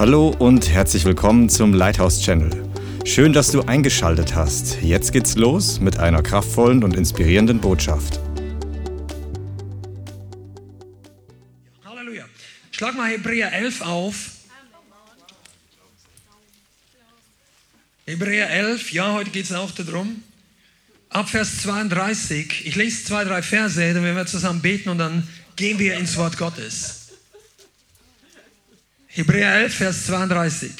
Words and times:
Hallo 0.00 0.34
und 0.38 0.70
herzlich 0.70 1.04
willkommen 1.04 1.50
zum 1.50 1.74
Lighthouse 1.74 2.22
Channel. 2.22 2.50
Schön, 3.04 3.34
dass 3.34 3.50
du 3.50 3.60
eingeschaltet 3.60 4.34
hast. 4.34 4.80
Jetzt 4.80 5.12
geht's 5.12 5.36
los 5.36 5.78
mit 5.78 5.98
einer 5.98 6.22
kraftvollen 6.22 6.82
und 6.82 6.96
inspirierenden 6.96 7.60
Botschaft. 7.60 8.18
Halleluja. 11.84 12.24
Schlag 12.70 12.96
mal 12.96 13.10
Hebräer 13.10 13.52
11 13.52 13.82
auf. 13.82 14.14
Hebräer 18.06 18.48
11, 18.48 18.92
ja, 18.92 19.12
heute 19.12 19.28
geht 19.28 19.44
es 19.44 19.52
auch 19.52 19.70
darum. 19.72 20.22
Ab 21.10 21.28
Vers 21.28 21.60
32. 21.60 22.64
Ich 22.64 22.74
lese 22.74 23.04
zwei, 23.04 23.24
drei 23.24 23.42
Verse, 23.42 23.92
dann 23.92 24.02
werden 24.02 24.16
wir 24.16 24.24
zusammen 24.24 24.62
beten 24.62 24.88
und 24.88 24.96
dann 24.96 25.28
gehen 25.56 25.78
wir 25.78 25.98
ins 25.98 26.16
Wort 26.16 26.38
Gottes. 26.38 26.99
Hebräer 29.12 29.54
11, 29.54 29.74
Vers 29.74 30.06
32. 30.06 30.70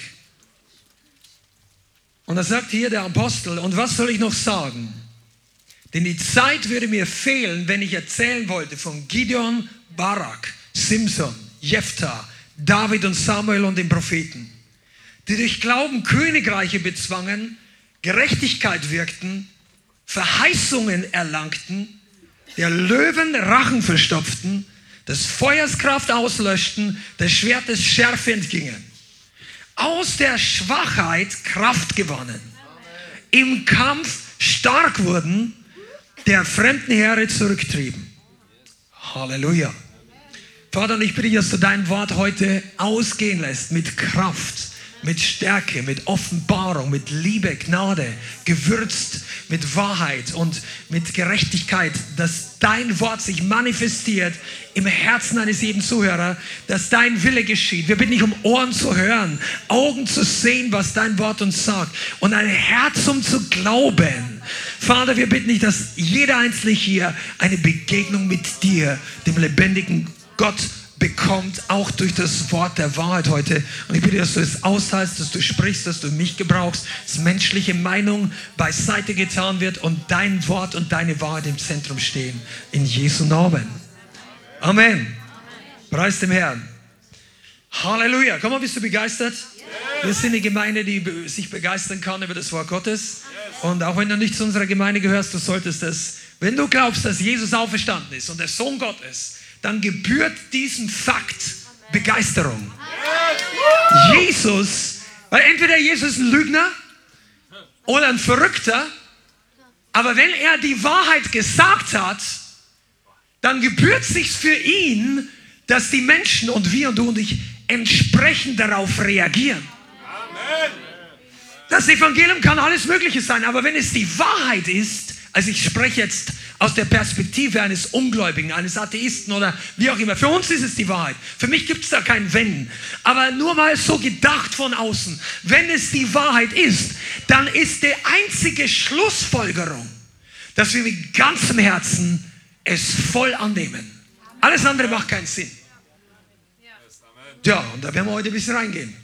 Und 2.27 2.37
da 2.37 2.45
sagt 2.45 2.71
hier 2.71 2.89
der 2.89 3.03
Apostel, 3.03 3.59
und 3.59 3.77
was 3.77 3.97
soll 3.97 4.11
ich 4.11 4.21
noch 4.21 4.33
sagen? 4.33 4.93
Denn 5.93 6.05
die 6.05 6.17
Zeit 6.17 6.69
würde 6.69 6.87
mir 6.87 7.07
fehlen, 7.07 7.67
wenn 7.67 7.83
ich 7.83 7.93
erzählen 7.93 8.49
wollte 8.49 8.77
von 8.77 9.09
Gideon, 9.09 9.69
Barak, 9.97 10.55
Simson, 10.73 11.35
Jephthah, 11.61 12.29
David 12.57 13.05
und 13.05 13.15
Samuel 13.15 13.65
und 13.65 13.77
den 13.77 13.89
Propheten, 13.89 14.49
die 15.27 15.37
durch 15.37 15.61
Glauben 15.61 16.05
Königreiche 16.05 16.79
bezwangen, 16.79 17.59
Gerechtigkeit 18.03 18.91
wirkten, 18.91 19.49
Verheißungen 20.07 21.13
erlangten, 21.13 22.01
der 22.57 22.71
Löwen 22.71 23.35
Rachen 23.35 23.83
verstopften, 23.83 24.67
des 25.11 25.27
Feuers 25.27 25.77
Kraft 25.77 26.13
auslöschten, 26.13 27.03
des 27.19 27.33
Schwertes 27.33 27.83
Schärfe 27.83 28.33
entgingen. 28.33 28.85
Aus 29.75 30.17
der 30.17 30.39
Schwachheit 30.39 31.43
Kraft 31.43 31.97
gewannen, 31.97 32.41
im 33.33 33.65
Kampf 33.65 34.23
stark 34.39 35.03
wurden, 35.03 35.53
der 36.27 36.45
fremden 36.45 36.93
Heere 36.93 37.27
zurücktrieben. 37.27 38.09
Halleluja. 39.15 39.75
Vater, 40.71 40.95
und 40.95 41.03
ich 41.03 41.17
bitte, 41.17 41.31
dass 41.31 41.51
du 41.51 41.57
dein 41.57 41.89
Wort 41.89 42.15
heute 42.15 42.63
ausgehen 42.77 43.41
lässt 43.41 43.73
mit 43.73 43.97
Kraft 43.97 44.70
mit 45.03 45.21
Stärke, 45.21 45.83
mit 45.83 46.07
Offenbarung, 46.07 46.91
mit 46.91 47.11
Liebe, 47.11 47.57
Gnade, 47.57 48.07
gewürzt 48.45 49.23
mit 49.49 49.75
Wahrheit 49.75 50.35
und 50.35 50.61
mit 50.89 51.15
Gerechtigkeit, 51.15 51.93
dass 52.17 52.59
dein 52.61 53.01
Wort 53.01 53.23
sich 53.23 53.43
manifestiert 53.43 54.35
im 54.75 54.87
Herzen 54.87 55.39
eines 55.39 55.63
jeden 55.63 55.83
Zuhörer, 55.83 56.37
dass 56.67 56.91
dein 56.91 57.23
Wille 57.23 57.45
geschieht. 57.45 57.89
Wir 57.89 57.97
bitten 57.97 58.13
dich 58.13 58.23
um 58.23 58.35
Ohren 58.43 58.73
zu 58.73 58.95
hören, 58.95 59.39
Augen 59.69 60.07
zu 60.07 60.25
sehen, 60.25 60.71
was 60.71 60.93
dein 60.93 61.19
Wort 61.19 61.43
uns 61.43 61.65
sagt 61.65 61.95
und 62.21 62.35
ein 62.35 62.47
Herz 62.47 63.09
um 63.09 63.23
zu 63.23 63.49
glauben. 63.49 64.43
Vater, 64.79 65.17
wir 65.17 65.29
bitten 65.29 65.49
dich, 65.49 65.61
dass 65.61 65.93
jeder 65.97 66.39
Einzelne 66.39 66.73
hier 66.73 67.15
eine 67.39 67.57
Begegnung 67.57 68.27
mit 68.27 68.63
dir, 68.63 68.99
dem 69.27 69.39
lebendigen 69.39 70.07
Gott, 70.37 70.57
bekommt, 71.01 71.69
auch 71.69 71.91
durch 71.91 72.15
das 72.15 72.53
Wort 72.53 72.79
der 72.79 72.97
Wahrheit 72.97 73.29
heute. 73.29 73.65
Und 73.89 73.97
ich 73.97 74.03
bitte, 74.03 74.19
dass 74.19 74.35
du 74.35 74.41
es 74.41 74.63
aushältst, 74.63 75.19
dass 75.19 75.33
du 75.33 75.43
sprichst, 75.43 75.87
dass 75.87 76.01
du 76.01 76.11
mich 76.13 76.37
gebrauchst, 76.37 76.87
dass 77.07 77.19
menschliche 77.19 77.75
Meinung 77.75 78.31
beiseite 78.57 79.15
getan 79.15 79.59
wird 79.59 79.79
und 79.79 79.99
dein 80.09 80.47
Wort 80.47 80.77
und 80.77 80.93
deine 80.93 81.21
Wahrheit 81.21 81.47
im 81.47 81.59
Zentrum 81.59 81.99
stehen. 81.99 82.41
In 82.71 82.87
Jesu 82.87 83.25
Namen. 83.25 83.67
Amen. 84.61 85.17
Preis 85.91 86.21
dem 86.21 86.31
Herrn. 86.31 86.69
Halleluja. 87.73 88.39
Komm 88.39 88.53
mal, 88.53 88.61
bist 88.61 88.77
du 88.77 88.81
begeistert? 88.81 89.35
Wir 90.03 90.15
sind 90.15 90.31
eine 90.31 90.41
Gemeinde, 90.41 90.85
die 90.85 91.29
sich 91.29 91.51
begeistern 91.51 92.01
kann 92.01 92.23
über 92.23 92.35
das 92.35 92.53
Wort 92.53 92.69
Gottes. 92.69 93.23
Und 93.63 93.83
auch 93.83 93.97
wenn 93.97 94.09
du 94.09 94.17
nicht 94.17 94.35
zu 94.35 94.45
unserer 94.45 94.67
Gemeinde 94.67 95.01
gehörst, 95.01 95.33
du 95.33 95.39
solltest 95.39 95.83
das, 95.83 96.17
wenn 96.41 96.57
du 96.57 96.69
glaubst, 96.69 97.05
dass 97.05 97.21
Jesus 97.21 97.55
auferstanden 97.55 98.17
ist 98.17 98.29
und 98.29 98.39
der 98.39 98.49
Sohn 98.49 98.79
Gottes, 98.79 99.40
dann 99.63 99.81
gebührt 99.81 100.37
diesem 100.53 100.89
Fakt 100.89 101.43
Begeisterung. 101.93 102.71
Jesus, 104.15 105.03
weil 105.31 105.43
entweder 105.43 105.79
Jesus 105.79 106.13
ist 106.13 106.19
ein 106.19 106.31
Lügner 106.31 106.71
oder 107.87 108.09
ein 108.09 108.19
Verrückter, 108.19 108.87
aber 109.93 110.17
wenn 110.17 110.31
er 110.31 110.59
die 110.59 110.83
Wahrheit 110.83 111.33
gesagt 111.33 111.95
hat, 111.95 112.23
dann 113.41 113.61
gebührt 113.61 114.05
sich 114.05 114.31
für 114.31 114.55
ihn, 114.55 115.29
dass 115.67 115.91
die 115.91 116.01
Menschen 116.01 116.51
und 116.51 116.71
wir 116.73 116.91
und 116.91 116.99
du 116.99 117.09
und 117.09 117.19
ich 117.19 117.39
entsprechend 117.67 118.59
darauf 118.61 119.01
reagieren. 119.01 119.67
Das 121.69 121.89
Evangelium 121.89 122.41
kann 122.41 122.59
alles 122.59 122.87
Mögliche 122.87 123.21
sein, 123.21 123.45
aber 123.45 123.63
wenn 123.63 123.77
es 123.77 123.93
die 123.93 124.07
Wahrheit 124.19 124.67
ist, 124.67 125.15
also 125.33 125.51
ich 125.51 125.65
spreche 125.65 126.01
jetzt 126.01 126.33
aus 126.61 126.75
der 126.75 126.85
Perspektive 126.85 127.63
eines 127.63 127.87
Ungläubigen, 127.87 128.53
eines 128.53 128.77
Atheisten 128.77 129.33
oder 129.33 129.57
wie 129.79 129.91
auch 129.91 129.99
immer. 129.99 130.15
Für 130.15 130.29
uns 130.29 130.51
ist 130.51 130.63
es 130.63 130.75
die 130.75 130.87
Wahrheit. 130.89 131.17
Für 131.39 131.47
mich 131.47 131.67
gibt 131.67 131.83
es 131.85 131.91
da 131.91 132.03
kein 132.03 132.31
Wenn. 132.35 132.71
Aber 133.03 133.31
nur 133.31 133.55
mal 133.55 133.77
so 133.77 133.99
gedacht 133.99 134.55
von 134.55 134.75
außen. 134.75 135.19
Wenn 135.43 135.71
es 135.71 135.91
die 135.91 136.13
Wahrheit 136.13 136.53
ist, 136.53 136.93
dann 137.27 137.47
ist 137.47 137.83
die 137.83 137.95
einzige 138.05 138.69
Schlussfolgerung, 138.69 139.89
dass 140.55 140.75
wir 140.75 140.83
mit 140.83 141.15
ganzem 141.15 141.59
Herzen 141.59 142.31
es 142.63 142.93
voll 143.11 143.35
annehmen. 143.35 143.91
Alles 144.43 144.67
andere 144.67 144.89
macht 144.89 145.09
keinen 145.09 145.27
Sinn. 145.27 145.51
Ja, 147.43 147.61
und 147.73 147.83
da 147.83 147.95
werden 147.95 148.07
wir 148.07 148.13
heute 148.13 148.29
ein 148.29 148.35
bisschen 148.35 148.55
reingehen. 148.55 148.95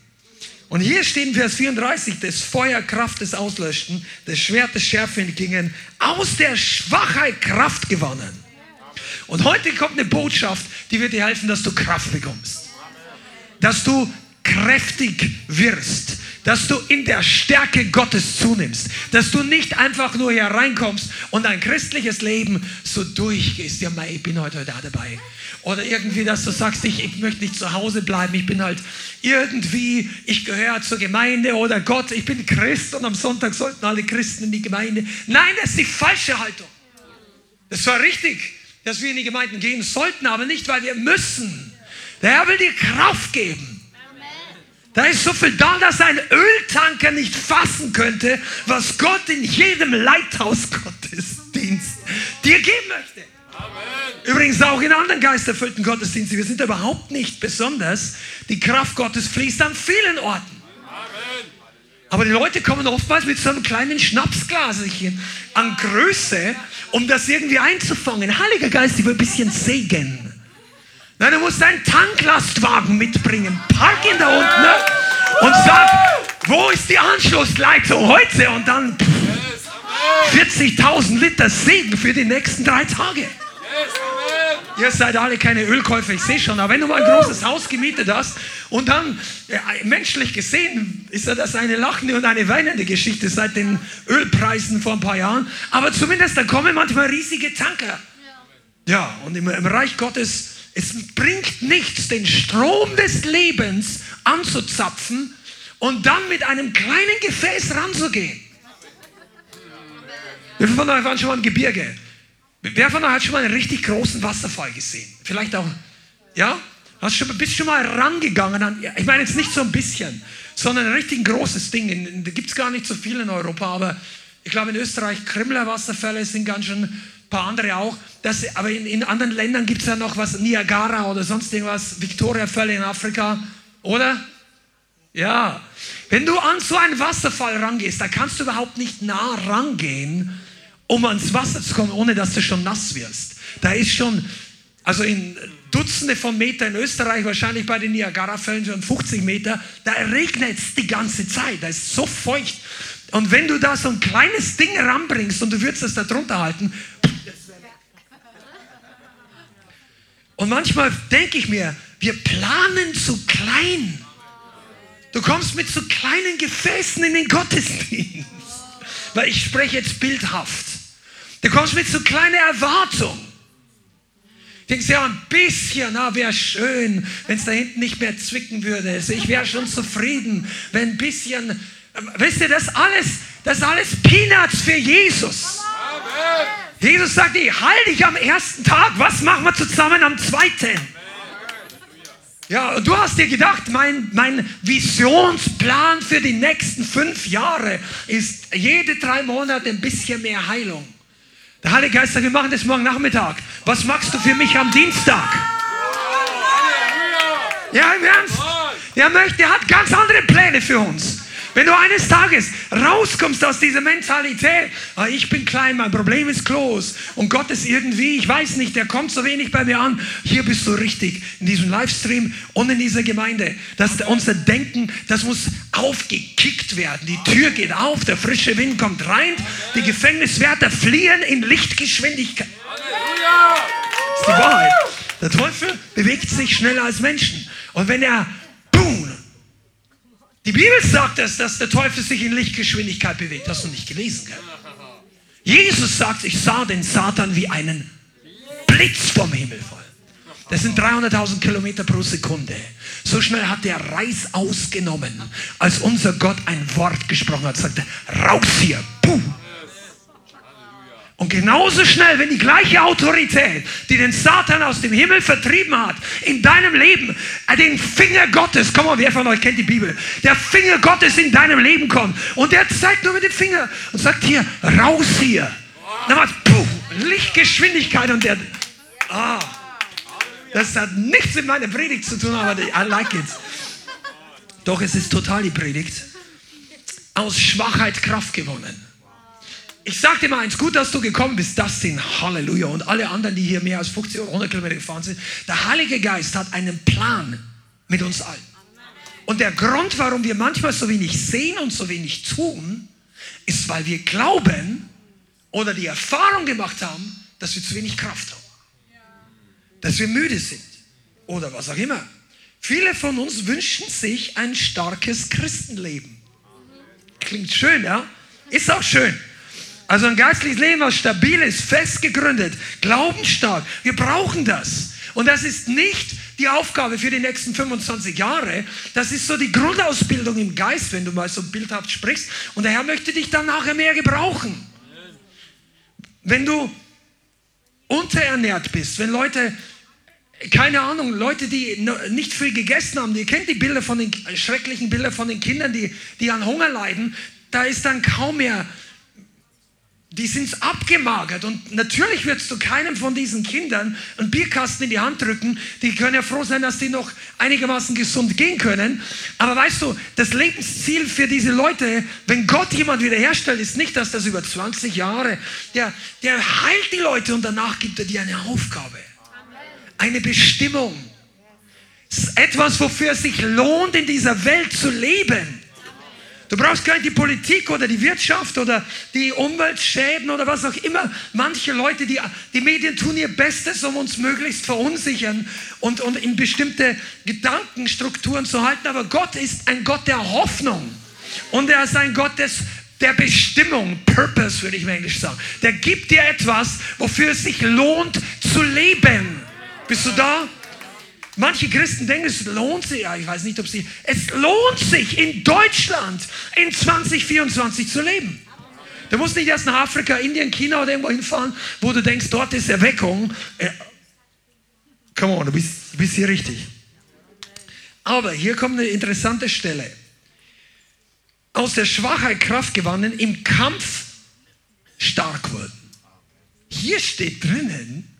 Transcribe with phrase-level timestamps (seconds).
[0.68, 5.20] Und hier steht in Vers 34, das Feuer Kraft des Auslöschten, das Schwert des Schärfe
[5.20, 8.32] entgingen, aus der Schwachheit Kraft gewonnen.
[9.28, 12.70] Und heute kommt eine Botschaft, die wird dir helfen, dass du Kraft bekommst.
[13.60, 14.12] Dass du
[14.42, 20.44] kräftig wirst, dass du in der Stärke Gottes zunimmst, dass du nicht einfach nur hier
[20.44, 23.80] reinkommst und ein christliches Leben so durchgehst.
[23.80, 25.18] Ja, ich bin heute da dabei.
[25.62, 28.78] Oder irgendwie, dass du sagst, ich, ich möchte nicht zu Hause bleiben, ich bin halt
[29.22, 34.04] irgendwie, ich gehöre zur Gemeinde oder Gott, ich bin Christ und am Sonntag sollten alle
[34.04, 35.04] Christen in die Gemeinde.
[35.26, 36.68] Nein, das ist die falsche Haltung.
[37.70, 38.52] Das war richtig,
[38.84, 41.72] dass wir in die Gemeinden gehen sollten, aber nicht, weil wir müssen.
[42.22, 43.75] Der Herr will dir Kraft geben.
[44.96, 49.92] Da ist so viel da, dass ein Öltanker nicht fassen könnte, was Gott in jedem
[49.92, 51.98] Leithaus-Gottesdienst
[52.42, 53.22] dir geben möchte.
[54.24, 56.38] Übrigens auch in anderen geisterfüllten Gottesdiensten.
[56.38, 58.14] Wir sind überhaupt nicht besonders.
[58.48, 60.62] Die Kraft Gottes fließt an vielen Orten.
[62.08, 65.20] Aber die Leute kommen oftmals mit so einem kleinen Schnapsglaschen
[65.52, 66.56] an Größe,
[66.92, 68.38] um das irgendwie einzufangen.
[68.38, 70.35] Heiliger Geist, ich will ein bisschen Segen.
[71.18, 73.58] Nein, du musst einen Tanklastwagen mitbringen.
[73.74, 74.74] Park ihn da unten ne?
[75.40, 75.88] und sag,
[76.46, 78.50] wo ist die Anschlussleitung heute?
[78.50, 78.96] Und dann
[80.32, 83.26] 40.000 Liter Segen für die nächsten drei Tage.
[84.78, 86.60] Ihr seid alle keine Ölkäufer, ich sehe schon.
[86.60, 88.36] Aber wenn du mal ein großes Haus gemietet hast
[88.68, 89.18] und dann,
[89.48, 94.82] ja, menschlich gesehen, ist ja das eine lachende und eine weinende Geschichte seit den Ölpreisen
[94.82, 95.50] vor ein paar Jahren.
[95.70, 97.98] Aber zumindest, da kommen manchmal riesige Tanker.
[98.86, 105.34] Ja, und im, im Reich Gottes, es bringt nichts, den Strom des Lebens anzuzapfen
[105.78, 108.38] und dann mit einem kleinen Gefäß ranzugehen.
[110.58, 111.96] Viele von euch waren schon mal im Gebirge?
[112.60, 115.08] Wer von euch hat schon mal einen richtig großen Wasserfall gesehen?
[115.24, 115.66] Vielleicht auch,
[116.34, 116.60] ja?
[117.00, 120.20] Hast schon, bist schon mal rangegangen an, ich meine jetzt nicht so ein bisschen,
[120.54, 122.22] sondern ein richtig großes Ding.
[122.22, 123.96] Da gibt es gar nicht so viel in Europa, aber
[124.44, 127.96] ich glaube in Österreich Krimler Wasserfälle sind ganz schön, paar andere auch.
[128.22, 132.00] Das, aber in, in anderen Ländern gibt es ja noch was, Niagara oder sonst irgendwas,
[132.00, 133.38] Victoria-Fälle in Afrika,
[133.82, 134.20] oder?
[135.12, 135.62] Ja.
[136.10, 140.38] Wenn du an so einen Wasserfall rangehst, da kannst du überhaupt nicht nah rangehen,
[140.86, 143.36] um ans Wasser zu kommen, ohne dass du schon nass wirst.
[143.60, 144.24] Da ist schon,
[144.84, 145.36] also in
[145.70, 150.74] Dutzende von Meter in Österreich, wahrscheinlich bei den Niagara-Fällen schon 50 Meter, da regnet es
[150.74, 152.56] die ganze Zeit, da ist so feucht.
[153.12, 156.40] Und wenn du da so ein kleines Ding ranbringst und du würdest das da drunter
[156.40, 156.72] halten,
[160.36, 164.04] und manchmal denke ich mir, wir planen zu klein.
[165.12, 168.26] Du kommst mit so kleinen Gefäßen in den Gottesdienst.
[169.14, 170.66] Weil ich spreche jetzt bildhaft.
[171.40, 173.18] Du kommst mit so kleiner Erwartung.
[174.68, 178.90] Denkst ja, ein bisschen, na, wäre schön, wenn es da hinten nicht mehr zwicken würde.
[178.90, 181.50] Also ich wäre schon zufrieden, wenn ein bisschen,
[181.96, 183.06] ähm, wisst ihr, das alles,
[183.44, 185.60] das alles Peanuts für Jesus.
[185.60, 186.65] Amen.
[186.80, 190.78] Jesus sagt, ich halte dich am ersten Tag, was machen wir zusammen am zweiten?
[192.48, 198.54] Ja, und du hast dir gedacht, mein, mein Visionsplan für die nächsten fünf Jahre ist
[198.54, 200.86] jede drei Monate ein bisschen mehr Heilung.
[201.64, 203.36] Der Heilige Geist sagt, wir machen das morgen Nachmittag.
[203.64, 205.28] Was machst du für mich am Dienstag?
[207.72, 208.38] Ja, im Ernst?
[208.94, 211.25] Der möchte, der hat ganz andere Pläne für uns.
[211.56, 216.44] Wenn du eines Tages rauskommst aus dieser Mentalität, ah, ich bin klein, mein Problem ist
[216.44, 219.98] groß und Gott ist irgendwie, ich weiß nicht, der kommt so wenig bei mir an.
[220.22, 223.54] Hier bist du richtig in diesem Livestream und in dieser Gemeinde.
[223.78, 227.06] Das, unser Denken, das muss aufgekickt werden.
[227.06, 229.32] Die Tür geht auf, der frische Wind kommt rein,
[229.74, 232.48] die Gefängniswärter fliehen in Lichtgeschwindigkeit.
[232.68, 234.72] Das ist die Wahrheit.
[235.22, 237.48] Der Teufel bewegt sich schneller als Menschen.
[237.72, 238.26] Und wenn er
[240.46, 243.48] die Bibel sagt es, dass der Teufel sich in Lichtgeschwindigkeit bewegt.
[243.48, 244.26] Hast du nicht gelesen?
[244.26, 244.36] Gell?
[245.42, 247.90] Jesus sagt, ich sah den Satan wie einen
[248.68, 249.82] Blitz vom Himmel fallen.
[250.48, 252.54] Das sind 300.000 Kilometer pro Sekunde.
[253.02, 255.20] So schnell hat der Reis ausgenommen,
[255.58, 257.84] als unser Gott ein Wort gesprochen hat, sagte,
[258.24, 259.20] raus hier, puh.
[261.18, 265.96] Und genauso schnell, wenn die gleiche Autorität, die den Satan aus dem Himmel vertrieben hat,
[266.22, 269.96] in deinem Leben, äh, den Finger Gottes, komm mal, wer von euch kennt die Bibel,
[270.22, 273.98] der Finger Gottes in deinem Leben kommt und der zeigt nur mit dem Finger und
[273.98, 274.44] sagt hier,
[274.78, 275.50] raus hier.
[276.08, 276.66] Macht puh,
[276.98, 278.36] Lichtgeschwindigkeit und der,
[279.08, 279.38] ah,
[280.52, 283.24] das hat nichts mit meiner Predigt zu tun, aber I like it.
[284.64, 286.02] Doch es ist total die Predigt.
[287.14, 288.85] Aus Schwachheit Kraft gewonnen.
[289.88, 292.66] Ich sag dir mal eins, gut, dass du gekommen bist, das sind Halleluja.
[292.66, 296.00] Und alle anderen, die hier mehr als 50 oder 100 Kilometer gefahren sind, der Heilige
[296.00, 297.38] Geist hat einen Plan
[297.86, 298.42] mit uns allen.
[299.26, 302.88] Und der Grund, warum wir manchmal so wenig sehen und so wenig tun,
[303.46, 304.88] ist, weil wir glauben
[305.52, 308.42] oder die Erfahrung gemacht haben, dass wir zu wenig Kraft haben.
[309.82, 310.62] Dass wir müde sind
[311.28, 312.04] oder was auch immer.
[312.60, 316.16] Viele von uns wünschen sich ein starkes Christenleben.
[317.20, 318.04] Klingt schön, ja?
[318.50, 319.16] Ist auch schön.
[319.88, 323.64] Also ein geistliches Leben, was stabil ist, fest gegründet, glaubensstark.
[323.82, 324.94] Wir brauchen das.
[325.14, 328.64] Und das ist nicht die Aufgabe für die nächsten 25 Jahre.
[328.94, 332.28] Das ist so die Grundausbildung im Geist, wenn du mal so bildhaft sprichst.
[332.54, 334.66] Und der Herr möchte dich dann nachher mehr gebrauchen.
[336.22, 336.70] Wenn du
[337.86, 339.56] unterernährt bist, wenn Leute,
[340.50, 344.90] keine Ahnung, Leute, die nicht viel gegessen haben, ihr kennt die Bilder von den schrecklichen
[344.90, 347.16] Bilder von den Kindern, die, die an Hunger leiden,
[347.52, 348.66] da ist dann kaum mehr
[350.10, 351.44] die sind abgemagert.
[351.44, 355.58] Und natürlich wirst du keinem von diesen Kindern einen Bierkasten in die Hand drücken.
[355.82, 359.02] Die können ja froh sein, dass die noch einigermaßen gesund gehen können.
[359.38, 364.12] Aber weißt du, das Lebensziel für diese Leute, wenn Gott jemand wiederherstellt, ist nicht, dass
[364.12, 365.38] das über 20 Jahre,
[365.74, 368.98] der, der heilt die Leute und danach gibt er dir eine Aufgabe.
[369.98, 370.94] Eine Bestimmung.
[372.36, 375.65] Etwas, wofür es sich lohnt, in dieser Welt zu leben.
[376.48, 378.84] Du brauchst gar nicht die Politik oder die Wirtschaft oder
[379.14, 381.10] die Umweltschäden oder was auch immer.
[381.32, 382.20] Manche Leute, die,
[382.52, 385.48] die Medien tun ihr Bestes, um uns möglichst verunsichern
[385.80, 388.86] und, und in bestimmte Gedankenstrukturen zu halten.
[388.86, 390.94] Aber Gott ist ein Gott der Hoffnung.
[391.50, 392.58] Und er ist ein Gott des,
[393.00, 395.36] der Bestimmung, Purpose würde ich im Englisch sagen.
[395.62, 398.20] Der gibt dir etwas, wofür es sich lohnt
[398.52, 399.40] zu leben.
[399.88, 400.48] Bist du da?
[401.36, 405.18] Manche Christen denken, es lohnt sich, ja, ich weiß nicht, ob sie, es lohnt sich
[405.18, 406.22] in Deutschland
[406.56, 408.40] in 2024 zu leben.
[409.10, 412.54] Du musst nicht erst nach Afrika, Indien, China oder irgendwo hinfahren, wo du denkst, dort
[412.54, 413.32] ist Erweckung.
[413.58, 413.68] Äh,
[415.14, 416.58] come on, du bist, du bist hier richtig.
[418.02, 419.90] Aber hier kommt eine interessante Stelle.
[421.52, 424.04] Aus der Schwachheit Kraft gewannen, im Kampf
[424.98, 425.72] stark wurden.
[426.68, 428.15] Hier steht drinnen,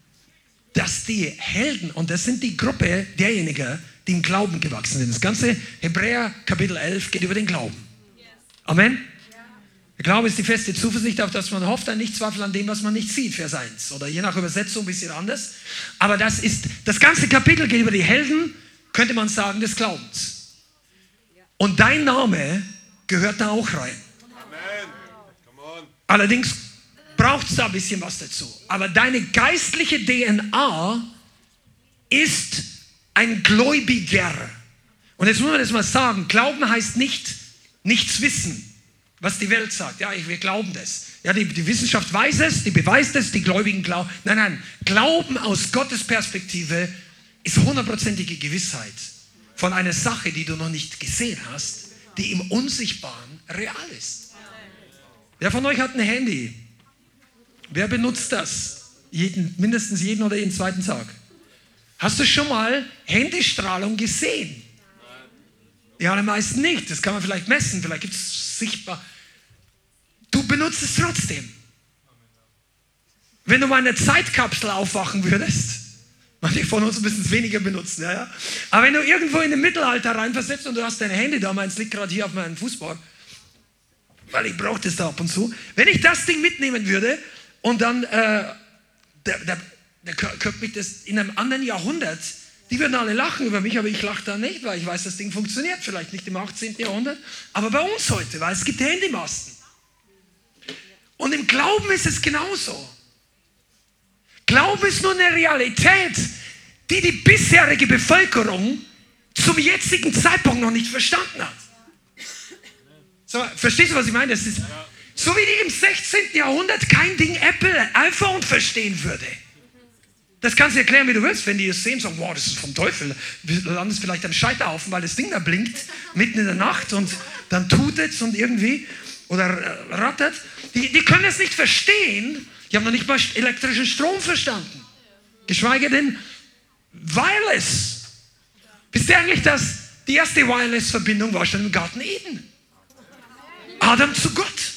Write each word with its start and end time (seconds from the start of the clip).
dass 0.77 1.05
die 1.05 1.33
Helden, 1.37 1.91
und 1.91 2.11
das 2.11 2.25
sind 2.25 2.43
die 2.43 2.57
Gruppe 2.57 3.07
derjenigen, 3.19 3.79
die 4.07 4.13
im 4.13 4.23
Glauben 4.23 4.61
gewachsen 4.61 4.99
sind. 4.99 5.11
Das 5.11 5.21
ganze 5.21 5.57
Hebräer 5.81 6.33
Kapitel 6.45 6.77
11 6.77 7.11
geht 7.11 7.23
über 7.23 7.35
den 7.35 7.47
Glauben. 7.47 7.75
Amen. 8.65 8.99
Der 9.97 10.03
Glaube 10.03 10.29
ist 10.29 10.37
die 10.37 10.45
feste 10.45 10.75
Zuversicht, 10.75 11.21
auf 11.23 11.31
das 11.31 11.51
man 11.51 11.67
hofft, 11.67 11.89
ein 11.89 11.97
nicht 11.97 12.15
Zweifel 12.15 12.43
an 12.43 12.53
dem, 12.53 12.69
was 12.69 12.83
man 12.83 12.93
nicht 12.93 13.09
sieht, 13.09 13.35
Vers 13.35 13.55
1. 13.55 13.93
Oder 13.93 14.09
je 14.09 14.21
nach 14.21 14.37
Übersetzung 14.37 14.83
ein 14.83 14.87
bisschen 14.87 15.11
anders. 15.11 15.55
Aber 15.99 16.19
das 16.19 16.41
ist, 16.41 16.67
das 16.85 17.01
ganze 17.01 17.27
Kapitel 17.27 17.67
geht 17.67 17.81
über 17.81 17.91
die 17.91 18.03
Helden, 18.03 18.55
könnte 18.93 19.15
man 19.15 19.31
sagen, 19.31 19.61
des 19.61 19.75
Glaubens. 19.75 20.57
Und 21.57 21.81
dein 21.81 22.05
Name 22.05 22.63
gehört 23.07 23.41
da 23.41 23.49
auch 23.49 23.73
rein. 23.73 23.97
Allerdings 26.07 26.66
braucht 27.17 27.49
es 27.49 27.57
da 27.57 27.67
ein 27.67 27.73
bisschen 27.73 28.01
was 28.01 28.19
dazu. 28.19 28.53
Aber 28.69 28.89
deine 28.89 29.21
geistliche 29.21 30.05
DNA 30.05 31.03
ist 32.11 32.63
ein 33.15 33.43
Gläubiger. 33.43 34.33
Und 35.17 35.27
jetzt 35.27 35.41
muss 35.41 35.51
man 35.51 35.61
das 35.61 35.71
mal 35.71 35.83
sagen, 35.83 36.29
Glauben 36.29 36.69
heißt 36.69 36.97
nicht 36.97 37.35
nichts 37.87 38.21
wissen, 38.21 38.75
was 39.21 39.39
die 39.39 39.49
Welt 39.49 39.73
sagt. 39.73 40.01
Ja, 40.01 40.11
wir 40.27 40.37
glauben 40.37 40.73
das. 40.73 41.07
Ja, 41.23 41.33
die, 41.33 41.47
die 41.47 41.67
Wissenschaft 41.67 42.13
weiß 42.13 42.41
es, 42.41 42.65
die 42.65 42.71
beweist 42.71 43.17
es, 43.17 43.33
die 43.33 43.43
Gläubigen 43.43 43.83
glauben. 43.83 44.11
Nein, 44.25 44.37
nein, 44.37 44.63
Glauben 44.85 45.39
aus 45.39 45.73
Gottes 45.73 46.05
Perspektive 46.05 46.89
ist 47.43 47.57
hundertprozentige 47.59 48.37
Gewissheit 48.37 48.93
von 49.55 49.73
einer 49.73 49.93
Sache, 49.93 50.33
die 50.33 50.45
du 50.45 50.57
noch 50.57 50.69
nicht 50.69 51.01
gesehen 51.01 51.39
hast, 51.53 51.87
die 52.19 52.33
im 52.33 52.51
Unsichtbaren 52.51 53.41
real 53.49 53.75
ist. 53.97 54.33
Wer 55.39 55.51
von 55.51 55.65
euch 55.65 55.79
hat 55.79 55.95
ein 55.95 56.01
Handy? 56.01 56.55
Wer 57.71 57.89
benutzt 57.89 58.33
das? 58.33 58.93
Jeden, 59.11 59.55
mindestens 59.59 60.03
jeden 60.03 60.23
oder 60.23 60.37
jeden 60.37 60.53
zweiten 60.53 60.85
Tag. 60.85 61.07
Hast 61.99 62.19
du 62.19 62.27
schon 62.27 62.49
mal 62.49 62.85
Handystrahlung 63.05 63.97
gesehen? 63.97 64.63
Ja, 65.99 66.15
die 66.15 66.23
meisten 66.23 66.61
nicht. 66.61 66.91
Das 66.91 67.01
kann 67.01 67.15
man 67.15 67.23
vielleicht 67.23 67.49
messen. 67.49 67.83
Vielleicht 67.83 68.03
gibt 68.03 68.15
es 68.15 68.59
sichtbar. 68.59 69.03
Du 70.31 70.47
benutzt 70.47 70.83
es 70.83 70.97
trotzdem. 70.97 71.49
Wenn 73.47 73.61
du 73.61 73.67
mal 73.67 73.77
eine 73.77 73.95
Zeitkapsel 73.95 74.71
aufwachen 74.71 75.25
würdest, 75.25 75.81
manche 76.41 76.67
von 76.67 76.83
uns 76.83 77.01
müssen 77.01 77.23
es 77.23 77.31
weniger 77.31 77.61
benutzen, 77.61 78.03
ja, 78.03 78.13
ja. 78.13 78.31
aber 78.71 78.83
wenn 78.83 78.93
du 78.93 79.03
irgendwo 79.03 79.39
in 79.39 79.51
den 79.51 79.61
Mittelalter 79.61 80.15
reinversetzt 80.15 80.67
und 80.67 80.75
du 80.75 80.83
hast 80.83 81.01
dein 81.01 81.11
Handy 81.11 81.41
da, 81.41 81.53
meins 81.53 81.79
liegt 81.79 81.93
gerade 81.93 82.13
hier 82.13 82.27
auf 82.27 82.35
meinem 82.35 82.57
Fußball, 82.57 82.99
weil 84.33 84.47
ich 84.47 84.57
brauche 84.57 84.81
das 84.81 84.97
da 84.97 85.09
ab 85.09 85.21
und 85.21 85.29
zu. 85.29 85.55
Wenn 85.77 85.89
ich 85.89 86.01
das 86.01 86.27
Ding 86.27 86.43
mitnehmen 86.43 86.87
würde 86.87 87.19
und 87.67 87.81
dann, 87.81 88.05
äh, 88.05 88.45
der, 89.27 89.39
der, 89.41 89.61
der 90.03 90.15
könnte 90.15 90.61
mich 90.61 90.75
das 90.75 91.03
in 91.03 91.19
einem 91.19 91.33
anderen 91.35 91.65
Jahrhundert, 91.65 92.21
die 92.71 92.79
würden 92.79 92.95
alle 92.95 93.13
lachen 93.13 93.45
über 93.45 93.61
mich, 93.61 93.77
aber 93.77 93.89
ich 93.89 94.03
lache 94.03 94.23
da 94.25 94.39
nicht, 94.39 94.63
weil 94.63 94.79
ich 94.79 94.87
weiß, 94.87 95.03
das 95.03 95.17
Ding 95.17 95.33
funktioniert 95.33 95.81
vielleicht 95.83 96.13
nicht 96.13 96.29
im 96.29 96.37
18. 96.37 96.77
Jahrhundert, 96.79 97.19
aber 97.55 97.73
bei 97.73 97.81
uns 97.81 98.09
heute, 98.11 98.39
weil 98.39 98.53
es 98.53 98.65
gibt 98.65 98.79
Handymasten. 98.79 99.55
Und 101.17 101.33
im 101.33 101.45
Glauben 101.49 101.91
ist 101.91 102.07
es 102.07 102.23
genauso. 102.23 102.89
Glauben 104.47 104.87
ist 104.87 105.03
nur 105.03 105.19
eine 105.19 105.35
Realität, 105.35 106.17
die 106.89 107.01
die 107.01 107.13
bisherige 107.25 107.89
Bevölkerung 107.89 108.81
zum 109.35 109.59
jetzigen 109.59 110.15
Zeitpunkt 110.15 110.61
noch 110.61 110.71
nicht 110.71 110.87
verstanden 110.87 111.43
hat. 111.43 111.57
So, 113.27 113.45
verstehst 113.57 113.91
du, 113.91 113.97
was 113.97 114.07
ich 114.07 114.13
meine? 114.13 114.31
Das 114.31 114.47
ist 114.47 114.61
so 115.17 115.35
wie 115.35 115.41
die 115.41 115.65
im 115.65 115.71
16. 115.71 116.21
Jahrhundert 116.35 116.89
kein 116.89 117.17
Ding 117.17 117.35
Apple, 117.37 117.89
iPhone 117.95 118.43
verstehen 118.43 119.03
würde. 119.03 119.27
Das 120.43 120.55
kannst 120.55 120.77
du 120.77 120.81
erklären, 120.81 121.09
wie 121.09 121.15
du 121.15 121.23
willst. 121.23 121.47
Wenn 121.47 121.59
die 121.59 121.69
es 121.69 121.83
sehen, 121.83 121.99
sagen, 121.99 122.17
wow, 122.19 122.35
das 122.35 122.47
ist 122.47 122.59
vom 122.59 122.75
Teufel. 122.75 123.17
Du 123.43 123.71
landest 123.71 124.01
vielleicht 124.01 124.25
am 124.27 124.33
Scheiterhaufen, 124.33 124.93
weil 124.93 125.01
das 125.01 125.17
Ding 125.17 125.31
da 125.31 125.39
blinkt, 125.39 125.77
mitten 126.15 126.39
in 126.39 126.45
der 126.45 126.55
Nacht 126.55 126.93
und 126.93 127.11
dann 127.49 127.69
tut 127.69 127.99
es 127.99 128.21
und 128.21 128.37
irgendwie 128.37 128.87
oder 129.29 129.49
äh, 129.49 129.95
rattert. 129.95 130.35
Die, 130.75 130.93
die 130.93 131.05
können 131.05 131.25
es 131.25 131.39
nicht 131.39 131.55
verstehen. 131.55 132.47
Die 132.71 132.77
haben 132.77 132.85
noch 132.85 132.93
nicht 132.93 133.09
mal 133.09 133.19
elektrischen 133.35 133.87
Strom 133.87 134.21
verstanden. 134.21 134.85
Geschweige 135.47 135.89
denn 135.89 136.19
Wireless. 136.93 138.03
Wisst 138.93 139.09
ihr 139.09 139.19
eigentlich, 139.19 139.43
dass 139.43 139.79
die 140.07 140.15
erste 140.15 140.47
Wireless-Verbindung 140.47 141.33
war 141.33 141.47
schon 141.47 141.67
im 141.67 141.73
Garten 141.73 142.01
Eden? 142.01 142.53
Adam 143.81 144.15
zu 144.15 144.31
Gott. 144.35 144.76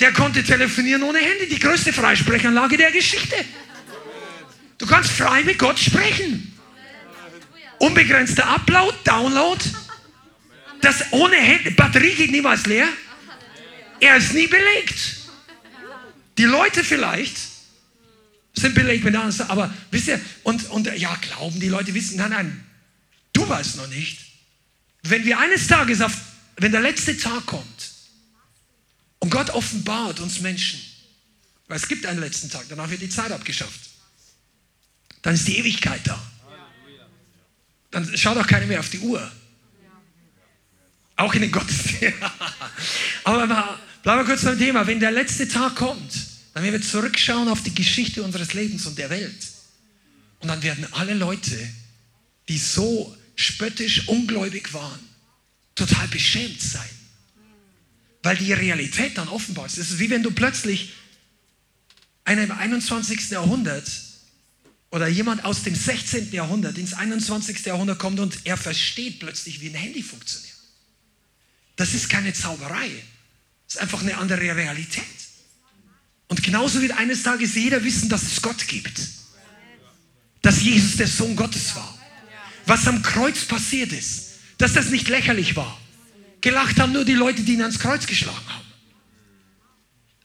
Der 0.00 0.12
konnte 0.12 0.42
telefonieren 0.42 1.02
ohne 1.02 1.18
Handy. 1.18 1.46
Die 1.48 1.58
größte 1.58 1.92
Freisprechanlage 1.92 2.76
der 2.76 2.90
Geschichte. 2.90 3.36
Du 4.78 4.86
kannst 4.86 5.10
frei 5.10 5.44
mit 5.44 5.58
Gott 5.58 5.78
sprechen. 5.78 6.58
Unbegrenzter 7.78 8.46
Upload, 8.46 8.96
Download. 9.04 9.62
Das 10.80 11.12
ohne 11.12 11.36
Handy, 11.36 11.70
Batterie 11.70 12.14
geht 12.14 12.30
niemals 12.30 12.64
leer. 12.64 12.88
Er 14.00 14.16
ist 14.16 14.32
nie 14.32 14.46
belegt. 14.46 15.16
Die 16.38 16.44
Leute 16.44 16.82
vielleicht 16.82 17.36
sind 18.54 18.74
belegt 18.74 19.04
mit 19.04 19.14
anderen, 19.14 19.50
aber 19.50 19.72
wisst 19.90 20.08
ihr, 20.08 20.20
und, 20.42 20.70
und 20.70 20.86
ja, 20.96 21.14
glauben 21.16 21.60
die 21.60 21.68
Leute 21.68 21.94
wissen, 21.94 22.16
nein, 22.16 22.30
nein, 22.30 22.64
du 23.32 23.46
weißt 23.46 23.76
noch 23.76 23.88
nicht. 23.88 24.18
Wenn 25.02 25.24
wir 25.24 25.38
eines 25.38 25.66
Tages 25.66 26.00
auf, 26.00 26.12
wenn 26.56 26.72
der 26.72 26.80
letzte 26.80 27.16
Tag 27.16 27.44
kommt 27.46 27.89
und 29.20 29.30
Gott 29.30 29.50
offenbart 29.50 30.20
uns 30.20 30.40
Menschen, 30.40 30.80
weil 31.68 31.76
es 31.76 31.88
gibt 31.88 32.04
einen 32.06 32.20
letzten 32.20 32.50
Tag, 32.50 32.66
danach 32.68 32.90
wird 32.90 33.00
die 33.00 33.08
Zeit 33.08 33.30
abgeschafft, 33.30 33.80
dann 35.22 35.34
ist 35.34 35.46
die 35.46 35.58
Ewigkeit 35.58 36.00
da. 36.04 36.20
Dann 37.90 38.16
schaut 38.16 38.36
auch 38.36 38.46
keiner 38.46 38.66
mehr 38.66 38.80
auf 38.80 38.88
die 38.88 39.00
Uhr. 39.00 39.30
Auch 41.16 41.34
in 41.34 41.42
den 41.42 41.52
Gottesdienst. 41.52 42.16
Aber 43.24 43.46
bleiben 44.02 44.20
wir 44.20 44.24
kurz 44.24 44.44
beim 44.44 44.58
Thema. 44.58 44.86
Wenn 44.86 45.00
der 45.00 45.10
letzte 45.10 45.48
Tag 45.48 45.76
kommt, 45.76 46.12
dann 46.54 46.62
werden 46.62 46.80
wir 46.80 46.88
zurückschauen 46.88 47.48
auf 47.48 47.62
die 47.62 47.74
Geschichte 47.74 48.22
unseres 48.22 48.54
Lebens 48.54 48.86
und 48.86 48.96
der 48.96 49.10
Welt. 49.10 49.48
Und 50.38 50.48
dann 50.48 50.62
werden 50.62 50.86
alle 50.92 51.14
Leute, 51.14 51.58
die 52.48 52.58
so 52.58 53.16
spöttisch 53.36 54.08
ungläubig 54.08 54.72
waren, 54.72 55.00
total 55.74 56.08
beschämt 56.08 56.60
sein. 56.60 56.88
Weil 58.22 58.36
die 58.36 58.52
Realität 58.52 59.16
dann 59.16 59.28
offenbar 59.28 59.66
ist. 59.66 59.78
Es 59.78 59.90
ist 59.90 59.98
wie 59.98 60.10
wenn 60.10 60.22
du 60.22 60.30
plötzlich 60.30 60.92
einer 62.24 62.44
im 62.44 62.52
21. 62.52 63.30
Jahrhundert 63.30 63.90
oder 64.90 65.08
jemand 65.08 65.44
aus 65.44 65.62
dem 65.62 65.74
16. 65.74 66.32
Jahrhundert 66.32 66.76
ins 66.78 66.94
21. 66.94 67.64
Jahrhundert 67.64 67.98
kommt 67.98 68.20
und 68.20 68.40
er 68.44 68.56
versteht 68.56 69.20
plötzlich, 69.20 69.60
wie 69.60 69.68
ein 69.68 69.74
Handy 69.74 70.02
funktioniert. 70.02 70.50
Das 71.76 71.94
ist 71.94 72.08
keine 72.08 72.32
Zauberei. 72.32 72.90
Das 73.66 73.76
ist 73.76 73.80
einfach 73.80 74.02
eine 74.02 74.16
andere 74.18 74.54
Realität. 74.54 75.04
Und 76.28 76.42
genauso 76.42 76.80
wird 76.82 76.92
eines 76.92 77.22
Tages 77.22 77.54
jeder 77.54 77.82
wissen, 77.82 78.08
dass 78.08 78.22
es 78.22 78.42
Gott 78.42 78.66
gibt. 78.68 79.00
Dass 80.42 80.62
Jesus 80.62 80.96
der 80.96 81.08
Sohn 81.08 81.36
Gottes 81.36 81.74
war. 81.74 81.98
Was 82.66 82.86
am 82.86 83.02
Kreuz 83.02 83.44
passiert 83.44 83.92
ist. 83.92 84.32
Dass 84.58 84.74
das 84.74 84.90
nicht 84.90 85.08
lächerlich 85.08 85.56
war. 85.56 85.80
Gelacht 86.40 86.78
haben 86.78 86.92
nur 86.92 87.04
die 87.04 87.14
Leute, 87.14 87.42
die 87.42 87.54
ihn 87.54 87.62
ans 87.62 87.78
Kreuz 87.78 88.06
geschlagen 88.06 88.48
haben. 88.48 88.66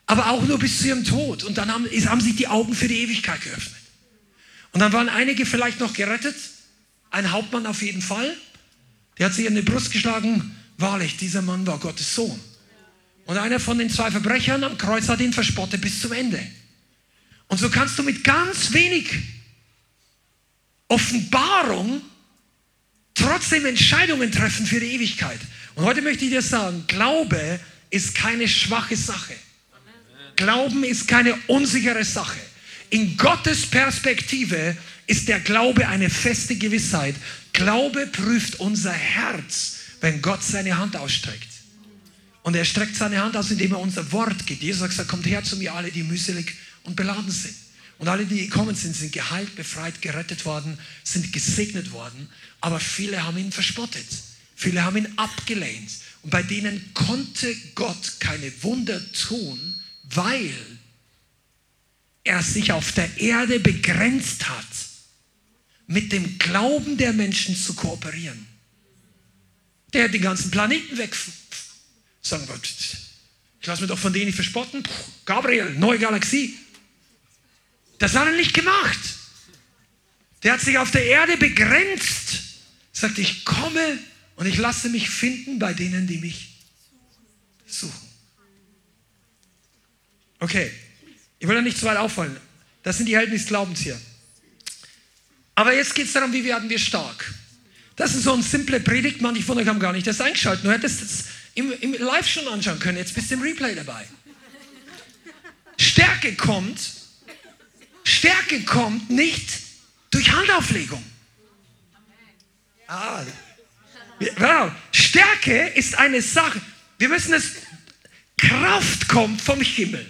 Aber 0.07 0.29
auch 0.29 0.43
nur 0.43 0.59
bis 0.59 0.79
zu 0.79 0.87
ihrem 0.87 1.03
Tod. 1.03 1.43
Und 1.43 1.57
dann 1.57 1.71
haben, 1.71 1.85
haben 1.85 2.21
sich 2.21 2.35
die 2.35 2.47
Augen 2.47 2.73
für 2.73 2.87
die 2.87 3.01
Ewigkeit 3.01 3.41
geöffnet. 3.41 3.81
Und 4.71 4.79
dann 4.79 4.93
waren 4.93 5.09
einige 5.09 5.45
vielleicht 5.45 5.79
noch 5.79 5.93
gerettet. 5.93 6.35
Ein 7.09 7.31
Hauptmann 7.31 7.65
auf 7.65 7.81
jeden 7.81 8.01
Fall. 8.01 8.35
Der 9.17 9.27
hat 9.27 9.33
sich 9.33 9.45
in 9.45 9.55
die 9.55 9.61
Brust 9.61 9.91
geschlagen 9.91 10.55
Wahrlich, 10.77 11.17
dieser 11.17 11.41
Mann 11.41 11.65
war 11.65 11.79
Gottes 11.79 12.15
Sohn. 12.15 12.39
Und 13.25 13.37
einer 13.37 13.59
von 13.59 13.77
den 13.77 13.89
zwei 13.89 14.11
Verbrechern 14.11 14.63
am 14.63 14.77
Kreuz 14.77 15.07
hat 15.07 15.21
ihn 15.21 15.33
verspottet 15.33 15.81
bis 15.81 16.01
zum 16.01 16.11
Ende. 16.11 16.39
Und 17.47 17.59
so 17.59 17.69
kannst 17.69 17.97
du 17.97 18.03
mit 18.03 18.23
ganz 18.23 18.73
wenig 18.73 19.09
Offenbarung 20.87 22.01
trotzdem 23.13 23.65
Entscheidungen 23.65 24.31
treffen 24.31 24.65
für 24.65 24.79
die 24.79 24.87
Ewigkeit. 24.87 25.39
Und 25.75 25.85
heute 25.85 26.01
möchte 26.01 26.25
ich 26.25 26.31
dir 26.31 26.41
sagen, 26.41 26.83
Glaube 26.87 27.59
ist 27.89 28.15
keine 28.15 28.47
schwache 28.47 28.95
Sache. 28.95 29.33
Glauben 30.35 30.83
ist 30.83 31.07
keine 31.07 31.35
unsichere 31.47 32.03
Sache. 32.03 32.39
In 32.89 33.17
Gottes 33.17 33.65
Perspektive 33.65 34.75
ist 35.07 35.27
der 35.27 35.39
Glaube 35.39 35.87
eine 35.87 36.09
feste 36.09 36.55
Gewissheit. 36.55 37.15
Glaube 37.53 38.07
prüft 38.07 38.59
unser 38.59 38.91
Herz 38.91 39.75
wenn 40.05 40.21
Gott 40.21 40.43
seine 40.43 40.77
Hand 40.77 40.95
ausstreckt. 40.95 41.47
Und 42.43 42.55
er 42.55 42.63
streckt 42.63 42.95
seine 42.95 43.19
Hand 43.23 43.35
aus, 43.35 43.49
indem 43.49 43.71
er 43.71 43.79
unser 43.79 44.11
Wort 44.11 44.45
gibt. 44.45 44.61
Jesus 44.61 44.83
hat 44.83 44.91
gesagt, 44.91 45.09
kommt 45.09 45.25
her 45.25 45.43
zu 45.43 45.57
mir 45.57 45.73
alle, 45.73 45.91
die 45.91 46.03
mühselig 46.03 46.53
und 46.83 46.95
beladen 46.95 47.31
sind. 47.31 47.55
Und 47.97 48.07
alle, 48.07 48.25
die 48.25 48.45
gekommen 48.45 48.75
sind, 48.75 48.95
sind 48.95 49.13
geheilt, 49.13 49.55
befreit, 49.55 50.01
gerettet 50.03 50.45
worden, 50.45 50.77
sind 51.03 51.33
gesegnet 51.33 51.91
worden. 51.91 52.29
Aber 52.61 52.79
viele 52.79 53.23
haben 53.23 53.37
ihn 53.37 53.51
verspottet. 53.51 54.05
Viele 54.55 54.83
haben 54.83 54.97
ihn 54.97 55.13
abgelehnt. 55.17 55.91
Und 56.23 56.31
bei 56.31 56.41
denen 56.41 56.93
konnte 56.93 57.53
Gott 57.75 58.19
keine 58.19 58.51
Wunder 58.63 58.99
tun, 59.11 59.81
weil 60.03 60.53
er 62.23 62.41
sich 62.41 62.71
auf 62.71 62.93
der 62.93 63.17
Erde 63.17 63.59
begrenzt 63.59 64.49
hat, 64.49 64.65
mit 65.87 66.11
dem 66.11 66.39
Glauben 66.39 66.97
der 66.97 67.13
Menschen 67.13 67.55
zu 67.55 67.75
kooperieren. 67.75 68.47
Der 69.93 70.05
hat 70.05 70.13
den 70.13 70.21
ganzen 70.21 70.49
Planeten 70.49 70.97
weg. 70.97 71.15
Sagen 72.21 72.47
wir, 72.47 72.59
ich 73.61 73.67
lasse 73.67 73.81
mich 73.81 73.89
doch 73.89 73.99
von 73.99 74.11
denen 74.11 74.25
nicht 74.25 74.35
verspotten. 74.35 74.83
Gabriel, 75.25 75.75
neue 75.75 75.99
Galaxie. 75.99 76.57
Das 77.99 78.15
hat 78.15 78.27
er 78.27 78.35
nicht 78.35 78.53
gemacht. 78.53 78.99
Der 80.43 80.53
hat 80.53 80.61
sich 80.61 80.77
auf 80.77 80.91
der 80.91 81.05
Erde 81.05 81.37
begrenzt. 81.37 82.41
Sagt, 82.91 83.19
ich 83.19 83.45
komme 83.45 83.99
und 84.35 84.45
ich 84.45 84.57
lasse 84.57 84.89
mich 84.89 85.09
finden 85.09 85.59
bei 85.59 85.73
denen, 85.73 86.07
die 86.07 86.17
mich 86.17 86.55
suchen. 87.65 88.09
Okay, 90.39 90.71
ich 91.39 91.47
will 91.47 91.55
da 91.55 91.61
nicht 91.61 91.77
zu 91.77 91.85
weit 91.85 91.97
auffallen. 91.97 92.37
Das 92.83 92.97
sind 92.97 93.07
die 93.07 93.15
Helden 93.15 93.31
des 93.31 93.47
Glaubens 93.47 93.79
hier. 93.79 93.99
Aber 95.55 95.73
jetzt 95.73 95.95
geht 95.95 96.07
es 96.07 96.13
darum, 96.13 96.33
wie 96.33 96.43
werden 96.43 96.69
wir 96.69 96.79
stark. 96.79 97.33
Das 97.95 98.13
ist 98.13 98.23
so 98.23 98.33
eine 98.33 98.43
simple 98.43 98.79
Predigt. 98.81 99.21
Manche 99.21 99.41
von 99.41 99.57
euch 99.57 99.67
haben 99.67 99.79
gar 99.79 99.93
nicht 99.93 100.05
das 100.05 100.19
eingeschaltet. 100.19 100.65
Du 100.65 100.71
hättest 100.71 101.01
es 101.01 101.25
im, 101.55 101.71
im 101.79 101.93
Live 101.93 102.27
schon 102.27 102.47
anschauen 102.47 102.77
können. 102.79 102.97
Jetzt 102.97 103.15
bist 103.15 103.31
du 103.31 103.35
im 103.35 103.41
Replay 103.41 103.73
dabei. 103.73 104.05
Stärke 105.77 106.35
kommt, 106.35 106.79
Stärke 108.03 108.63
kommt 108.63 109.09
nicht 109.09 109.49
durch 110.11 110.31
Handauflegung. 110.31 111.03
Ah, 112.87 113.23
wow. 114.37 114.71
Stärke 114.91 115.67
ist 115.75 115.97
eine 115.97 116.21
Sache. 116.21 116.61
Wir 116.97 117.09
müssen 117.09 117.33
es, 117.33 117.51
Kraft 118.37 119.07
kommt 119.07 119.41
vom 119.41 119.61
Himmel. 119.61 120.05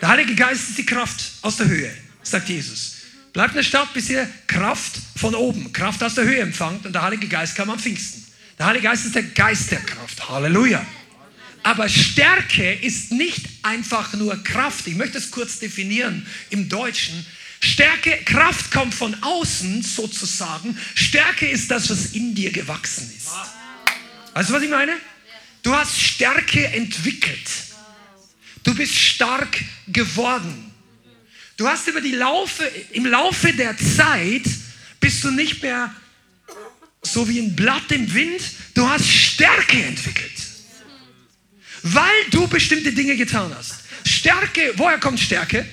Der 0.00 0.08
Heilige 0.08 0.34
Geist 0.34 0.70
ist 0.70 0.78
die 0.78 0.86
Kraft 0.86 1.20
aus 1.42 1.56
der 1.56 1.68
Höhe, 1.68 1.92
sagt 2.22 2.48
Jesus. 2.48 2.96
Bleibt 3.32 3.50
in 3.50 3.56
der 3.56 3.62
Stadt, 3.64 3.92
bis 3.92 4.08
ihr 4.08 4.28
Kraft 4.46 4.98
von 5.16 5.34
oben, 5.34 5.72
Kraft 5.72 6.02
aus 6.02 6.14
der 6.14 6.24
Höhe 6.24 6.40
empfangt 6.40 6.86
und 6.86 6.92
der 6.92 7.02
Heilige 7.02 7.28
Geist 7.28 7.54
kam 7.54 7.70
am 7.70 7.78
Pfingsten. 7.78 8.24
Der 8.58 8.66
Heilige 8.66 8.84
Geist 8.84 9.04
ist 9.04 9.14
der 9.14 9.22
Geist 9.22 9.70
der 9.70 9.80
Kraft. 9.80 10.28
Halleluja. 10.28 10.84
Aber 11.62 11.88
Stärke 11.88 12.72
ist 12.74 13.12
nicht 13.12 13.44
einfach 13.62 14.14
nur 14.14 14.42
Kraft. 14.42 14.86
Ich 14.86 14.94
möchte 14.94 15.18
es 15.18 15.30
kurz 15.30 15.58
definieren 15.58 16.26
im 16.50 16.68
Deutschen. 16.68 17.26
Stärke, 17.60 18.18
Kraft 18.24 18.70
kommt 18.70 18.94
von 18.94 19.14
außen 19.22 19.82
sozusagen. 19.82 20.78
Stärke 20.94 21.48
ist 21.48 21.70
das, 21.70 21.90
was 21.90 22.12
in 22.12 22.34
dir 22.34 22.52
gewachsen 22.52 23.10
ist. 23.16 23.30
Weißt 24.34 24.50
du, 24.50 24.54
was 24.54 24.62
ich 24.62 24.70
meine? 24.70 24.92
Du 25.62 25.74
hast 25.74 26.00
Stärke 26.00 26.66
entwickelt. 26.66 27.48
Du 28.62 28.74
bist 28.74 28.94
stark 28.94 29.64
geworden. 29.88 30.72
Du 31.56 31.66
hast 31.66 31.88
über 31.88 32.00
die 32.00 32.12
Laufe, 32.12 32.64
im 32.92 33.06
Laufe 33.06 33.52
der 33.52 33.76
Zeit 33.78 34.44
bist 35.00 35.24
du 35.24 35.30
nicht 35.30 35.62
mehr 35.62 35.94
so 37.02 37.28
wie 37.28 37.38
ein 37.38 37.56
Blatt 37.56 37.90
im 37.90 38.12
Wind. 38.12 38.42
Du 38.74 38.88
hast 38.88 39.06
Stärke 39.06 39.82
entwickelt. 39.82 40.32
Weil 41.82 42.24
du 42.30 42.46
bestimmte 42.48 42.92
Dinge 42.92 43.16
getan 43.16 43.54
hast. 43.56 43.74
Stärke, 44.04 44.72
woher 44.76 44.98
kommt 44.98 45.20
Stärke? 45.20 45.66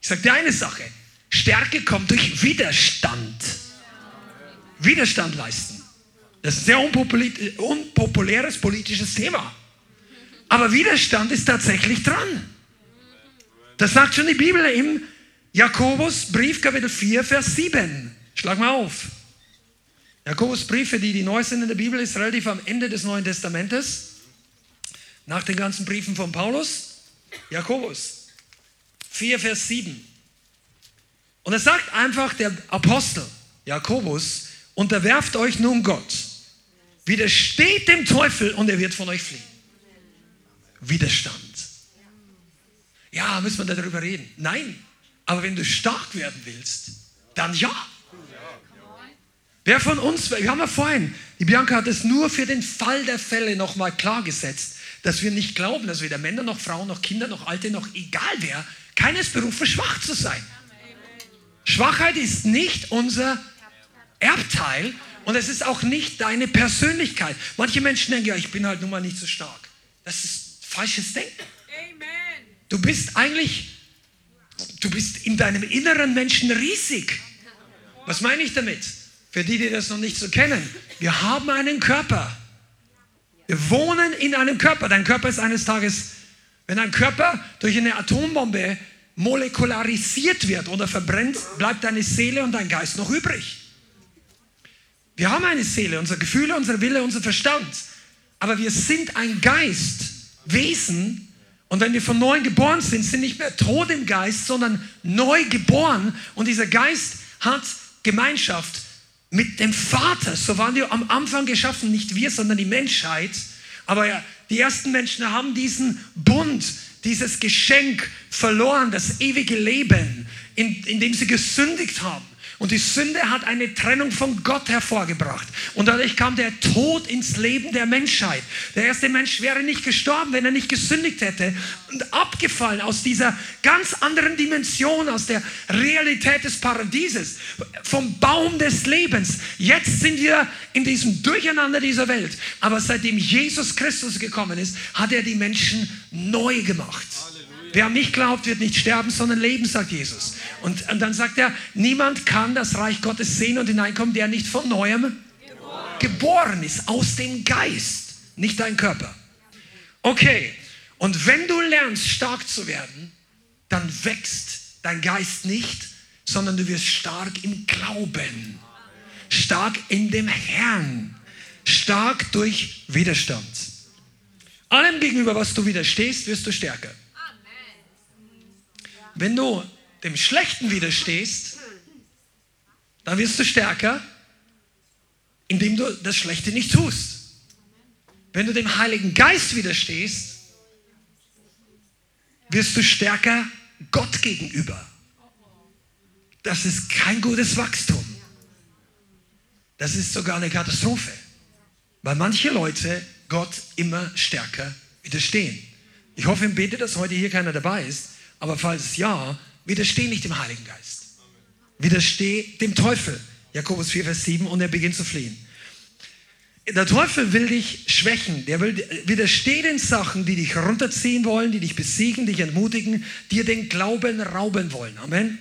Ich 0.00 0.08
sage 0.08 0.22
dir 0.22 0.32
eine 0.32 0.52
Sache. 0.52 0.82
Stärke 1.28 1.82
kommt 1.82 2.10
durch 2.10 2.42
Widerstand. 2.42 3.44
Widerstand 4.78 5.36
leisten. 5.36 5.82
Das 6.42 6.54
ist 6.54 6.60
ein 6.62 6.64
sehr 6.64 6.80
unpopuläres 7.58 8.58
politisches 8.58 9.14
Thema. 9.14 9.54
Aber 10.48 10.72
Widerstand 10.72 11.30
ist 11.30 11.44
tatsächlich 11.44 12.02
dran. 12.02 12.48
Das 13.76 13.92
sagt 13.92 14.14
schon 14.14 14.26
die 14.26 14.34
Bibel 14.34 14.64
im 14.64 15.02
Jakobus 15.52 16.32
Brief 16.32 16.60
Kapitel 16.60 16.88
4, 16.88 17.22
Vers 17.22 17.54
7. 17.56 18.14
Schlag 18.34 18.58
mal 18.58 18.70
auf. 18.70 19.06
Jakobus 20.26 20.66
Brief, 20.66 20.90
für 20.90 21.00
die, 21.00 21.12
die 21.12 21.22
neu 21.22 21.42
sind 21.42 21.62
in 21.62 21.68
der 21.68 21.74
Bibel, 21.74 22.00
ist 22.00 22.16
relativ 22.16 22.46
am 22.46 22.60
Ende 22.64 22.88
des 22.88 23.04
Neuen 23.04 23.24
Testamentes. 23.24 24.16
Nach 25.26 25.42
den 25.42 25.56
ganzen 25.56 25.84
Briefen 25.84 26.16
von 26.16 26.32
Paulus. 26.32 27.02
Jakobus 27.50 28.19
4, 29.10 29.38
Vers 29.38 29.68
7. 29.68 30.08
Und 31.42 31.52
es 31.52 31.64
sagt 31.64 31.92
einfach 31.92 32.32
der 32.34 32.56
Apostel 32.68 33.24
Jakobus, 33.66 34.48
unterwerft 34.74 35.36
euch 35.36 35.58
nun 35.58 35.82
Gott, 35.82 36.14
widersteht 37.04 37.88
dem 37.88 38.06
Teufel 38.06 38.52
und 38.54 38.70
er 38.70 38.78
wird 38.78 38.94
von 38.94 39.08
euch 39.08 39.22
fliehen. 39.22 39.42
Widerstand. 40.80 41.40
Ja, 43.10 43.40
müssen 43.40 43.66
wir 43.66 43.74
darüber 43.74 44.00
reden? 44.00 44.30
Nein, 44.36 44.78
aber 45.26 45.42
wenn 45.42 45.56
du 45.56 45.64
stark 45.64 46.14
werden 46.14 46.40
willst, 46.44 46.90
dann 47.34 47.52
ja. 47.54 47.74
Wer 49.64 49.80
von 49.80 49.98
uns, 49.98 50.30
wir 50.30 50.48
haben 50.50 50.58
ja 50.58 50.66
vorhin, 50.66 51.14
die 51.38 51.44
Bianca 51.44 51.76
hat 51.76 51.86
es 51.86 52.04
nur 52.04 52.30
für 52.30 52.46
den 52.46 52.62
Fall 52.62 53.04
der 53.04 53.18
Fälle 53.18 53.56
nochmal 53.56 53.92
klargesetzt, 53.92 54.76
dass 55.02 55.22
wir 55.22 55.30
nicht 55.30 55.54
glauben, 55.54 55.86
dass 55.86 56.00
weder 56.00 56.18
Männer 56.18 56.42
noch 56.42 56.58
Frauen 56.58 56.88
noch 56.88 57.02
Kinder 57.02 57.28
noch 57.28 57.46
Alte 57.46 57.70
noch 57.70 57.86
egal 57.94 58.36
wer, 58.38 58.64
keines 59.00 59.30
berufen, 59.30 59.66
schwach 59.66 60.00
zu 60.00 60.14
sein. 60.14 60.42
Schwachheit 61.64 62.16
ist 62.16 62.44
nicht 62.44 62.90
unser 62.90 63.42
Erbteil 64.18 64.92
und 65.24 65.36
es 65.36 65.48
ist 65.48 65.64
auch 65.64 65.82
nicht 65.82 66.20
deine 66.20 66.48
Persönlichkeit. 66.48 67.34
Manche 67.56 67.80
Menschen 67.80 68.12
denken, 68.12 68.28
ja, 68.28 68.36
ich 68.36 68.50
bin 68.50 68.66
halt 68.66 68.80
nun 68.82 68.90
mal 68.90 69.00
nicht 69.00 69.16
so 69.16 69.26
stark. 69.26 69.68
Das 70.04 70.24
ist 70.24 70.64
falsches 70.66 71.12
Denken. 71.14 71.44
Du 72.68 72.78
bist 72.78 73.16
eigentlich, 73.16 73.70
du 74.80 74.90
bist 74.90 75.26
in 75.26 75.36
deinem 75.36 75.62
inneren 75.62 76.14
Menschen 76.14 76.50
riesig. 76.50 77.20
Was 78.06 78.20
meine 78.20 78.42
ich 78.42 78.52
damit? 78.52 78.84
Für 79.30 79.44
die, 79.44 79.58
die 79.58 79.70
das 79.70 79.88
noch 79.88 79.98
nicht 79.98 80.16
so 80.16 80.28
kennen. 80.28 80.62
Wir 80.98 81.22
haben 81.22 81.48
einen 81.48 81.80
Körper. 81.80 82.36
Wir 83.46 83.70
wohnen 83.70 84.12
in 84.14 84.34
einem 84.34 84.58
Körper. 84.58 84.88
Dein 84.88 85.04
Körper 85.04 85.28
ist 85.28 85.38
eines 85.38 85.64
Tages, 85.64 86.10
wenn 86.66 86.76
dein 86.76 86.90
Körper 86.90 87.42
durch 87.60 87.76
eine 87.76 87.96
Atombombe 87.96 88.78
molekularisiert 89.20 90.48
wird 90.48 90.68
oder 90.68 90.88
verbrennt, 90.88 91.36
bleibt 91.58 91.84
deine 91.84 92.02
Seele 92.02 92.42
und 92.42 92.52
dein 92.52 92.68
Geist 92.68 92.96
noch 92.96 93.10
übrig. 93.10 93.58
Wir 95.14 95.30
haben 95.30 95.44
eine 95.44 95.62
Seele, 95.62 95.98
unsere 95.98 96.18
Gefühle, 96.18 96.56
unser 96.56 96.80
Wille, 96.80 97.02
unser 97.02 97.20
Verstand. 97.20 97.68
Aber 98.38 98.56
wir 98.56 98.70
sind 98.70 99.16
ein 99.16 99.42
Geist, 99.42 100.04
Wesen. 100.46 101.28
Und 101.68 101.80
wenn 101.80 101.92
wir 101.92 102.00
von 102.00 102.18
neuem 102.18 102.42
geboren 102.42 102.80
sind, 102.80 103.02
sind 103.02 103.20
nicht 103.20 103.38
mehr 103.38 103.54
tot 103.54 103.90
im 103.90 104.06
Geist, 104.06 104.46
sondern 104.46 104.88
neu 105.02 105.44
geboren. 105.44 106.14
Und 106.34 106.48
dieser 106.48 106.66
Geist 106.66 107.16
hat 107.40 107.62
Gemeinschaft 108.02 108.80
mit 109.28 109.60
dem 109.60 109.74
Vater. 109.74 110.34
So 110.34 110.56
waren 110.56 110.74
wir 110.74 110.90
am 110.90 111.10
Anfang 111.10 111.44
geschaffen, 111.44 111.90
nicht 111.90 112.14
wir, 112.14 112.30
sondern 112.30 112.56
die 112.56 112.64
Menschheit. 112.64 113.32
Aber 113.84 114.06
ja, 114.06 114.24
die 114.48 114.58
ersten 114.58 114.92
Menschen 114.92 115.30
haben 115.30 115.54
diesen 115.54 116.02
Bund, 116.14 116.64
dieses 117.04 117.40
Geschenk 117.40 118.10
verloren, 118.30 118.90
das 118.90 119.20
ewige 119.20 119.56
Leben, 119.56 120.26
in, 120.54 120.82
in 120.84 121.00
dem 121.00 121.14
sie 121.14 121.26
gesündigt 121.26 122.02
haben. 122.02 122.24
Und 122.60 122.72
die 122.72 122.78
Sünde 122.78 123.18
hat 123.30 123.44
eine 123.44 123.72
Trennung 123.72 124.12
von 124.12 124.42
Gott 124.42 124.68
hervorgebracht. 124.68 125.48
Und 125.76 125.86
dadurch 125.86 126.14
kam 126.14 126.36
der 126.36 126.52
Tod 126.60 127.06
ins 127.06 127.38
Leben 127.38 127.72
der 127.72 127.86
Menschheit. 127.86 128.42
Der 128.74 128.84
erste 128.84 129.08
Mensch 129.08 129.40
wäre 129.40 129.62
nicht 129.62 129.82
gestorben, 129.82 130.34
wenn 130.34 130.44
er 130.44 130.50
nicht 130.50 130.68
gesündigt 130.68 131.22
hätte. 131.22 131.54
Und 131.90 132.12
abgefallen 132.12 132.82
aus 132.82 133.02
dieser 133.02 133.34
ganz 133.62 133.94
anderen 134.00 134.36
Dimension, 134.36 135.08
aus 135.08 135.24
der 135.24 135.42
Realität 135.70 136.44
des 136.44 136.60
Paradieses, 136.60 137.38
vom 137.82 138.18
Baum 138.18 138.58
des 138.58 138.84
Lebens. 138.84 139.38
Jetzt 139.56 140.00
sind 140.00 140.20
wir 140.20 140.46
in 140.74 140.84
diesem 140.84 141.22
Durcheinander 141.22 141.80
dieser 141.80 142.08
Welt. 142.08 142.36
Aber 142.60 142.78
seitdem 142.78 143.16
Jesus 143.16 143.74
Christus 143.74 144.18
gekommen 144.18 144.58
ist, 144.58 144.76
hat 144.92 145.12
er 145.12 145.22
die 145.22 145.34
Menschen 145.34 145.88
neu 146.10 146.62
gemacht. 146.62 147.06
Wer 147.72 147.86
an 147.86 147.92
mich 147.92 148.12
glaubt, 148.12 148.46
wird 148.46 148.60
nicht 148.60 148.76
sterben, 148.76 149.10
sondern 149.10 149.38
leben, 149.38 149.64
sagt 149.64 149.92
Jesus. 149.92 150.34
Und, 150.62 150.88
und 150.90 150.98
dann 150.98 151.14
sagt 151.14 151.38
er, 151.38 151.54
niemand 151.74 152.26
kann 152.26 152.54
das 152.54 152.76
Reich 152.76 153.00
Gottes 153.00 153.38
sehen 153.38 153.58
und 153.58 153.66
hineinkommen, 153.66 154.14
der 154.14 154.28
nicht 154.28 154.46
von 154.46 154.68
neuem 154.68 155.16
geboren, 155.46 155.98
geboren 155.98 156.62
ist, 156.62 156.88
aus 156.88 157.16
dem 157.16 157.44
Geist, 157.44 158.14
nicht 158.36 158.58
dein 158.58 158.76
Körper. 158.76 159.14
Okay, 160.02 160.52
und 160.98 161.26
wenn 161.26 161.46
du 161.46 161.60
lernst, 161.60 162.08
stark 162.08 162.48
zu 162.48 162.66
werden, 162.66 163.12
dann 163.68 163.90
wächst 164.04 164.78
dein 164.82 165.00
Geist 165.00 165.44
nicht, 165.44 165.88
sondern 166.24 166.56
du 166.56 166.66
wirst 166.66 166.86
stark 166.86 167.44
im 167.44 167.66
Glauben, 167.66 168.58
stark 169.28 169.78
in 169.88 170.10
dem 170.10 170.28
Herrn, 170.28 171.14
stark 171.64 172.32
durch 172.32 172.84
Widerstand. 172.88 173.46
Allem 174.68 175.00
gegenüber, 175.00 175.34
was 175.34 175.54
du 175.54 175.64
widerstehst, 175.66 176.26
wirst 176.26 176.46
du 176.46 176.52
stärker. 176.52 176.90
Wenn 179.20 179.36
du 179.36 179.62
dem 180.02 180.16
Schlechten 180.16 180.70
widerstehst, 180.70 181.58
dann 183.04 183.18
wirst 183.18 183.38
du 183.38 183.44
stärker, 183.44 184.02
indem 185.48 185.76
du 185.76 185.90
das 186.02 186.16
Schlechte 186.16 186.52
nicht 186.52 186.72
tust. 186.72 187.18
Wenn 188.32 188.46
du 188.46 188.54
dem 188.54 188.78
Heiligen 188.78 189.12
Geist 189.14 189.54
widerstehst, 189.56 190.36
wirst 192.50 192.76
du 192.76 192.82
stärker 192.82 193.46
Gott 193.90 194.22
gegenüber. 194.22 194.86
Das 196.42 196.64
ist 196.64 196.88
kein 196.88 197.20
gutes 197.20 197.56
Wachstum. 197.56 198.04
Das 199.76 199.94
ist 199.94 200.12
sogar 200.12 200.36
eine 200.36 200.50
Katastrophe, 200.50 201.12
weil 202.02 202.14
manche 202.14 202.50
Leute 202.50 203.04
Gott 203.28 203.54
immer 203.76 204.10
stärker 204.14 204.74
widerstehen. 205.02 205.58
Ich 206.16 206.26
hoffe 206.26 206.46
und 206.46 206.54
bete, 206.54 206.76
dass 206.76 206.96
heute 206.96 207.14
hier 207.14 207.30
keiner 207.30 207.52
dabei 207.52 207.84
ist, 207.84 208.09
aber 208.40 208.58
falls 208.58 208.96
ja, 208.96 209.38
widersteh 209.64 210.08
nicht 210.08 210.24
dem 210.24 210.36
Heiligen 210.36 210.64
Geist. 210.64 211.18
Widersteh 211.78 212.42
dem 212.60 212.74
Teufel. 212.74 213.20
Jakobus 213.52 213.90
4, 213.90 214.04
Vers 214.04 214.24
7 214.24 214.46
und 214.46 214.60
er 214.60 214.68
beginnt 214.68 214.96
zu 214.96 215.04
fliehen. 215.04 215.36
Der 216.68 216.86
Teufel 216.86 217.32
will 217.32 217.48
dich 217.48 217.84
schwächen. 217.88 218.46
Der 218.46 218.60
will 218.60 218.76
widersteh 219.06 219.62
den 219.62 219.78
Sachen, 219.78 220.24
die 220.24 220.36
dich 220.36 220.56
runterziehen 220.56 221.24
wollen, 221.24 221.52
die 221.52 221.60
dich 221.60 221.74
besiegen, 221.74 222.26
dich 222.26 222.40
entmutigen, 222.40 223.04
dir 223.30 223.44
den 223.44 223.68
Glauben 223.68 224.20
rauben 224.20 224.72
wollen. 224.72 224.96
Amen. 224.98 225.38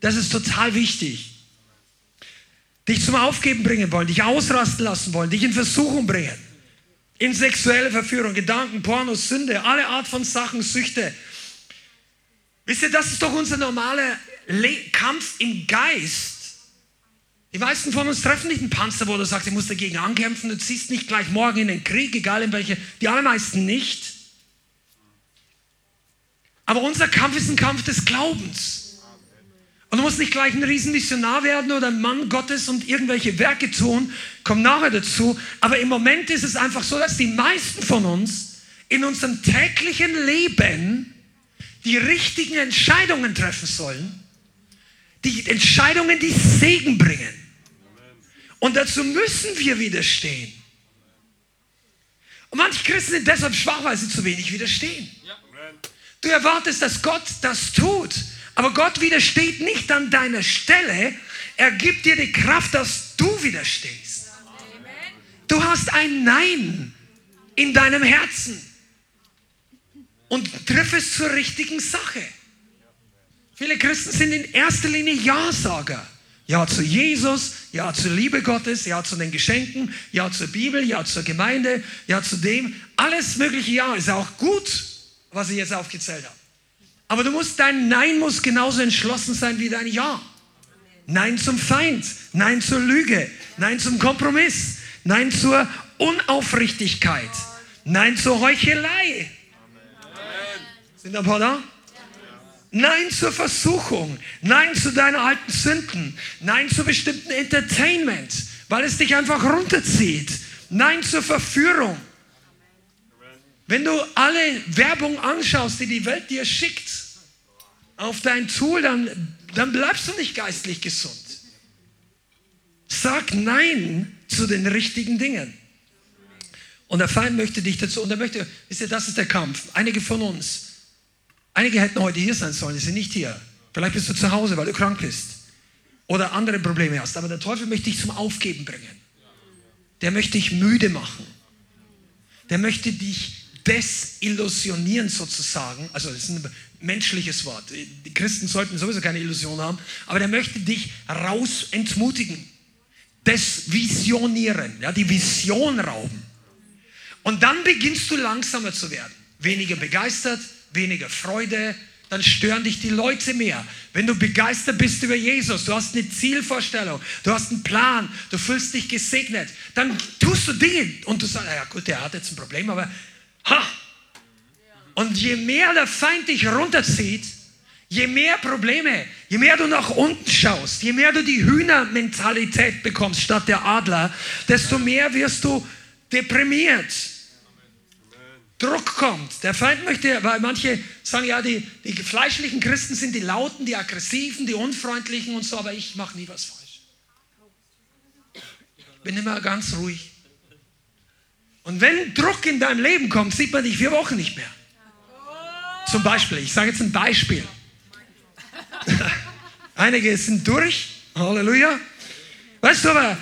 Das 0.00 0.16
ist 0.16 0.32
total 0.32 0.74
wichtig. 0.74 1.30
Dich 2.88 3.04
zum 3.04 3.14
Aufgeben 3.14 3.62
bringen 3.62 3.90
wollen, 3.92 4.06
dich 4.06 4.22
ausrasten 4.22 4.84
lassen 4.84 5.14
wollen, 5.14 5.30
dich 5.30 5.42
in 5.42 5.52
Versuchung 5.52 6.06
bringen. 6.06 6.38
In 7.18 7.32
sexuelle 7.32 7.90
Verführung, 7.90 8.34
Gedanken, 8.34 8.82
Pornos, 8.82 9.28
Sünde, 9.28 9.62
alle 9.62 9.86
Art 9.86 10.08
von 10.08 10.24
Sachen, 10.24 10.62
Süchte. 10.62 11.14
Wisst 12.66 12.82
ihr, 12.82 12.90
das 12.90 13.12
ist 13.12 13.22
doch 13.22 13.32
unser 13.32 13.56
normaler 13.56 14.18
Kampf 14.92 15.34
im 15.38 15.66
Geist. 15.66 16.34
Die 17.52 17.58
meisten 17.58 17.92
von 17.92 18.08
uns 18.08 18.22
treffen 18.22 18.48
nicht 18.48 18.60
einen 18.60 18.70
Panzer, 18.70 19.06
wo 19.06 19.16
du 19.16 19.24
sagst, 19.24 19.46
ich 19.46 19.52
muss 19.52 19.68
dagegen 19.68 19.98
ankämpfen. 19.98 20.50
Du 20.50 20.58
ziehst 20.58 20.90
nicht 20.90 21.06
gleich 21.06 21.30
morgen 21.30 21.58
in 21.60 21.68
den 21.68 21.84
Krieg, 21.84 22.14
egal 22.16 22.42
in 22.42 22.52
welche. 22.52 22.76
Die 23.00 23.08
allermeisten 23.08 23.64
nicht. 23.64 24.12
Aber 26.66 26.82
unser 26.82 27.06
Kampf 27.06 27.36
ist 27.36 27.48
ein 27.48 27.56
Kampf 27.56 27.84
des 27.84 28.04
Glaubens. 28.04 28.98
Und 29.90 29.98
du 29.98 30.02
musst 30.02 30.18
nicht 30.18 30.32
gleich 30.32 30.52
ein 30.52 30.64
Riesenmissionar 30.64 31.44
werden 31.44 31.70
oder 31.70 31.86
ein 31.86 32.00
Mann 32.00 32.28
Gottes 32.28 32.68
und 32.68 32.88
irgendwelche 32.88 33.38
Werke 33.38 33.70
tun. 33.70 34.12
Komm 34.42 34.62
nachher 34.62 34.90
dazu. 34.90 35.38
Aber 35.60 35.78
im 35.78 35.88
Moment 35.88 36.30
ist 36.30 36.42
es 36.42 36.56
einfach 36.56 36.82
so, 36.82 36.98
dass 36.98 37.16
die 37.18 37.28
meisten 37.28 37.84
von 37.84 38.04
uns 38.04 38.62
in 38.88 39.04
unserem 39.04 39.40
täglichen 39.42 40.26
Leben 40.26 41.13
die 41.84 41.96
richtigen 41.96 42.56
Entscheidungen 42.56 43.34
treffen 43.34 43.66
sollen. 43.66 44.20
Die 45.24 45.46
Entscheidungen, 45.48 46.18
die 46.18 46.32
Segen 46.32 46.98
bringen. 46.98 47.34
Und 48.58 48.76
dazu 48.76 49.04
müssen 49.04 49.58
wir 49.58 49.78
widerstehen. 49.78 50.52
Und 52.50 52.58
manche 52.58 52.82
Christen 52.84 53.12
sind 53.12 53.26
deshalb 53.26 53.54
schwach, 53.54 53.82
weil 53.84 53.96
sie 53.96 54.08
zu 54.08 54.24
wenig 54.24 54.52
widerstehen. 54.52 55.10
Du 56.20 56.28
erwartest, 56.28 56.80
dass 56.80 57.02
Gott 57.02 57.22
das 57.42 57.72
tut, 57.72 58.14
aber 58.54 58.72
Gott 58.72 59.00
widersteht 59.00 59.60
nicht 59.60 59.90
an 59.92 60.10
deiner 60.10 60.42
Stelle. 60.42 61.14
Er 61.56 61.72
gibt 61.72 62.06
dir 62.06 62.16
die 62.16 62.32
Kraft, 62.32 62.72
dass 62.74 63.16
du 63.16 63.42
widerstehst. 63.42 64.30
Du 65.48 65.62
hast 65.62 65.92
ein 65.92 66.24
Nein 66.24 66.94
in 67.56 67.74
deinem 67.74 68.02
Herzen 68.02 68.62
und 70.34 70.66
triff 70.66 70.92
es 70.92 71.14
zur 71.14 71.32
richtigen 71.32 71.78
Sache. 71.78 72.20
Viele 73.54 73.78
Christen 73.78 74.10
sind 74.10 74.32
in 74.32 74.52
erster 74.52 74.88
Linie 74.88 75.14
Ja-Sager. 75.14 76.04
Ja 76.46 76.66
zu 76.66 76.82
Jesus, 76.82 77.52
ja 77.70 77.94
zur 77.94 78.10
Liebe 78.10 78.42
Gottes, 78.42 78.84
ja 78.84 79.04
zu 79.04 79.14
den 79.14 79.30
Geschenken, 79.30 79.94
ja 80.10 80.30
zur 80.32 80.48
Bibel, 80.48 80.82
ja 80.82 81.04
zur 81.04 81.22
Gemeinde, 81.22 81.84
ja 82.08 82.20
zu 82.20 82.36
dem. 82.36 82.74
Alles 82.96 83.36
mögliche 83.36 83.70
Ja 83.70 83.94
ist 83.94 84.10
auch 84.10 84.36
gut, 84.36 84.84
was 85.30 85.50
ich 85.50 85.56
jetzt 85.56 85.72
aufgezählt 85.72 86.24
habe. 86.24 86.36
Aber 87.06 87.22
du 87.22 87.30
musst, 87.30 87.60
dein 87.60 87.88
Nein 87.88 88.18
muss 88.18 88.42
genauso 88.42 88.82
entschlossen 88.82 89.34
sein 89.34 89.60
wie 89.60 89.68
dein 89.68 89.86
Ja. 89.86 90.20
Nein 91.06 91.38
zum 91.38 91.58
Feind, 91.58 92.04
Nein 92.32 92.60
zur 92.60 92.80
Lüge, 92.80 93.30
Nein 93.56 93.78
zum 93.78 94.00
Kompromiss, 94.00 94.78
Nein 95.04 95.30
zur 95.30 95.68
Unaufrichtigkeit, 95.98 97.30
Nein 97.84 98.16
zur 98.16 98.40
Heuchelei. 98.40 99.30
Sind 101.04 101.14
ein 101.16 101.24
paar 101.24 101.38
da? 101.38 101.62
Nein 102.70 103.10
zur 103.10 103.30
Versuchung. 103.30 104.18
Nein 104.40 104.74
zu 104.74 104.90
deinen 104.90 105.16
alten 105.16 105.52
Sünden. 105.52 106.18
Nein 106.40 106.70
zu 106.70 106.82
bestimmten 106.82 107.30
Entertainment, 107.30 108.32
weil 108.70 108.84
es 108.84 108.96
dich 108.96 109.14
einfach 109.14 109.44
runterzieht. 109.44 110.32
Nein 110.70 111.02
zur 111.02 111.22
Verführung. 111.22 112.00
Wenn 113.66 113.84
du 113.84 113.92
alle 114.14 114.62
Werbung 114.68 115.18
anschaust, 115.20 115.78
die 115.80 115.86
die 115.86 116.06
Welt 116.06 116.30
dir 116.30 116.46
schickt, 116.46 116.90
auf 117.98 118.22
dein 118.22 118.48
Tool, 118.48 118.80
dann, 118.80 119.36
dann 119.54 119.72
bleibst 119.72 120.08
du 120.08 120.12
nicht 120.12 120.34
geistlich 120.34 120.80
gesund. 120.80 121.20
Sag 122.88 123.34
Nein 123.34 124.18
zu 124.26 124.46
den 124.46 124.66
richtigen 124.66 125.18
Dingen. 125.18 125.52
Und 126.88 127.00
der 127.00 127.08
Feind 127.08 127.36
möchte 127.36 127.60
dich 127.60 127.76
dazu, 127.76 128.02
und 128.02 128.10
er 128.10 128.16
möchte, 128.16 128.46
wisst 128.70 128.80
ihr, 128.80 128.88
das 128.88 129.08
ist 129.08 129.18
der 129.18 129.26
Kampf. 129.26 129.68
Einige 129.74 130.00
von 130.00 130.22
uns 130.22 130.73
Einige 131.54 131.80
hätten 131.80 132.00
heute 132.00 132.18
hier 132.18 132.34
sein 132.34 132.52
sollen, 132.52 132.74
die 132.74 132.84
sind 132.84 132.94
nicht 132.94 133.12
hier. 133.12 133.40
Vielleicht 133.72 133.94
bist 133.94 134.08
du 134.08 134.14
zu 134.14 134.30
Hause, 134.30 134.56
weil 134.56 134.66
du 134.66 134.72
krank 134.72 135.00
bist 135.00 135.26
oder 136.06 136.32
andere 136.32 136.58
Probleme 136.58 137.00
hast. 137.00 137.16
Aber 137.16 137.28
der 137.28 137.40
Teufel 137.40 137.66
möchte 137.66 137.90
dich 137.90 138.00
zum 138.00 138.10
Aufgeben 138.10 138.64
bringen. 138.64 139.00
Der 140.00 140.10
möchte 140.10 140.32
dich 140.32 140.52
müde 140.52 140.88
machen. 140.90 141.24
Der 142.50 142.58
möchte 142.58 142.92
dich 142.92 143.46
desillusionieren 143.66 145.08
sozusagen. 145.08 145.88
Also 145.92 146.10
das 146.10 146.24
ist 146.24 146.28
ein 146.30 146.50
menschliches 146.80 147.44
Wort. 147.44 147.64
Die 147.70 148.12
Christen 148.12 148.46
sollten 148.48 148.76
sowieso 148.76 149.00
keine 149.00 149.20
Illusion 149.20 149.60
haben. 149.60 149.78
Aber 150.06 150.18
der 150.18 150.28
möchte 150.28 150.58
dich 150.58 150.90
raus 151.08 151.68
entmutigen. 151.70 152.44
Desvisionieren. 153.26 154.80
Ja, 154.80 154.92
die 154.92 155.08
Vision 155.08 155.80
rauben. 155.80 156.22
Und 157.22 157.42
dann 157.42 157.64
beginnst 157.64 158.10
du 158.10 158.16
langsamer 158.16 158.72
zu 158.72 158.90
werden. 158.90 159.12
Weniger 159.38 159.76
begeistert, 159.76 160.40
weniger 160.74 161.08
Freude, 161.08 161.74
dann 162.10 162.22
stören 162.22 162.64
dich 162.64 162.80
die 162.80 162.90
Leute 162.90 163.34
mehr. 163.34 163.64
Wenn 163.92 164.06
du 164.06 164.14
begeistert 164.14 164.78
bist 164.78 165.02
über 165.02 165.14
Jesus, 165.14 165.64
du 165.64 165.74
hast 165.74 165.94
eine 165.94 166.08
Zielvorstellung, 166.08 167.00
du 167.22 167.32
hast 167.32 167.50
einen 167.50 167.62
Plan, 167.62 168.08
du 168.30 168.38
fühlst 168.38 168.74
dich 168.74 168.88
gesegnet, 168.88 169.48
dann 169.74 169.96
tust 170.20 170.46
du 170.48 170.52
Dinge 170.52 170.92
und 171.06 171.22
du 171.22 171.26
sagst, 171.26 171.48
ja 171.48 171.64
gut, 171.64 171.88
der 171.88 172.00
hat 172.04 172.14
jetzt 172.14 172.32
ein 172.32 172.36
Problem, 172.36 172.70
aber 172.70 172.90
ha! 173.46 173.62
Und 174.94 175.16
je 175.16 175.34
mehr 175.34 175.74
der 175.74 175.88
Feind 175.88 176.28
dich 176.28 176.46
runterzieht, 176.46 177.24
je 177.88 178.06
mehr 178.06 178.38
Probleme, 178.38 179.06
je 179.28 179.38
mehr 179.38 179.56
du 179.56 179.66
nach 179.66 179.90
unten 179.90 180.30
schaust, 180.30 180.84
je 180.84 180.92
mehr 180.92 181.10
du 181.10 181.24
die 181.24 181.44
Hühnermentalität 181.44 182.82
bekommst 182.84 183.22
statt 183.22 183.48
der 183.48 183.64
Adler, 183.64 184.14
desto 184.46 184.78
mehr 184.78 185.12
wirst 185.12 185.42
du 185.42 185.66
deprimiert 186.12 187.13
Druck 188.64 188.96
kommt. 188.96 189.42
Der 189.42 189.52
Feind 189.52 189.84
möchte, 189.84 190.22
weil 190.24 190.40
manche 190.40 190.78
sagen, 191.02 191.26
ja, 191.26 191.42
die, 191.42 191.60
die 191.84 191.92
fleischlichen 191.92 192.60
Christen 192.60 192.94
sind 192.94 193.14
die 193.14 193.20
Lauten, 193.20 193.66
die 193.66 193.76
Aggressiven, 193.76 194.46
die 194.46 194.54
Unfreundlichen 194.54 195.34
und 195.36 195.44
so, 195.44 195.58
aber 195.58 195.74
ich 195.74 195.96
mache 195.96 196.16
nie 196.16 196.26
was 196.28 196.44
falsch. 196.44 196.80
Bin 199.02 199.18
immer 199.18 199.40
ganz 199.42 199.74
ruhig. 199.76 200.12
Und 201.64 201.80
wenn 201.82 202.14
Druck 202.14 202.46
in 202.46 202.58
dein 202.58 202.78
Leben 202.78 203.10
kommt, 203.10 203.34
sieht 203.34 203.52
man 203.52 203.64
dich 203.64 203.76
vier 203.76 203.90
Wochen 203.92 204.16
nicht 204.16 204.36
mehr. 204.36 204.50
Zum 205.90 206.02
Beispiel, 206.02 206.38
ich 206.38 206.52
sage 206.52 206.70
jetzt 206.70 206.80
ein 206.80 206.92
Beispiel. 206.92 207.44
Einige 209.74 210.16
sind 210.16 210.46
durch, 210.48 211.02
Halleluja. 211.14 211.78
Weißt 212.62 212.84
du 212.84 212.90
aber, 212.90 213.18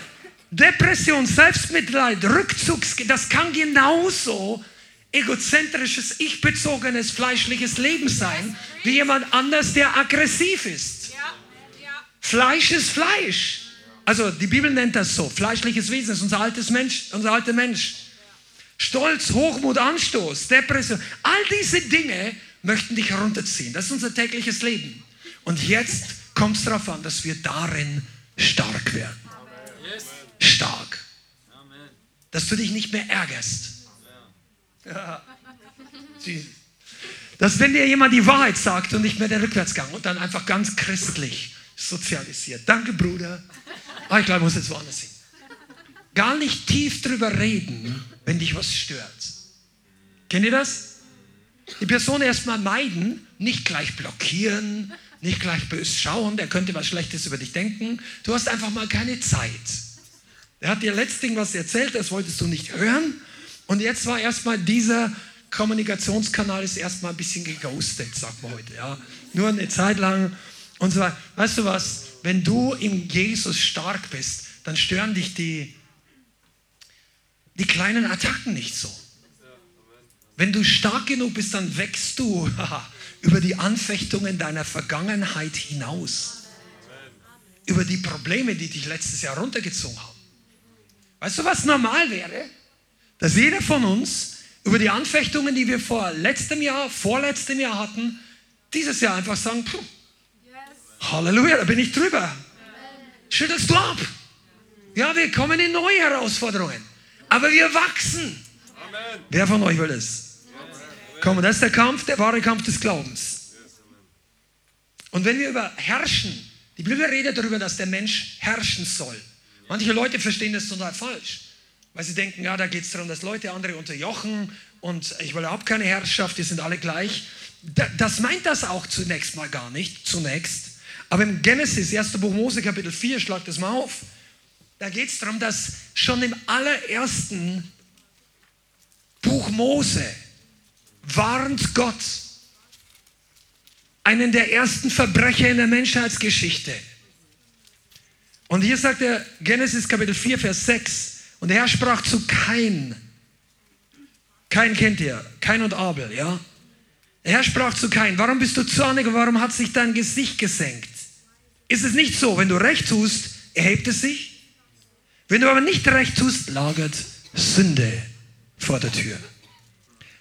Depression, 0.52 1.26
Selbstmitleid, 1.26 2.24
Rückzugs, 2.24 2.94
das 3.08 3.28
kann 3.28 3.52
genauso 3.52 4.64
egozentrisches, 5.12 6.16
ich-bezogenes, 6.18 7.10
fleischliches 7.10 7.78
Leben 7.78 8.08
sein, 8.08 8.56
wie 8.82 8.92
jemand 8.92 9.32
anders, 9.32 9.74
der 9.74 9.96
aggressiv 9.96 10.66
ist. 10.66 11.12
Fleisch 12.20 12.70
ist 12.70 12.90
Fleisch. 12.90 13.60
Also 14.04 14.30
die 14.30 14.46
Bibel 14.46 14.70
nennt 14.70 14.96
das 14.96 15.14
so. 15.14 15.28
Fleischliches 15.28 15.90
Wesen 15.90 16.14
ist 16.14 16.22
unser 16.22 16.40
altes 16.40 16.70
Mensch, 16.70 17.06
unser 17.12 17.32
alter 17.32 17.52
Mensch. 17.52 17.94
Stolz, 18.78 19.30
Hochmut, 19.30 19.78
Anstoß, 19.78 20.48
Depression, 20.48 21.00
all 21.22 21.38
diese 21.50 21.82
Dinge 21.82 22.34
möchten 22.62 22.96
dich 22.96 23.10
herunterziehen. 23.10 23.72
Das 23.72 23.86
ist 23.86 23.92
unser 23.92 24.12
tägliches 24.12 24.62
Leben. 24.62 25.04
Und 25.44 25.62
jetzt 25.62 26.34
kommt 26.34 26.56
es 26.56 26.64
darauf 26.64 26.88
an, 26.88 27.02
dass 27.02 27.24
wir 27.24 27.34
darin 27.36 28.02
stark 28.36 28.94
werden. 28.94 29.20
Stark. 30.40 30.98
Dass 32.30 32.48
du 32.48 32.56
dich 32.56 32.70
nicht 32.70 32.92
mehr 32.92 33.08
ärgerst. 33.08 33.71
Ja. 34.94 35.22
dass 37.38 37.58
wenn 37.58 37.72
dir 37.72 37.86
jemand 37.86 38.12
die 38.12 38.26
Wahrheit 38.26 38.56
sagt 38.56 38.94
und 38.94 39.02
nicht 39.02 39.18
mehr 39.18 39.28
der 39.28 39.42
Rückwärtsgang 39.42 39.90
und 39.92 40.06
dann 40.06 40.18
einfach 40.18 40.46
ganz 40.46 40.76
christlich 40.76 41.54
sozialisiert. 41.76 42.62
Danke, 42.66 42.92
Bruder. 42.92 43.42
Ah, 44.08 44.20
ich 44.20 44.26
glaube, 44.26 44.40
ich 44.40 44.44
muss 44.44 44.54
jetzt 44.54 44.70
woanders 44.70 45.00
hin. 45.00 45.10
Gar 46.14 46.36
nicht 46.36 46.66
tief 46.66 47.02
drüber 47.02 47.38
reden, 47.38 48.04
wenn 48.24 48.38
dich 48.38 48.54
was 48.54 48.72
stört. 48.72 49.32
Kennt 50.28 50.44
ihr 50.44 50.50
das? 50.50 50.96
Die 51.80 51.86
Person 51.86 52.20
erstmal 52.20 52.58
meiden, 52.58 53.26
nicht 53.38 53.64
gleich 53.64 53.96
blockieren, 53.96 54.92
nicht 55.20 55.40
gleich 55.40 55.68
bös 55.68 55.98
schauen, 55.98 56.36
der 56.36 56.48
könnte 56.48 56.74
was 56.74 56.86
Schlechtes 56.86 57.26
über 57.26 57.38
dich 57.38 57.52
denken. 57.52 58.00
Du 58.24 58.34
hast 58.34 58.48
einfach 58.48 58.70
mal 58.70 58.88
keine 58.88 59.18
Zeit. 59.20 59.50
Er 60.60 60.70
hat 60.70 60.82
dir 60.82 60.94
letztlich 60.94 61.34
was 61.34 61.54
erzählt, 61.54 61.94
das 61.94 62.10
wolltest 62.10 62.40
du 62.40 62.46
nicht 62.46 62.72
hören. 62.72 63.14
Und 63.66 63.80
jetzt 63.80 64.06
war 64.06 64.18
erstmal 64.18 64.58
dieser 64.58 65.12
Kommunikationskanal 65.52 66.64
ist 66.64 66.78
erstmal 66.78 67.12
ein 67.12 67.16
bisschen 67.16 67.44
geghostet, 67.44 68.14
sagt 68.14 68.42
man 68.42 68.54
heute. 68.54 68.74
Ja. 68.74 68.98
Nur 69.34 69.48
eine 69.48 69.68
Zeit 69.68 69.98
lang. 69.98 70.34
Und 70.78 70.96
weiter. 70.96 71.16
Weißt 71.36 71.58
du 71.58 71.64
was? 71.64 72.04
Wenn 72.22 72.42
du 72.42 72.72
in 72.72 73.08
Jesus 73.08 73.58
stark 73.58 74.10
bist, 74.10 74.46
dann 74.64 74.76
stören 74.76 75.14
dich 75.14 75.34
die, 75.34 75.74
die 77.54 77.66
kleinen 77.66 78.06
Attacken 78.06 78.54
nicht 78.54 78.74
so. 78.74 78.90
Wenn 80.36 80.52
du 80.52 80.64
stark 80.64 81.06
genug 81.06 81.34
bist, 81.34 81.52
dann 81.52 81.76
wächst 81.76 82.18
du 82.18 82.50
über 83.20 83.40
die 83.40 83.56
Anfechtungen 83.56 84.38
deiner 84.38 84.64
Vergangenheit 84.64 85.54
hinaus. 85.54 86.44
Über 87.66 87.84
die 87.84 87.98
Probleme, 87.98 88.56
die 88.56 88.68
dich 88.68 88.86
letztes 88.86 89.22
Jahr 89.22 89.38
runtergezogen 89.38 89.96
haben. 90.00 90.18
Weißt 91.20 91.38
du, 91.38 91.44
was 91.44 91.64
normal 91.64 92.10
wäre? 92.10 92.46
Dass 93.22 93.36
jeder 93.36 93.62
von 93.62 93.84
uns 93.84 94.38
über 94.64 94.80
die 94.80 94.90
Anfechtungen, 94.90 95.54
die 95.54 95.68
wir 95.68 95.78
vor 95.78 96.10
letztem 96.10 96.60
Jahr, 96.60 96.90
vorletztem 96.90 97.60
Jahr 97.60 97.78
hatten, 97.78 98.18
dieses 98.74 99.00
Jahr 99.00 99.14
einfach 99.14 99.36
sagen, 99.36 99.64
Puh, 99.64 99.78
Halleluja, 101.12 101.58
da 101.58 101.62
bin 101.62 101.78
ich 101.78 101.92
drüber. 101.92 102.34
Schüttelst 103.28 103.70
du 103.70 103.76
ab. 103.76 103.96
Ja, 104.96 105.14
wir 105.14 105.30
kommen 105.30 105.60
in 105.60 105.70
neue 105.70 106.00
Herausforderungen. 106.00 106.82
Aber 107.28 107.48
wir 107.52 107.72
wachsen. 107.72 108.44
Amen. 108.88 109.20
Wer 109.30 109.46
von 109.46 109.62
euch 109.62 109.78
will 109.78 109.86
das? 109.86 110.40
Komm, 111.20 111.40
das 111.42 111.56
ist 111.56 111.62
der 111.62 111.70
Kampf, 111.70 112.04
der 112.04 112.18
wahre 112.18 112.40
Kampf 112.40 112.64
des 112.64 112.80
Glaubens. 112.80 113.52
Und 115.12 115.24
wenn 115.24 115.38
wir 115.38 115.50
über 115.50 115.70
herrschen, 115.76 116.50
die 116.76 116.82
Bibel 116.82 117.04
redet 117.04 117.38
darüber, 117.38 117.60
dass 117.60 117.76
der 117.76 117.86
Mensch 117.86 118.38
herrschen 118.40 118.84
soll. 118.84 119.16
Manche 119.68 119.92
Leute 119.92 120.18
verstehen 120.18 120.52
das 120.52 120.66
total 120.66 120.92
falsch, 120.92 121.51
weil 121.94 122.04
sie 122.04 122.14
denken, 122.14 122.42
ja, 122.42 122.56
da 122.56 122.66
geht 122.66 122.84
es 122.84 122.90
darum, 122.90 123.08
dass 123.08 123.22
Leute 123.22 123.52
andere 123.52 123.76
unterjochen 123.76 124.56
und 124.80 125.14
ich 125.20 125.34
will 125.34 125.42
überhaupt 125.42 125.66
keine 125.66 125.84
Herrschaft, 125.84 126.38
die 126.38 126.42
sind 126.42 126.60
alle 126.60 126.78
gleich. 126.78 127.24
Das 127.96 128.20
meint 128.20 128.44
das 128.46 128.64
auch 128.64 128.86
zunächst 128.86 129.36
mal 129.36 129.48
gar 129.48 129.70
nicht, 129.70 130.06
zunächst. 130.06 130.70
Aber 131.10 131.22
im 131.22 131.42
Genesis, 131.42 131.94
1. 131.94 132.12
Buch 132.12 132.32
Mose, 132.32 132.62
Kapitel 132.62 132.90
4, 132.90 133.20
schlagt 133.20 133.46
das 133.46 133.58
mal 133.58 133.70
auf. 133.70 134.00
Da 134.78 134.88
geht 134.88 135.10
es 135.10 135.18
darum, 135.18 135.38
dass 135.38 135.72
schon 135.94 136.22
im 136.22 136.34
allerersten 136.46 137.70
Buch 139.20 139.50
Mose 139.50 140.04
warnt 141.02 141.74
Gott 141.74 141.94
einen 144.02 144.32
der 144.32 144.52
ersten 144.52 144.90
Verbrecher 144.90 145.50
in 145.50 145.58
der 145.58 145.68
Menschheitsgeschichte 145.68 146.74
und 148.52 148.60
hier 148.60 148.76
sagt 148.76 149.00
er 149.00 149.24
Genesis 149.40 149.88
Kapitel 149.88 150.12
4, 150.12 150.38
Vers 150.38 150.66
6. 150.66 151.11
Und 151.42 151.48
der 151.48 151.56
Herr 151.56 151.66
sprach 151.66 152.02
zu 152.02 152.24
Kain. 152.24 152.94
Kain 154.48 154.76
kennt 154.76 155.00
ihr, 155.00 155.28
Kain 155.40 155.62
und 155.62 155.74
Abel, 155.74 156.12
ja? 156.12 156.38
Der 157.24 157.32
Herr 157.32 157.42
sprach 157.42 157.74
zu 157.74 157.90
Kain, 157.90 158.16
warum 158.16 158.38
bist 158.38 158.56
du 158.56 158.62
zornig 158.62 159.08
und 159.08 159.14
warum 159.14 159.40
hat 159.40 159.52
sich 159.52 159.72
dein 159.72 159.92
Gesicht 159.92 160.38
gesenkt? 160.38 160.88
Ist 161.66 161.82
es 161.82 161.94
nicht 161.94 162.16
so, 162.16 162.38
wenn 162.38 162.48
du 162.48 162.54
recht 162.54 162.88
tust, 162.88 163.30
erhebt 163.54 163.88
es 163.88 164.02
sich? 164.02 164.52
Wenn 165.26 165.40
du 165.40 165.50
aber 165.50 165.60
nicht 165.60 165.84
recht 165.88 166.16
tust, 166.16 166.48
lagert 166.50 166.94
Sünde 167.34 167.92
vor 168.56 168.78
der 168.78 168.92
Tür. 168.92 169.18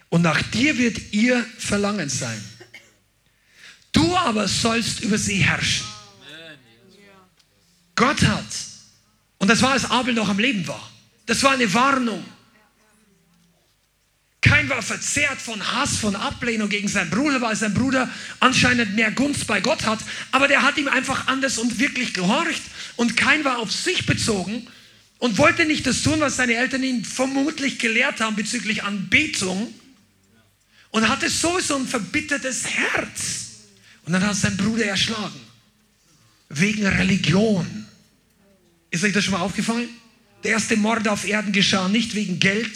Und 0.10 0.24
nach 0.24 0.42
dir 0.42 0.80
wird 0.80 1.14
ihr 1.14 1.46
Verlangen 1.60 2.10
sein. 2.10 2.44
Du 3.92 4.18
aber 4.18 4.48
sollst 4.48 5.02
über 5.02 5.20
sie 5.20 5.36
herrschen. 5.36 5.86
Gott 7.94 8.24
hat. 8.24 8.44
Und 9.38 9.50
das 9.50 9.62
war, 9.62 9.74
als 9.74 9.86
Abel 9.86 10.16
noch 10.16 10.28
am 10.28 10.40
Leben 10.40 10.68
war. 10.68 10.91
Das 11.26 11.44
war 11.44 11.52
eine 11.52 11.74
Warnung. 11.74 12.24
Kein 14.42 14.68
war 14.70 14.82
verzehrt 14.82 15.40
von 15.40 15.66
Hass, 15.76 15.98
von 15.98 16.16
Ablehnung 16.16 16.68
gegen 16.68 16.88
seinen 16.88 17.12
Bruder, 17.12 17.42
weil 17.42 17.56
sein 17.56 17.76
Bruder 17.76 18.10
anscheinend 18.40 18.96
mehr 18.96 19.12
Gunst 19.12 19.46
bei 19.46 19.62
Gott 19.62 19.86
hat. 19.86 20.00
Aber 20.32 20.48
der 20.48 20.64
hat 20.64 20.78
ihm 20.78 20.88
einfach 20.88 21.28
anders 21.28 21.60
und 21.60 21.80
wirklich 21.80 22.14
gehorcht. 22.14 22.64
Und 22.96 23.16
kein 23.16 23.44
war 23.46 23.60
auf 23.60 23.72
sich 23.72 24.08
bezogen 24.08 24.68
und 25.20 25.38
wollte 25.38 25.66
nicht 25.66 25.86
das 25.86 26.02
tun, 26.02 26.20
was 26.20 26.38
seine 26.38 26.56
Eltern 26.56 26.82
ihn 26.82 27.06
vermutlich 27.06 27.78
gelehrt 27.78 28.20
haben 28.20 28.36
bezüglich 28.36 28.84
Anbetung. 28.84 29.72
Und 30.90 31.08
hatte 31.08 31.30
sowieso 31.30 31.76
ein 31.78 31.88
verbittertes 31.88 32.66
Herz. 32.66 33.52
Und 34.06 34.14
dann 34.14 34.26
hat 34.26 34.36
sein 34.36 34.58
Bruder 34.58 34.86
erschlagen. 34.86 35.40
Wegen 36.50 36.86
Religion. 36.86 37.86
Ist 38.90 39.04
euch 39.04 39.14
das 39.14 39.24
schon 39.24 39.34
mal 39.34 39.40
aufgefallen? 39.42 39.88
Der 40.44 40.52
erste 40.52 40.78
Mord 40.78 41.08
auf 41.08 41.26
Erden 41.26 41.52
geschah 41.52 41.88
nicht 41.88 42.16
wegen 42.16 42.40
Geld, 42.40 42.72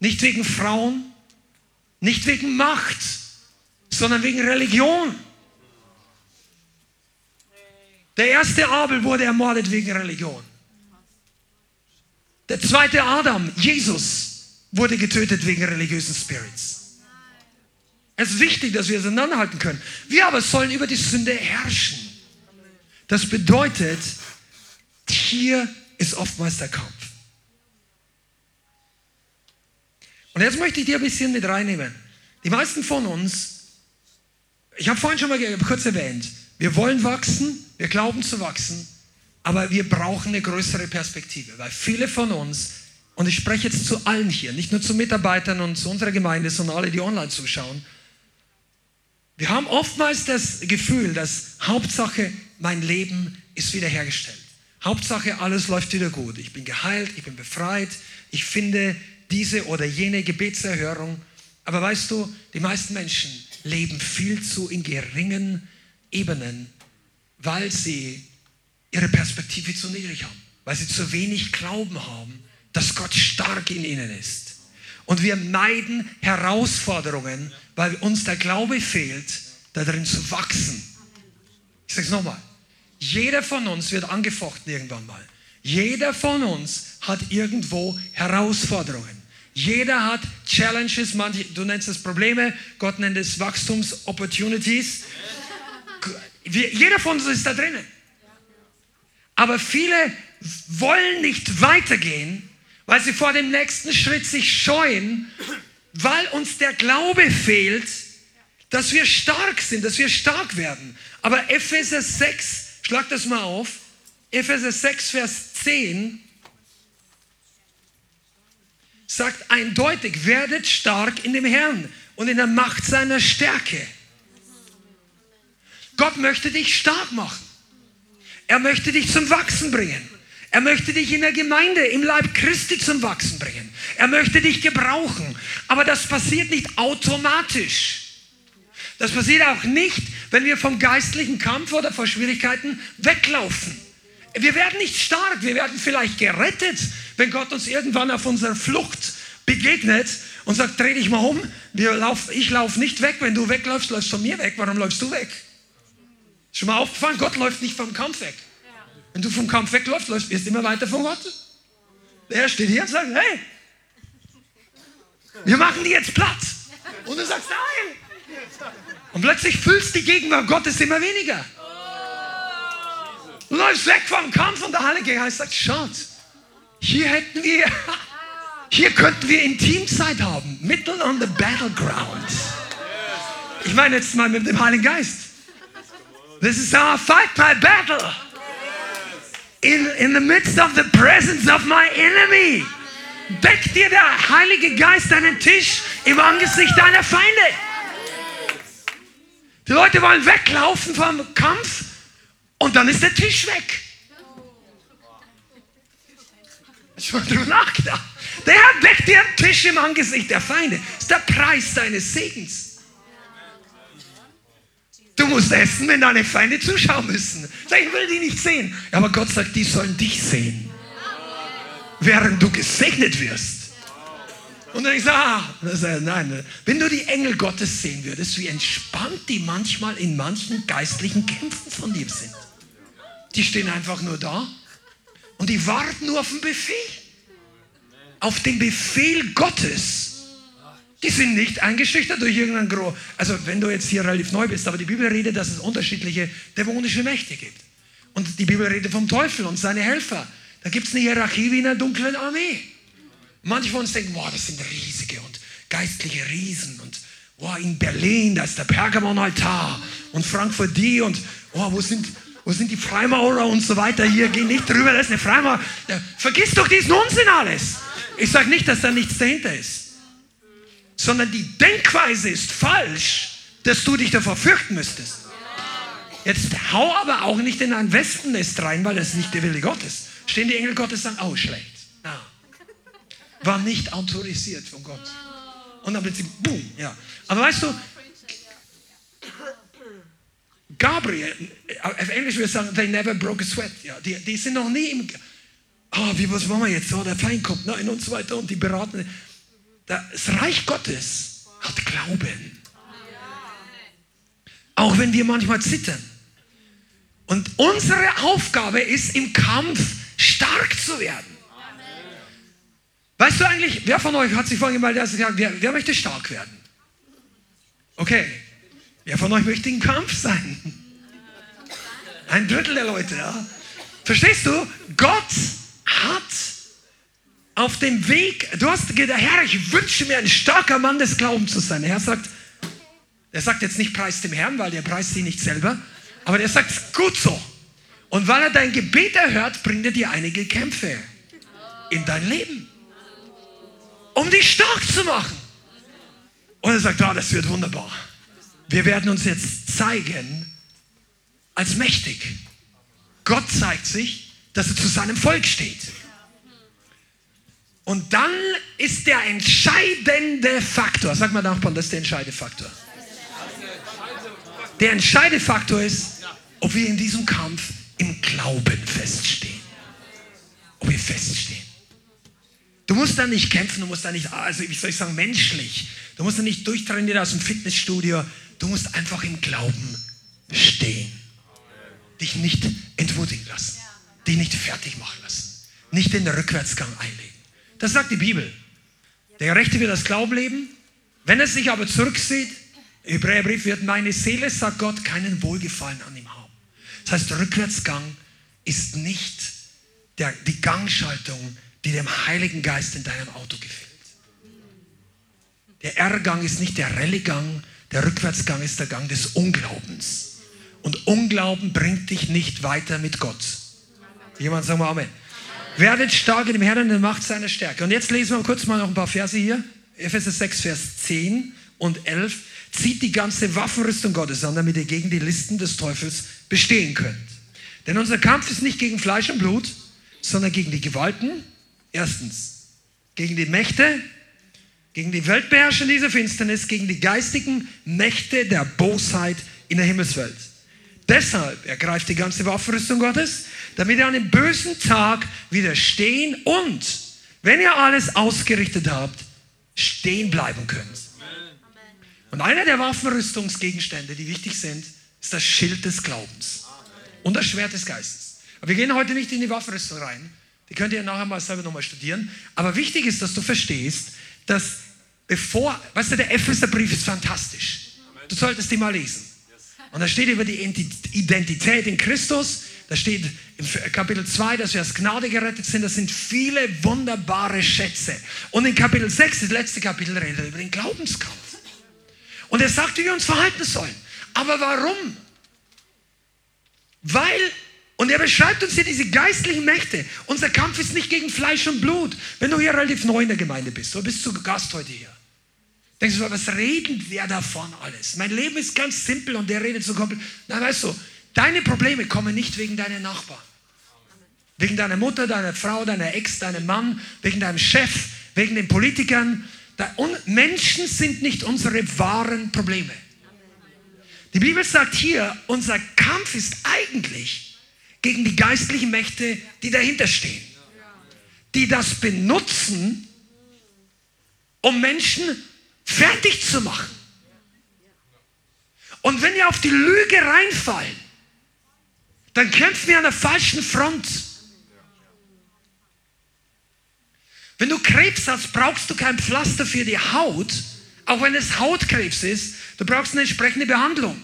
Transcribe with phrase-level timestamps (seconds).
[0.00, 1.12] nicht wegen Frauen,
[2.00, 2.98] nicht wegen Macht,
[3.90, 5.14] sondern wegen Religion.
[8.16, 10.42] Der erste Abel wurde ermordet wegen Religion.
[12.48, 16.96] Der zweite Adam, Jesus, wurde getötet wegen religiösen Spirits.
[18.16, 19.80] Es ist wichtig, dass wir auseinanderhalten können.
[20.08, 21.98] Wir aber sollen über die Sünde herrschen.
[23.06, 24.00] Das bedeutet,
[25.08, 26.92] hier ist oftmals der Kampf.
[30.32, 31.94] Und jetzt möchte ich dir ein bisschen mit reinnehmen.
[32.44, 33.64] Die meisten von uns,
[34.76, 38.86] ich habe vorhin schon mal kurz erwähnt, wir wollen wachsen, wir glauben zu wachsen,
[39.42, 42.70] aber wir brauchen eine größere Perspektive, weil viele von uns,
[43.16, 46.50] und ich spreche jetzt zu allen hier, nicht nur zu Mitarbeitern und zu unserer Gemeinde,
[46.50, 47.84] sondern alle, die online zuschauen,
[49.36, 54.47] wir haben oftmals das Gefühl, dass Hauptsache mein Leben ist wiederhergestellt.
[54.82, 56.38] Hauptsache, alles läuft wieder gut.
[56.38, 57.88] Ich bin geheilt, ich bin befreit,
[58.30, 58.94] ich finde
[59.30, 61.20] diese oder jene Gebetserhörung.
[61.64, 63.30] Aber weißt du, die meisten Menschen
[63.64, 65.68] leben viel zu in geringen
[66.10, 66.68] Ebenen,
[67.38, 68.24] weil sie
[68.90, 73.84] ihre Perspektive zu niedrig haben, weil sie zu wenig Glauben haben, dass Gott stark in
[73.84, 74.56] ihnen ist.
[75.04, 79.40] Und wir meiden Herausforderungen, weil uns der Glaube fehlt,
[79.72, 80.82] darin zu wachsen.
[81.86, 82.40] Ich sage es nochmal.
[82.98, 85.24] Jeder von uns wird angefochten irgendwann mal.
[85.62, 89.22] Jeder von uns hat irgendwo Herausforderungen.
[89.54, 95.02] Jeder hat Challenges, manche, du nennst es Probleme, Gott nennt es Wachstums-Opportunities.
[96.44, 97.84] Jeder von uns ist da drinnen.
[99.34, 100.12] Aber viele
[100.68, 102.48] wollen nicht weitergehen,
[102.86, 105.30] weil sie vor dem nächsten Schritt sich scheuen,
[105.92, 107.88] weil uns der Glaube fehlt,
[108.70, 110.96] dass wir stark sind, dass wir stark werden.
[111.22, 113.80] Aber Epheser 6, Schlag das mal auf.
[114.30, 116.24] Epheser 6, Vers 10
[119.06, 123.86] sagt eindeutig, werdet stark in dem Herrn und in der Macht seiner Stärke.
[125.98, 127.44] Gott möchte dich stark machen.
[128.46, 130.08] Er möchte dich zum Wachsen bringen.
[130.50, 133.70] Er möchte dich in der Gemeinde, im Leib Christi zum Wachsen bringen.
[133.98, 135.36] Er möchte dich gebrauchen.
[135.66, 138.07] Aber das passiert nicht automatisch.
[138.98, 143.76] Das passiert auch nicht, wenn wir vom geistlichen Kampf oder vor Schwierigkeiten weglaufen.
[144.34, 146.78] Wir werden nicht stark, wir werden vielleicht gerettet,
[147.16, 149.12] wenn Gott uns irgendwann auf unserer Flucht
[149.46, 150.08] begegnet
[150.44, 151.40] und sagt, dreh dich mal um,
[151.72, 155.00] lauf, ich laufe nicht weg, wenn du wegläufst, läufst du von mir weg, warum läufst
[155.00, 155.28] du weg?
[156.52, 158.34] Schon mal aufgefallen, Gott läuft nicht vom Kampf weg.
[159.12, 161.20] Wenn du vom Kampf wegläufst, läufst, du immer weiter von Gott.
[162.28, 163.38] Er steht hier und sagt, hey,
[165.44, 166.38] wir machen die jetzt platt.
[167.06, 168.07] Und du sagst, nein.
[169.12, 171.44] Und plötzlich fühlst die Gegenwart Gottes immer weniger.
[173.48, 175.90] Du läufst weg vom Kampf und der Heilige Geist sagt, schaut,
[176.80, 177.64] hier hätten wir,
[178.70, 182.28] hier könnten wir Intimzeit haben, mitten on the battleground.
[183.64, 185.28] Ich meine jetzt mal mit dem Heiligen Geist.
[186.40, 188.14] This is I fight my battle.
[189.62, 192.64] In, in the midst of the presence of my enemy.
[193.42, 197.24] Deckt dir der Heilige Geist einen Tisch im Angesicht deiner Feinde.
[199.68, 201.84] Die Leute wollen weglaufen vom Kampf
[202.58, 203.80] und dann ist der Tisch weg.
[206.96, 208.02] Schon drüber nachgedacht.
[208.46, 210.80] Der Herr deckt dir Tisch im Angesicht der Feinde.
[210.94, 212.78] Das ist der Preis deines Segens.
[215.14, 217.44] Du musst essen, wenn deine Feinde zuschauen müssen.
[217.66, 218.74] Ich will die nicht sehen.
[218.92, 220.70] Aber Gott sagt, die sollen dich sehen.
[222.00, 223.57] Während du gesegnet wirst.
[224.74, 229.28] Und dann ich sage, ah, nein, wenn du die Engel Gottes sehen würdest, wie entspannt
[229.28, 232.34] die manchmal in manchen geistlichen Kämpfen von dir sind.
[233.34, 234.46] Die stehen einfach nur da
[235.38, 236.74] und die warten nur auf den Befehl.
[238.20, 240.14] Auf den Befehl Gottes.
[241.02, 242.96] Die sind nicht eingeschüchtert durch irgendeinen Gro.
[243.16, 246.28] Also, wenn du jetzt hier relativ neu bist, aber die Bibel redet, dass es unterschiedliche
[246.56, 247.60] dämonische Mächte gibt.
[248.14, 250.26] Und die Bibel redet vom Teufel und seine Helfer.
[250.64, 252.60] Da gibt es eine Hierarchie wie in einer dunklen Armee.
[253.42, 256.98] Manche von uns denken, wow, das sind riesige und geistliche Riesen und
[257.38, 259.80] wow, in Berlin, da ist der Pergamon-Altar
[260.12, 261.18] und Frankfurt die und
[261.52, 262.06] wow, wo sind,
[262.44, 265.60] wo sind die Freimaurer und so weiter hier, geh nicht drüber, das ist eine Freimaurer.
[266.16, 267.76] Vergiss doch diesen Unsinn alles.
[268.16, 269.92] Ich sage nicht, dass da nichts dahinter ist,
[270.96, 275.26] sondern die Denkweise ist falsch, dass du dich davor fürchten müsstest.
[276.24, 280.06] Jetzt hau aber auch nicht in ein Wespennest rein, weil das nicht der Wille Gottes.
[280.26, 281.78] Stehen die Engel Gottes sagen, oh schlecht
[283.42, 285.10] war nicht autorisiert von Gott.
[285.82, 286.96] Und dann plötzlich, boom, ja.
[287.28, 287.74] Aber weißt du,
[290.78, 291.34] Gabriel,
[291.82, 293.72] auf Englisch würde ich sagen, they never broke a sweat.
[293.82, 295.08] Ja, die, die sind noch nie im,
[295.96, 296.92] oh, wie, was wollen wir jetzt?
[296.92, 298.36] Oh, der Feind kommt, nein, und so weiter.
[298.36, 299.08] Und die beraten.
[299.86, 302.58] Das Reich Gottes hat Glauben.
[304.74, 306.02] Auch wenn wir manchmal zittern.
[307.26, 309.80] Und unsere Aufgabe ist, im Kampf
[310.16, 311.37] stark zu werden.
[313.18, 316.30] Weißt du eigentlich, wer von euch hat sich vorhin dass gesagt, wer, wer möchte stark
[316.30, 316.56] werden?
[317.96, 318.24] Okay.
[319.04, 320.56] Wer von euch möchte im Kampf sein?
[322.28, 323.46] Ein Drittel der Leute, ja.
[324.04, 324.66] Verstehst du?
[324.96, 325.24] Gott
[325.84, 326.22] hat
[327.56, 331.52] auf dem Weg, du hast gedacht, Herr, ich wünsche mir ein starker Mann des Glaubens
[331.52, 331.82] zu sein.
[331.82, 332.28] Der Herr sagt,
[333.32, 335.76] er sagt jetzt nicht preis dem Herrn, weil der preist sie nicht selber,
[336.24, 337.40] aber der sagt, gut so.
[338.10, 340.96] Und weil er dein Gebet erhört, bringt er dir einige Kämpfe
[341.90, 342.68] in dein Leben
[344.18, 345.36] um dich stark zu machen.
[346.60, 347.90] Und er sagt, ah, das wird wunderbar.
[348.68, 350.52] Wir werden uns jetzt zeigen
[351.54, 352.20] als mächtig.
[353.24, 355.92] Gott zeigt sich, dass er zu seinem Volk steht.
[357.84, 358.32] Und dann
[358.76, 362.70] ist der entscheidende Faktor, sag mal Nachbarn, das ist der entscheidende Faktor.
[364.80, 366.22] Der entscheidende Faktor ist,
[366.60, 367.62] ob wir in diesem Kampf
[367.98, 369.60] im Glauben feststehen.
[370.80, 371.67] Ob wir feststehen.
[372.88, 375.88] Du musst da nicht kämpfen, du musst da nicht, also wie soll ich sagen, menschlich.
[376.16, 378.24] Du musst da nicht durchtrainieren aus dem Fitnessstudio.
[378.58, 379.96] Du musst einfach im Glauben
[380.50, 381.12] stehen.
[382.18, 382.66] Dich nicht
[382.96, 383.76] entwürdigen lassen.
[384.26, 385.66] Dich nicht fertig machen lassen.
[385.90, 387.34] Nicht den Rückwärtsgang einlegen.
[387.78, 388.50] Das sagt die Bibel.
[389.38, 390.68] Der Rechte wird das Glauben leben.
[391.26, 392.50] Wenn er sich aber zurücksieht,
[393.02, 396.50] Hebräerbrief wird meine Seele, sagt Gott, keinen Wohlgefallen an ihm haben.
[397.04, 398.16] Das heißt, Rückwärtsgang
[398.64, 399.42] ist nicht
[400.16, 401.56] der, die Gangschaltung,
[401.88, 403.88] die dem Heiligen Geist in deinem Auto gefällt.
[405.82, 407.62] Der R-Gang ist nicht der Rallye-Gang,
[407.92, 410.36] der Rückwärtsgang ist der Gang des Unglaubens.
[410.82, 413.42] Und Unglauben bringt dich nicht weiter mit Gott.
[414.38, 415.08] Jemand sagen wir Amen.
[415.78, 417.84] Werdet stark in dem Herrn und in Macht seiner Stärke.
[417.84, 419.64] Und jetzt lesen wir kurz mal noch ein paar Verse hier.
[419.96, 425.08] Epheser 6, Vers 10 und 11, zieht die ganze Waffenrüstung Gottes an, damit ihr gegen
[425.08, 427.16] die Listen des Teufels bestehen könnt.
[427.86, 429.72] Denn unser Kampf ist nicht gegen Fleisch und Blut,
[430.20, 431.44] sondern gegen die Gewalten.
[431.92, 432.68] Erstens,
[433.14, 434.00] gegen die Mächte,
[434.92, 439.36] gegen die Weltbeherrscher dieser Finsternis, gegen die geistigen Mächte der Bosheit
[439.68, 440.36] in der Himmelswelt.
[441.08, 446.80] Deshalb ergreift die ganze Waffenrüstung Gottes, damit ihr an dem bösen Tag widerstehen und,
[447.42, 449.24] wenn ihr alles ausgerichtet habt,
[449.74, 451.08] stehen bleiben könnt.
[452.30, 454.84] Und einer der Waffenrüstungsgegenstände, die wichtig sind,
[455.20, 456.64] ist das Schild des Glaubens
[457.22, 458.40] und das Schwert des Geistes.
[458.60, 460.30] Aber wir gehen heute nicht in die Waffenrüstung rein.
[460.70, 462.30] Die könnt ihr nachher mal selber nochmal studieren.
[462.54, 464.10] Aber wichtig ist, dass du verstehst,
[464.46, 464.78] dass
[465.26, 467.92] bevor, weißt du, der Epheserbrief ist fantastisch.
[468.28, 469.24] Du solltest ihn mal lesen.
[469.90, 470.60] Und da steht über die
[471.12, 472.64] Identität in Christus.
[472.88, 473.24] Da steht
[473.56, 475.82] im Kapitel 2, dass wir als Gnade gerettet sind.
[475.82, 478.16] Das sind viele wunderbare Schätze.
[478.50, 481.34] Und in Kapitel 6, das letzte Kapitel, redet er über den Glaubenskampf.
[482.48, 483.94] Und er sagt, wie wir uns verhalten sollen.
[484.34, 485.16] Aber warum?
[487.02, 487.40] Weil,
[487.98, 490.04] und er beschreibt uns hier diese geistlichen Mächte.
[490.26, 492.16] Unser Kampf ist nicht gegen Fleisch und Blut.
[492.38, 495.12] Wenn du hier relativ neu in der Gemeinde bist, du bist zu Gast heute hier.
[496.00, 498.14] Denkst du, was reden wir davon alles?
[498.14, 500.20] Mein Leben ist ganz simpel und der redet so komplett.
[500.46, 500.94] Na, weißt du,
[501.34, 503.42] deine Probleme kommen nicht wegen deiner Nachbarn.
[504.58, 507.90] Wegen deiner Mutter, deiner Frau, deiner Ex, deinem Mann, wegen deinem Chef,
[508.36, 509.48] wegen den Politikern.
[510.26, 512.92] Menschen sind nicht unsere wahren Probleme.
[514.34, 517.47] Die Bibel sagt hier, unser Kampf ist eigentlich
[518.02, 520.42] gegen die geistlichen Mächte, die dahinter stehen.
[521.54, 523.08] Die das benutzen,
[524.60, 525.42] um Menschen
[525.84, 526.88] fertig zu machen.
[529.02, 530.96] Und wenn wir auf die Lüge reinfallen,
[532.34, 534.06] dann kämpfen wir an der falschen Front.
[537.58, 540.52] Wenn du Krebs hast, brauchst du kein Pflaster für die Haut,
[541.06, 544.20] auch wenn es Hautkrebs ist, du brauchst eine entsprechende Behandlung,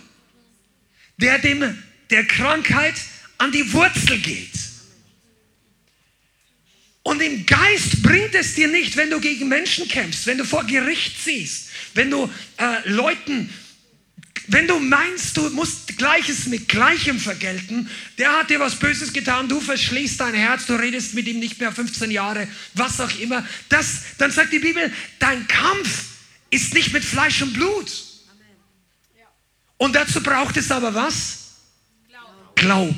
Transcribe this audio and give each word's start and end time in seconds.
der 1.17 1.39
dem 1.39 1.83
der 2.11 2.27
Krankheit 2.27 2.95
an 3.39 3.53
die 3.53 3.73
Wurzel 3.73 4.19
geht. 4.19 4.51
Und 7.05 7.21
im 7.21 7.45
Geist 7.45 8.03
bringt 8.03 8.35
es 8.35 8.55
dir 8.55 8.67
nicht, 8.69 8.97
wenn 8.97 9.11
du 9.11 9.21
gegen 9.21 9.47
Menschen 9.49 9.87
kämpfst, 9.87 10.27
wenn 10.27 10.39
du 10.39 10.45
vor 10.45 10.65
Gericht 10.65 11.23
ziehst, 11.23 11.69
wenn 11.93 12.11
du 12.11 12.31
äh, 12.57 12.89
Leuten, 12.89 13.51
wenn 14.47 14.67
du 14.67 14.79
meinst, 14.79 15.37
du 15.37 15.51
musst 15.51 15.99
Gleiches 15.99 16.47
mit 16.47 16.67
Gleichem 16.67 17.21
vergelten, 17.21 17.91
der 18.17 18.33
hat 18.33 18.49
dir 18.49 18.59
was 18.59 18.77
Böses 18.77 19.13
getan, 19.13 19.49
du 19.49 19.61
verschließt 19.61 20.19
dein 20.19 20.33
Herz, 20.33 20.65
du 20.65 20.75
redest 20.75 21.13
mit 21.13 21.27
ihm 21.27 21.41
nicht 21.41 21.61
mehr 21.61 21.73
15 21.73 22.11
Jahre, 22.11 22.49
was 22.73 22.99
auch 23.01 23.15
immer. 23.19 23.47
Das, 23.69 24.01
dann 24.17 24.31
sagt 24.31 24.55
die 24.55 24.59
Bibel, 24.59 24.91
dein 25.19 25.47
Kampf 25.47 26.05
ist 26.49 26.73
nicht 26.73 26.95
mit 26.95 27.05
Fleisch 27.05 27.43
und 27.43 27.53
Blut. 27.53 27.93
Und 29.77 29.95
dazu 29.95 30.23
braucht 30.23 30.57
es 30.57 30.71
aber 30.71 30.95
was? 30.95 31.39
Glauben. 32.55 32.97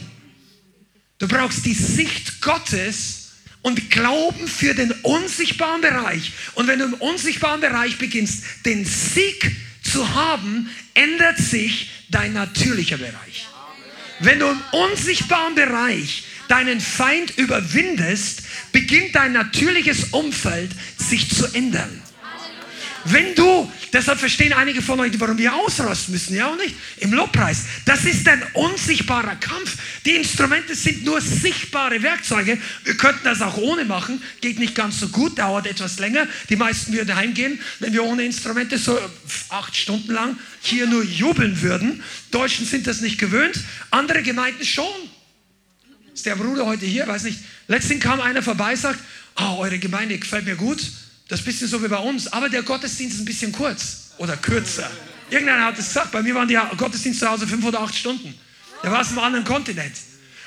Du 1.19 1.29
brauchst 1.29 1.65
die 1.65 1.75
Sicht 1.75 2.41
Gottes 2.41 3.33
und 3.63 3.91
Glauben 3.91 4.47
für 4.47 4.75
den 4.75 4.93
unsichtbaren 5.03 5.81
Bereich. 5.81 6.33
Und 6.55 6.69
wenn 6.69 6.79
du 6.79 6.85
im 6.85 6.95
unsichtbaren 6.95 7.61
Bereich 7.61 7.99
beginnst, 7.99 8.45
den 8.65 8.85
Sieg 8.85 9.57
zu 9.83 10.15
haben, 10.15 10.71
ändert 10.95 11.39
sich 11.39 11.91
dein 12.11 12.33
natürlicher 12.33 12.99
Bereich. 12.99 13.49
Wenn 14.21 14.39
du 14.39 14.47
im 14.47 14.61
unsichtbaren 14.73 15.55
Bereich 15.55 16.25
deinen 16.49 16.81
Feind 16.81 17.37
überwindest, 17.39 18.43
beginnt 18.73 19.15
dein 19.15 19.33
natürliches 19.33 20.05
Umfeld 20.13 20.71
sich 20.97 21.35
zu 21.35 21.47
ändern. 21.53 22.03
Wenn 23.09 23.35
du, 23.35 23.71
deshalb 23.93 24.19
verstehen 24.19 24.53
einige 24.53 24.83
von 24.83 24.99
euch, 24.99 25.13
warum 25.21 25.39
wir 25.39 25.55
ausrasten 25.55 26.13
müssen, 26.13 26.35
ja 26.35 26.49
auch 26.49 26.57
nicht? 26.57 26.75
Im 26.99 27.13
Lobpreis. 27.13 27.65
Das 27.85 28.05
ist 28.05 28.27
ein 28.27 28.43
unsichtbarer 28.55 29.37
Kampf. 29.37 29.77
Die 30.05 30.17
Instrumente 30.17 30.75
sind 30.75 31.05
nur 31.05 31.21
sichtbare 31.21 32.03
Werkzeuge. 32.03 32.59
Wir 32.85 32.97
könnten 32.97 33.25
das 33.25 33.43
auch 33.43 33.57
ohne 33.57 33.85
machen. 33.85 34.21
Geht 34.41 34.59
nicht 34.59 34.75
ganz 34.75 34.99
so 34.99 35.09
gut, 35.09 35.39
dauert 35.39 35.67
etwas 35.67 35.99
länger. 36.01 36.27
Die 36.49 36.57
meisten 36.57 36.93
würden 36.93 37.15
heimgehen, 37.15 37.61
wenn 37.79 37.93
wir 37.93 38.03
ohne 38.03 38.25
Instrumente 38.25 38.77
so 38.77 38.99
acht 39.51 39.77
Stunden 39.77 40.13
lang 40.13 40.37
hier 40.61 40.87
nur 40.87 41.05
jubeln 41.05 41.63
würden. 41.63 42.03
Deutschen 42.33 42.67
sind 42.67 42.89
das 42.89 43.01
nicht 43.01 43.19
gewöhnt, 43.19 43.61
andere 43.91 44.23
Gemeinden 44.23 44.65
schon. 44.65 44.87
Ist 46.13 46.27
der 46.27 46.35
Bruder 46.35 46.67
heute 46.67 46.87
hier? 46.87 47.07
Weiß 47.07 47.23
nicht. 47.23 47.39
Letztens 47.69 48.03
kam 48.03 48.21
einer 48.21 48.43
vorbei, 48.43 48.75
sagt, 48.75 48.99
oh, 49.39 49.59
eure 49.59 49.79
Gemeinde 49.79 50.19
gefällt 50.19 50.45
mir 50.45 50.57
gut. 50.57 50.81
Das 51.29 51.41
ist 51.41 51.47
ein 51.47 51.51
bisschen 51.51 51.69
so 51.69 51.83
wie 51.83 51.89
bei 51.89 51.99
uns, 51.99 52.29
aber 52.29 52.49
der 52.49 52.63
Gottesdienst 52.63 53.17
ist 53.17 53.23
ein 53.23 53.25
bisschen 53.25 53.53
kurz 53.53 54.13
oder 54.19 54.37
kürzer. 54.37 54.89
Irgendeiner 55.29 55.67
hat 55.67 55.79
es 55.79 55.89
gesagt, 55.89 56.13
bei 56.13 56.23
mir 56.23 56.35
waren 56.35 56.47
die 56.47 56.59
Gottesdienste 56.77 57.25
zu 57.25 57.31
Hause 57.31 57.47
fünf 57.47 57.65
oder 57.65 57.81
acht 57.81 57.95
Stunden. 57.95 58.33
Der 58.83 58.93
war 58.93 59.01
aus 59.01 59.09
einem 59.09 59.19
anderen 59.19 59.45
Kontinent. 59.45 59.95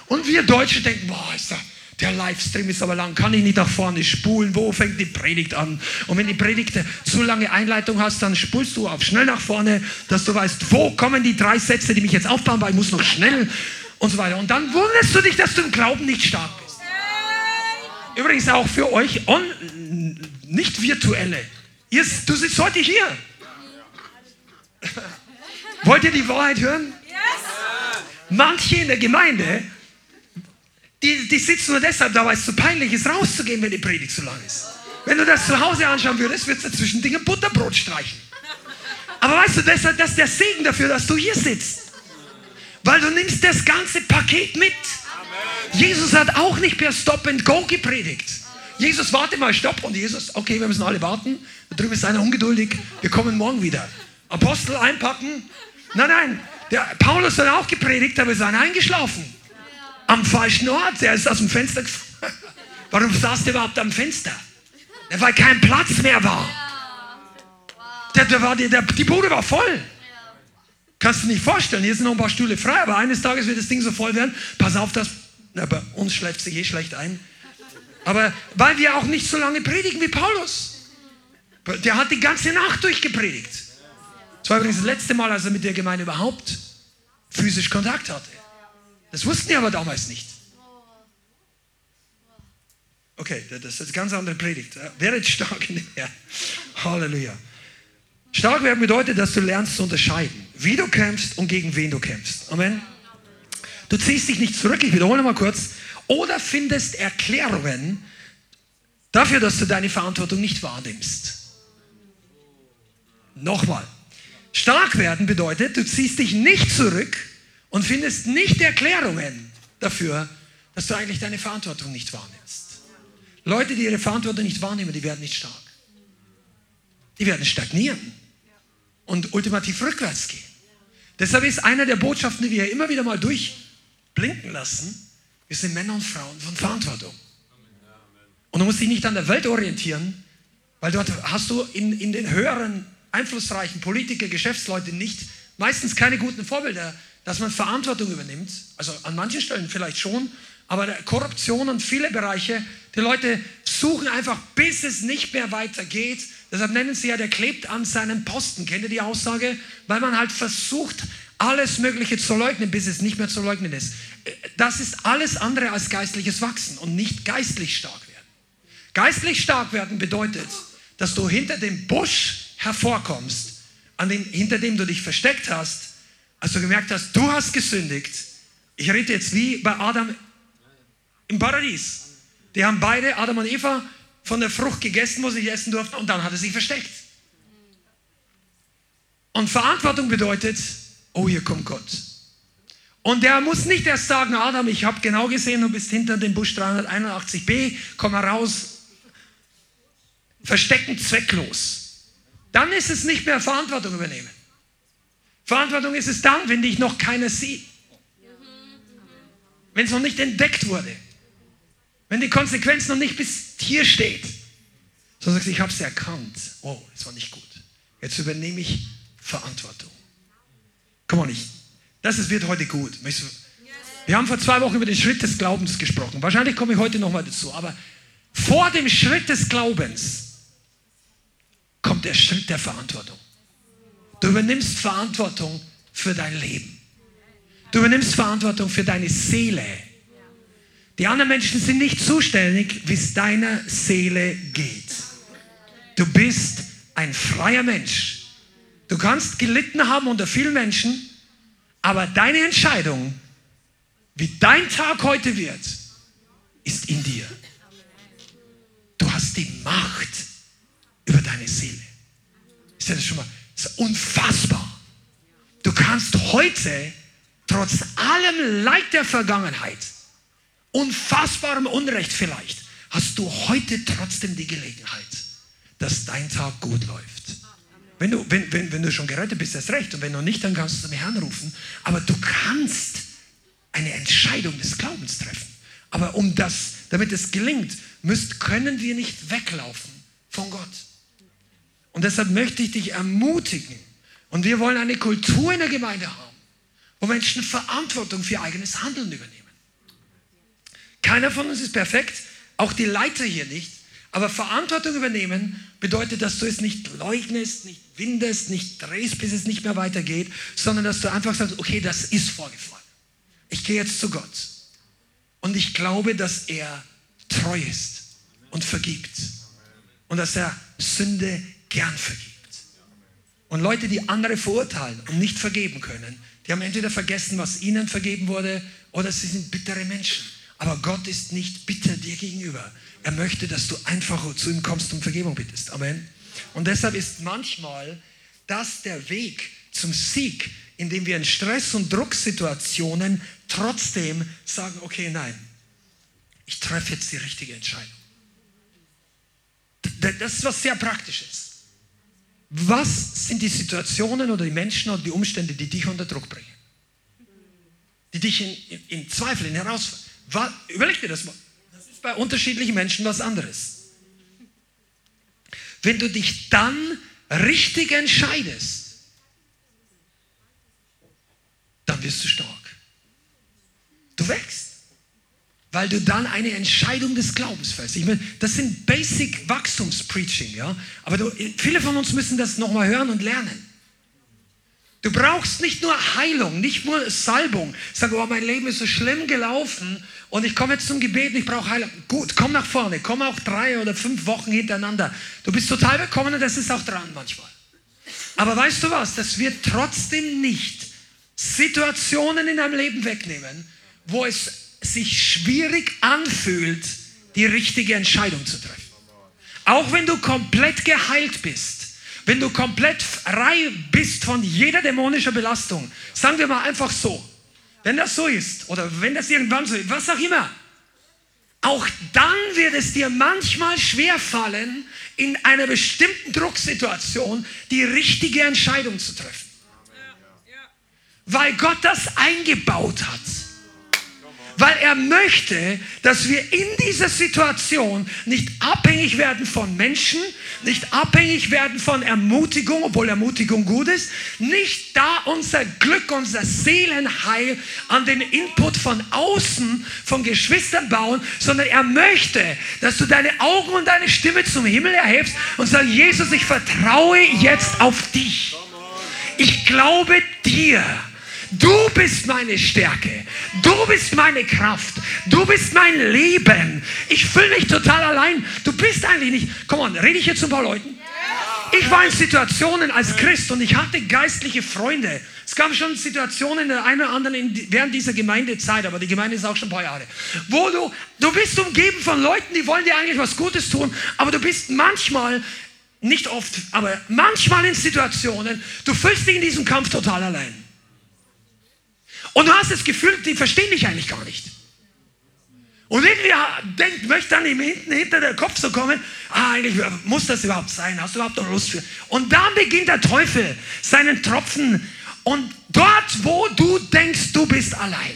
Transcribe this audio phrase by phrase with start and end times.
[0.08, 1.58] Und wir Deutsche denken, boah, ist da,
[2.00, 5.54] der Livestream ist aber lang, kann ich nicht nach vorne spulen, wo fängt die Predigt
[5.54, 5.82] an?
[6.08, 6.74] Und wenn die Predigt
[7.04, 10.92] zu lange Einleitung hast, dann spulst du auf schnell nach vorne, dass du weißt, wo
[10.92, 13.50] kommen die drei Sätze, die mich jetzt aufbauen, weil ich muss noch schnell
[13.98, 14.38] und so weiter.
[14.38, 16.69] Und dann wunderst du dich, dass du im Glauben nicht stark bist.
[18.20, 19.42] Übrigens auch für euch on,
[20.46, 21.40] nicht virtuelle.
[21.90, 23.18] Ihr, du sitzt heute hier.
[25.84, 26.92] Wollt ihr die Wahrheit hören?
[28.30, 29.64] Manche in der Gemeinde,
[31.02, 34.12] die, die sitzen nur deshalb da, weil es zu peinlich ist, rauszugehen, wenn die Predigt
[34.12, 34.66] zu lang ist.
[35.06, 38.20] Wenn du das zu Hause anschauen würdest, würdest du dazwischen Dinge Butterbrot streichen.
[39.22, 41.94] Aber weißt du, das, das ist der Segen dafür, dass du hier sitzt.
[42.84, 44.74] Weil du nimmst das ganze Paket mit.
[45.74, 48.30] Jesus hat auch nicht per Stop and Go gepredigt.
[48.78, 49.84] Jesus, warte mal, stopp.
[49.84, 51.38] Und Jesus, okay, wir müssen alle warten.
[51.70, 52.78] Da drüben ist einer ungeduldig.
[53.02, 53.88] Wir kommen morgen wieder.
[54.30, 55.44] Apostel einpacken.
[55.94, 56.40] Nein, nein.
[56.72, 59.26] Der Paulus hat auch gepredigt, aber ist einer eingeschlafen.
[60.08, 61.02] Am falschen Ort.
[61.02, 62.06] Der ist aus dem Fenster gefallen.
[62.92, 64.32] Warum saß der überhaupt am Fenster?
[65.18, 66.48] Weil kein Platz mehr war.
[68.16, 69.82] Der, der war der, die Bude war voll.
[71.00, 73.58] Kannst du nicht vorstellen, hier sind noch ein paar Stühle frei, aber eines Tages wird
[73.58, 74.36] das Ding so voll werden.
[74.58, 75.10] Pass auf, dass,
[75.54, 77.20] bei uns schläft sich eh schlecht ein.
[78.06, 80.76] Aber weil wir auch nicht so lange predigen wie Paulus.
[81.84, 83.50] Der hat die ganze Nacht durchgepredigt.
[84.42, 86.58] Das war übrigens das letzte Mal, als er mit der Gemeinde überhaupt
[87.30, 88.30] physisch Kontakt hatte.
[89.12, 90.28] Das wussten die aber damals nicht.
[93.18, 94.78] Okay, das ist eine ganz andere Predigt.
[94.98, 96.12] Werdet stark in dem Herrn.
[96.84, 97.38] Halleluja.
[98.32, 102.00] Stark werden bedeutet, dass du lernst zu unterscheiden, wie du kämpfst und gegen wen du
[102.00, 102.52] kämpfst.
[102.52, 102.82] Amen.
[103.90, 105.72] Du ziehst dich nicht zurück, ich wiederhole mal kurz,
[106.08, 108.04] oder findest Erklärungen
[109.12, 111.40] dafür, dass du deine Verantwortung nicht wahrnimmst.
[113.36, 113.86] Nochmal.
[114.52, 117.18] Stark werden bedeutet, du ziehst dich nicht zurück
[117.70, 120.28] und findest nicht Erklärungen dafür,
[120.76, 122.80] dass du eigentlich deine Verantwortung nicht wahrnimmst.
[123.44, 125.54] Leute, die ihre Verantwortung nicht wahrnehmen, die werden nicht stark.
[127.18, 128.14] Die werden stagnieren
[129.06, 130.44] und ultimativ rückwärts gehen.
[131.18, 133.20] Deshalb ist einer der Botschaften, die wir immer wieder mal
[134.20, 135.10] durchblinken lassen,
[135.48, 137.14] wir sind Männer und Frauen von Verantwortung.
[138.52, 140.24] Und du musst dich nicht an der Welt orientieren,
[140.82, 145.22] weil dort hast du in, in den höheren, einflussreichen Politiker, Geschäftsleute nicht,
[145.58, 146.94] meistens keine guten Vorbilder,
[147.26, 148.50] dass man Verantwortung übernimmt.
[148.78, 150.32] Also an manchen Stellen vielleicht schon,
[150.68, 152.64] aber Korruption und viele Bereiche,
[152.96, 156.24] die Leute suchen einfach, bis es nicht mehr weitergeht.
[156.52, 158.66] Deshalb nennen sie ja, der klebt an seinem Posten.
[158.66, 159.58] Kennt ihr die Aussage?
[159.88, 161.04] Weil man halt versucht,
[161.40, 163.94] alles Mögliche zu leugnen, bis es nicht mehr zu leugnen ist.
[164.58, 168.28] Das ist alles andere als geistliches Wachsen und nicht geistlich stark werden.
[168.94, 170.48] Geistlich stark werden bedeutet,
[170.98, 173.62] dass du hinter dem Busch hervorkommst,
[173.98, 175.94] an dem, hinter dem du dich versteckt hast,
[176.42, 178.12] als du gemerkt hast, du hast gesündigt.
[178.76, 180.14] Ich rede jetzt wie bei Adam
[181.30, 182.02] im Paradies.
[182.56, 183.84] Die haben beide, Adam und Eva,
[184.24, 186.90] von der Frucht gegessen, wo sie nicht essen durften, und dann hat er sich versteckt.
[189.32, 190.58] Und Verantwortung bedeutet,
[191.14, 191.88] oh, hier kommt Gott.
[193.02, 196.34] Und der muss nicht erst sagen, Adam, ich habe genau gesehen, du bist hinter dem
[196.34, 198.80] Busch 381b, komm mal raus.
[200.44, 201.90] Verstecken zwecklos.
[202.52, 204.30] Dann ist es nicht mehr Verantwortung übernehmen.
[205.46, 207.66] Verantwortung ist es dann, wenn dich noch keiner sieht.
[209.74, 210.96] Wenn es noch nicht entdeckt wurde.
[212.10, 214.26] Wenn die Konsequenz noch nicht bis hier steht.
[215.20, 216.38] So sagst du, ich habe es erkannt.
[216.62, 217.44] Oh, das war nicht gut.
[218.02, 218.88] Jetzt übernehme ich
[219.22, 219.92] Verantwortung.
[221.10, 221.48] Komm on, ich.
[222.02, 222.98] Das ist, wird heute gut.
[224.06, 226.22] Wir haben vor zwei Wochen über den Schritt des Glaubens gesprochen.
[226.22, 227.54] Wahrscheinlich komme ich heute nochmal dazu.
[227.54, 227.76] Aber
[228.32, 230.28] vor dem Schritt des Glaubens
[231.82, 233.18] kommt der Schritt der Verantwortung.
[234.22, 235.60] Du übernimmst Verantwortung
[235.92, 236.78] für dein Leben.
[237.72, 239.66] Du übernimmst Verantwortung für deine Seele.
[241.00, 244.94] Die anderen Menschen sind nicht zuständig, wie es deiner Seele geht.
[245.96, 246.60] Du bist
[246.94, 248.19] ein freier Mensch.
[248.90, 251.10] Du kannst gelitten haben unter vielen Menschen,
[251.82, 253.18] aber deine Entscheidung,
[254.16, 255.62] wie dein Tag heute wird,
[256.64, 257.26] ist in dir.
[258.98, 260.10] Du hast die Macht
[261.06, 261.82] über deine Seele.
[262.78, 263.26] Ist das schon mal
[263.56, 264.80] das ist unfassbar?
[265.64, 266.94] Du kannst heute,
[267.46, 269.78] trotz allem Leid der Vergangenheit,
[270.72, 272.60] unfassbarem Unrecht vielleicht,
[272.90, 275.06] hast du heute trotzdem die Gelegenheit,
[275.78, 277.19] dass dein Tag gut läuft.
[278.00, 279.94] Wenn du, wenn, wenn, wenn du schon gerettet bist, hast recht.
[279.94, 281.54] Und wenn noch nicht, dann kannst du zum Herrn rufen.
[281.84, 282.98] Aber du kannst
[283.74, 285.48] eine Entscheidung des Glaubens treffen.
[285.92, 289.92] Aber um das, damit es gelingt, müsst, können wir nicht weglaufen
[290.30, 290.70] von Gott.
[291.92, 293.76] Und deshalb möchte ich dich ermutigen.
[294.30, 296.36] Und wir wollen eine Kultur in der Gemeinde haben,
[297.00, 299.36] wo Menschen Verantwortung für ihr eigenes Handeln übernehmen.
[301.02, 302.14] Keiner von uns ist perfekt,
[302.58, 303.72] auch die Leiter hier nicht.
[304.12, 309.46] Aber Verantwortung übernehmen bedeutet, dass du es nicht leugnest, nicht windest, nicht drehst, bis es
[309.46, 312.84] nicht mehr weitergeht, sondern dass du einfach sagst, okay, das ist vorgefallen.
[313.50, 314.50] Ich gehe jetzt zu Gott.
[315.42, 316.84] Und ich glaube, dass er
[317.30, 318.04] treu ist
[318.52, 319.12] und vergibt.
[320.08, 322.30] Und dass er Sünde gern vergibt.
[323.50, 327.88] Und Leute, die andere verurteilen und nicht vergeben können, die haben entweder vergessen, was ihnen
[327.88, 330.26] vergeben wurde, oder sie sind bittere Menschen.
[330.58, 332.72] Aber Gott ist nicht bitter dir gegenüber.
[333.04, 335.72] Er möchte, dass du einfach zu ihm kommst und Vergebung bittest.
[335.72, 336.08] Amen.
[336.54, 338.02] Und deshalb ist manchmal
[338.48, 345.34] das der Weg zum Sieg, indem wir in Stress- und Drucksituationen trotzdem sagen, okay, nein,
[346.46, 347.88] ich treffe jetzt die richtige Entscheidung.
[350.02, 351.50] Das ist was sehr Praktisches.
[352.50, 356.48] Was sind die Situationen oder die Menschen oder die Umstände, die dich unter Druck bringen?
[358.14, 360.56] Die dich in, in, in Zweifel, in Herausforderungen.
[360.70, 361.36] Überleg dir das mal.
[362.02, 363.80] Bei unterschiedlichen Menschen was anderes.
[365.82, 366.98] Wenn du dich dann
[367.30, 368.98] richtig entscheidest,
[371.86, 372.76] dann wirst du stark.
[374.16, 374.68] Du wächst.
[375.72, 377.96] Weil du dann eine Entscheidung des Glaubens fällst.
[377.96, 380.76] Ich meine, das sind Basic Wachstumspreaching, ja.
[381.04, 383.69] Aber du, viele von uns müssen das nochmal hören und lernen.
[385.02, 387.74] Du brauchst nicht nur Heilung, nicht nur Salbung.
[387.94, 391.40] Sag, oh, mein Leben ist so schlimm gelaufen und ich komme jetzt zum Gebet und
[391.40, 391.90] ich brauche Heilung.
[392.10, 395.14] Gut, komm nach vorne, komm auch drei oder fünf Wochen hintereinander.
[395.44, 397.48] Du bist total bekommen und das ist auch dran manchmal.
[398.36, 400.88] Aber weißt du was, das wird trotzdem nicht
[401.36, 403.66] Situationen in deinem Leben wegnehmen,
[404.06, 406.86] wo es sich schwierig anfühlt,
[407.36, 408.84] die richtige Entscheidung zu treffen.
[409.64, 411.79] Auch wenn du komplett geheilt bist,
[412.30, 417.28] wenn du komplett frei bist von jeder dämonischen Belastung, sagen wir mal einfach so,
[417.82, 420.48] wenn das so ist oder wenn das irgendwann so ist, was auch immer,
[421.62, 424.86] auch dann wird es dir manchmal schwer fallen,
[425.18, 429.50] in einer bestimmten Drucksituation die richtige Entscheidung zu treffen.
[431.26, 433.39] Weil Gott das eingebaut hat
[434.60, 440.20] weil er möchte, dass wir in dieser Situation nicht abhängig werden von Menschen,
[440.64, 447.58] nicht abhängig werden von Ermutigung, obwohl Ermutigung gut ist, nicht da unser Glück, unser Seelenheil
[447.88, 452.44] an den Input von außen, von Geschwistern bauen, sondern er möchte,
[452.82, 457.20] dass du deine Augen und deine Stimme zum Himmel erhebst und sagst, Jesus, ich vertraue
[457.20, 458.58] jetzt auf dich.
[459.38, 460.84] Ich glaube dir.
[461.52, 463.26] Du bist meine Stärke.
[463.64, 464.96] Du bist meine Kraft.
[465.26, 466.84] Du bist mein Leben.
[467.08, 468.46] Ich fühle mich total allein.
[468.64, 469.68] Du bist eigentlich nicht.
[469.68, 470.98] Komm on, rede ich jetzt zu ein paar Leuten?
[471.72, 475.22] Ich war in Situationen als Christ und ich hatte geistliche Freunde.
[475.46, 479.46] Es gab schon Situationen, der eine oder anderen während dieser Gemeindezeit, aber die Gemeinde ist
[479.46, 480.04] auch schon ein paar Jahre,
[480.48, 484.32] wo du, du bist umgeben von Leuten, die wollen dir eigentlich was Gutes tun, aber
[484.32, 485.44] du bist manchmal,
[486.02, 490.59] nicht oft, aber manchmal in Situationen, du fühlst dich in diesem Kampf total allein.
[492.34, 494.46] Und du hast das Gefühl, die verstehen dich eigentlich gar nicht.
[495.90, 496.32] Und irgendwie
[496.78, 501.02] denkt, möchte dann hinten hinter der Kopf so kommen, ah, eigentlich muss das überhaupt sein,
[501.02, 501.84] hast du überhaupt noch Lust für?
[502.10, 504.88] Und dann beginnt der Teufel seinen Tropfen
[505.24, 508.14] und dort, wo du denkst, du bist allein.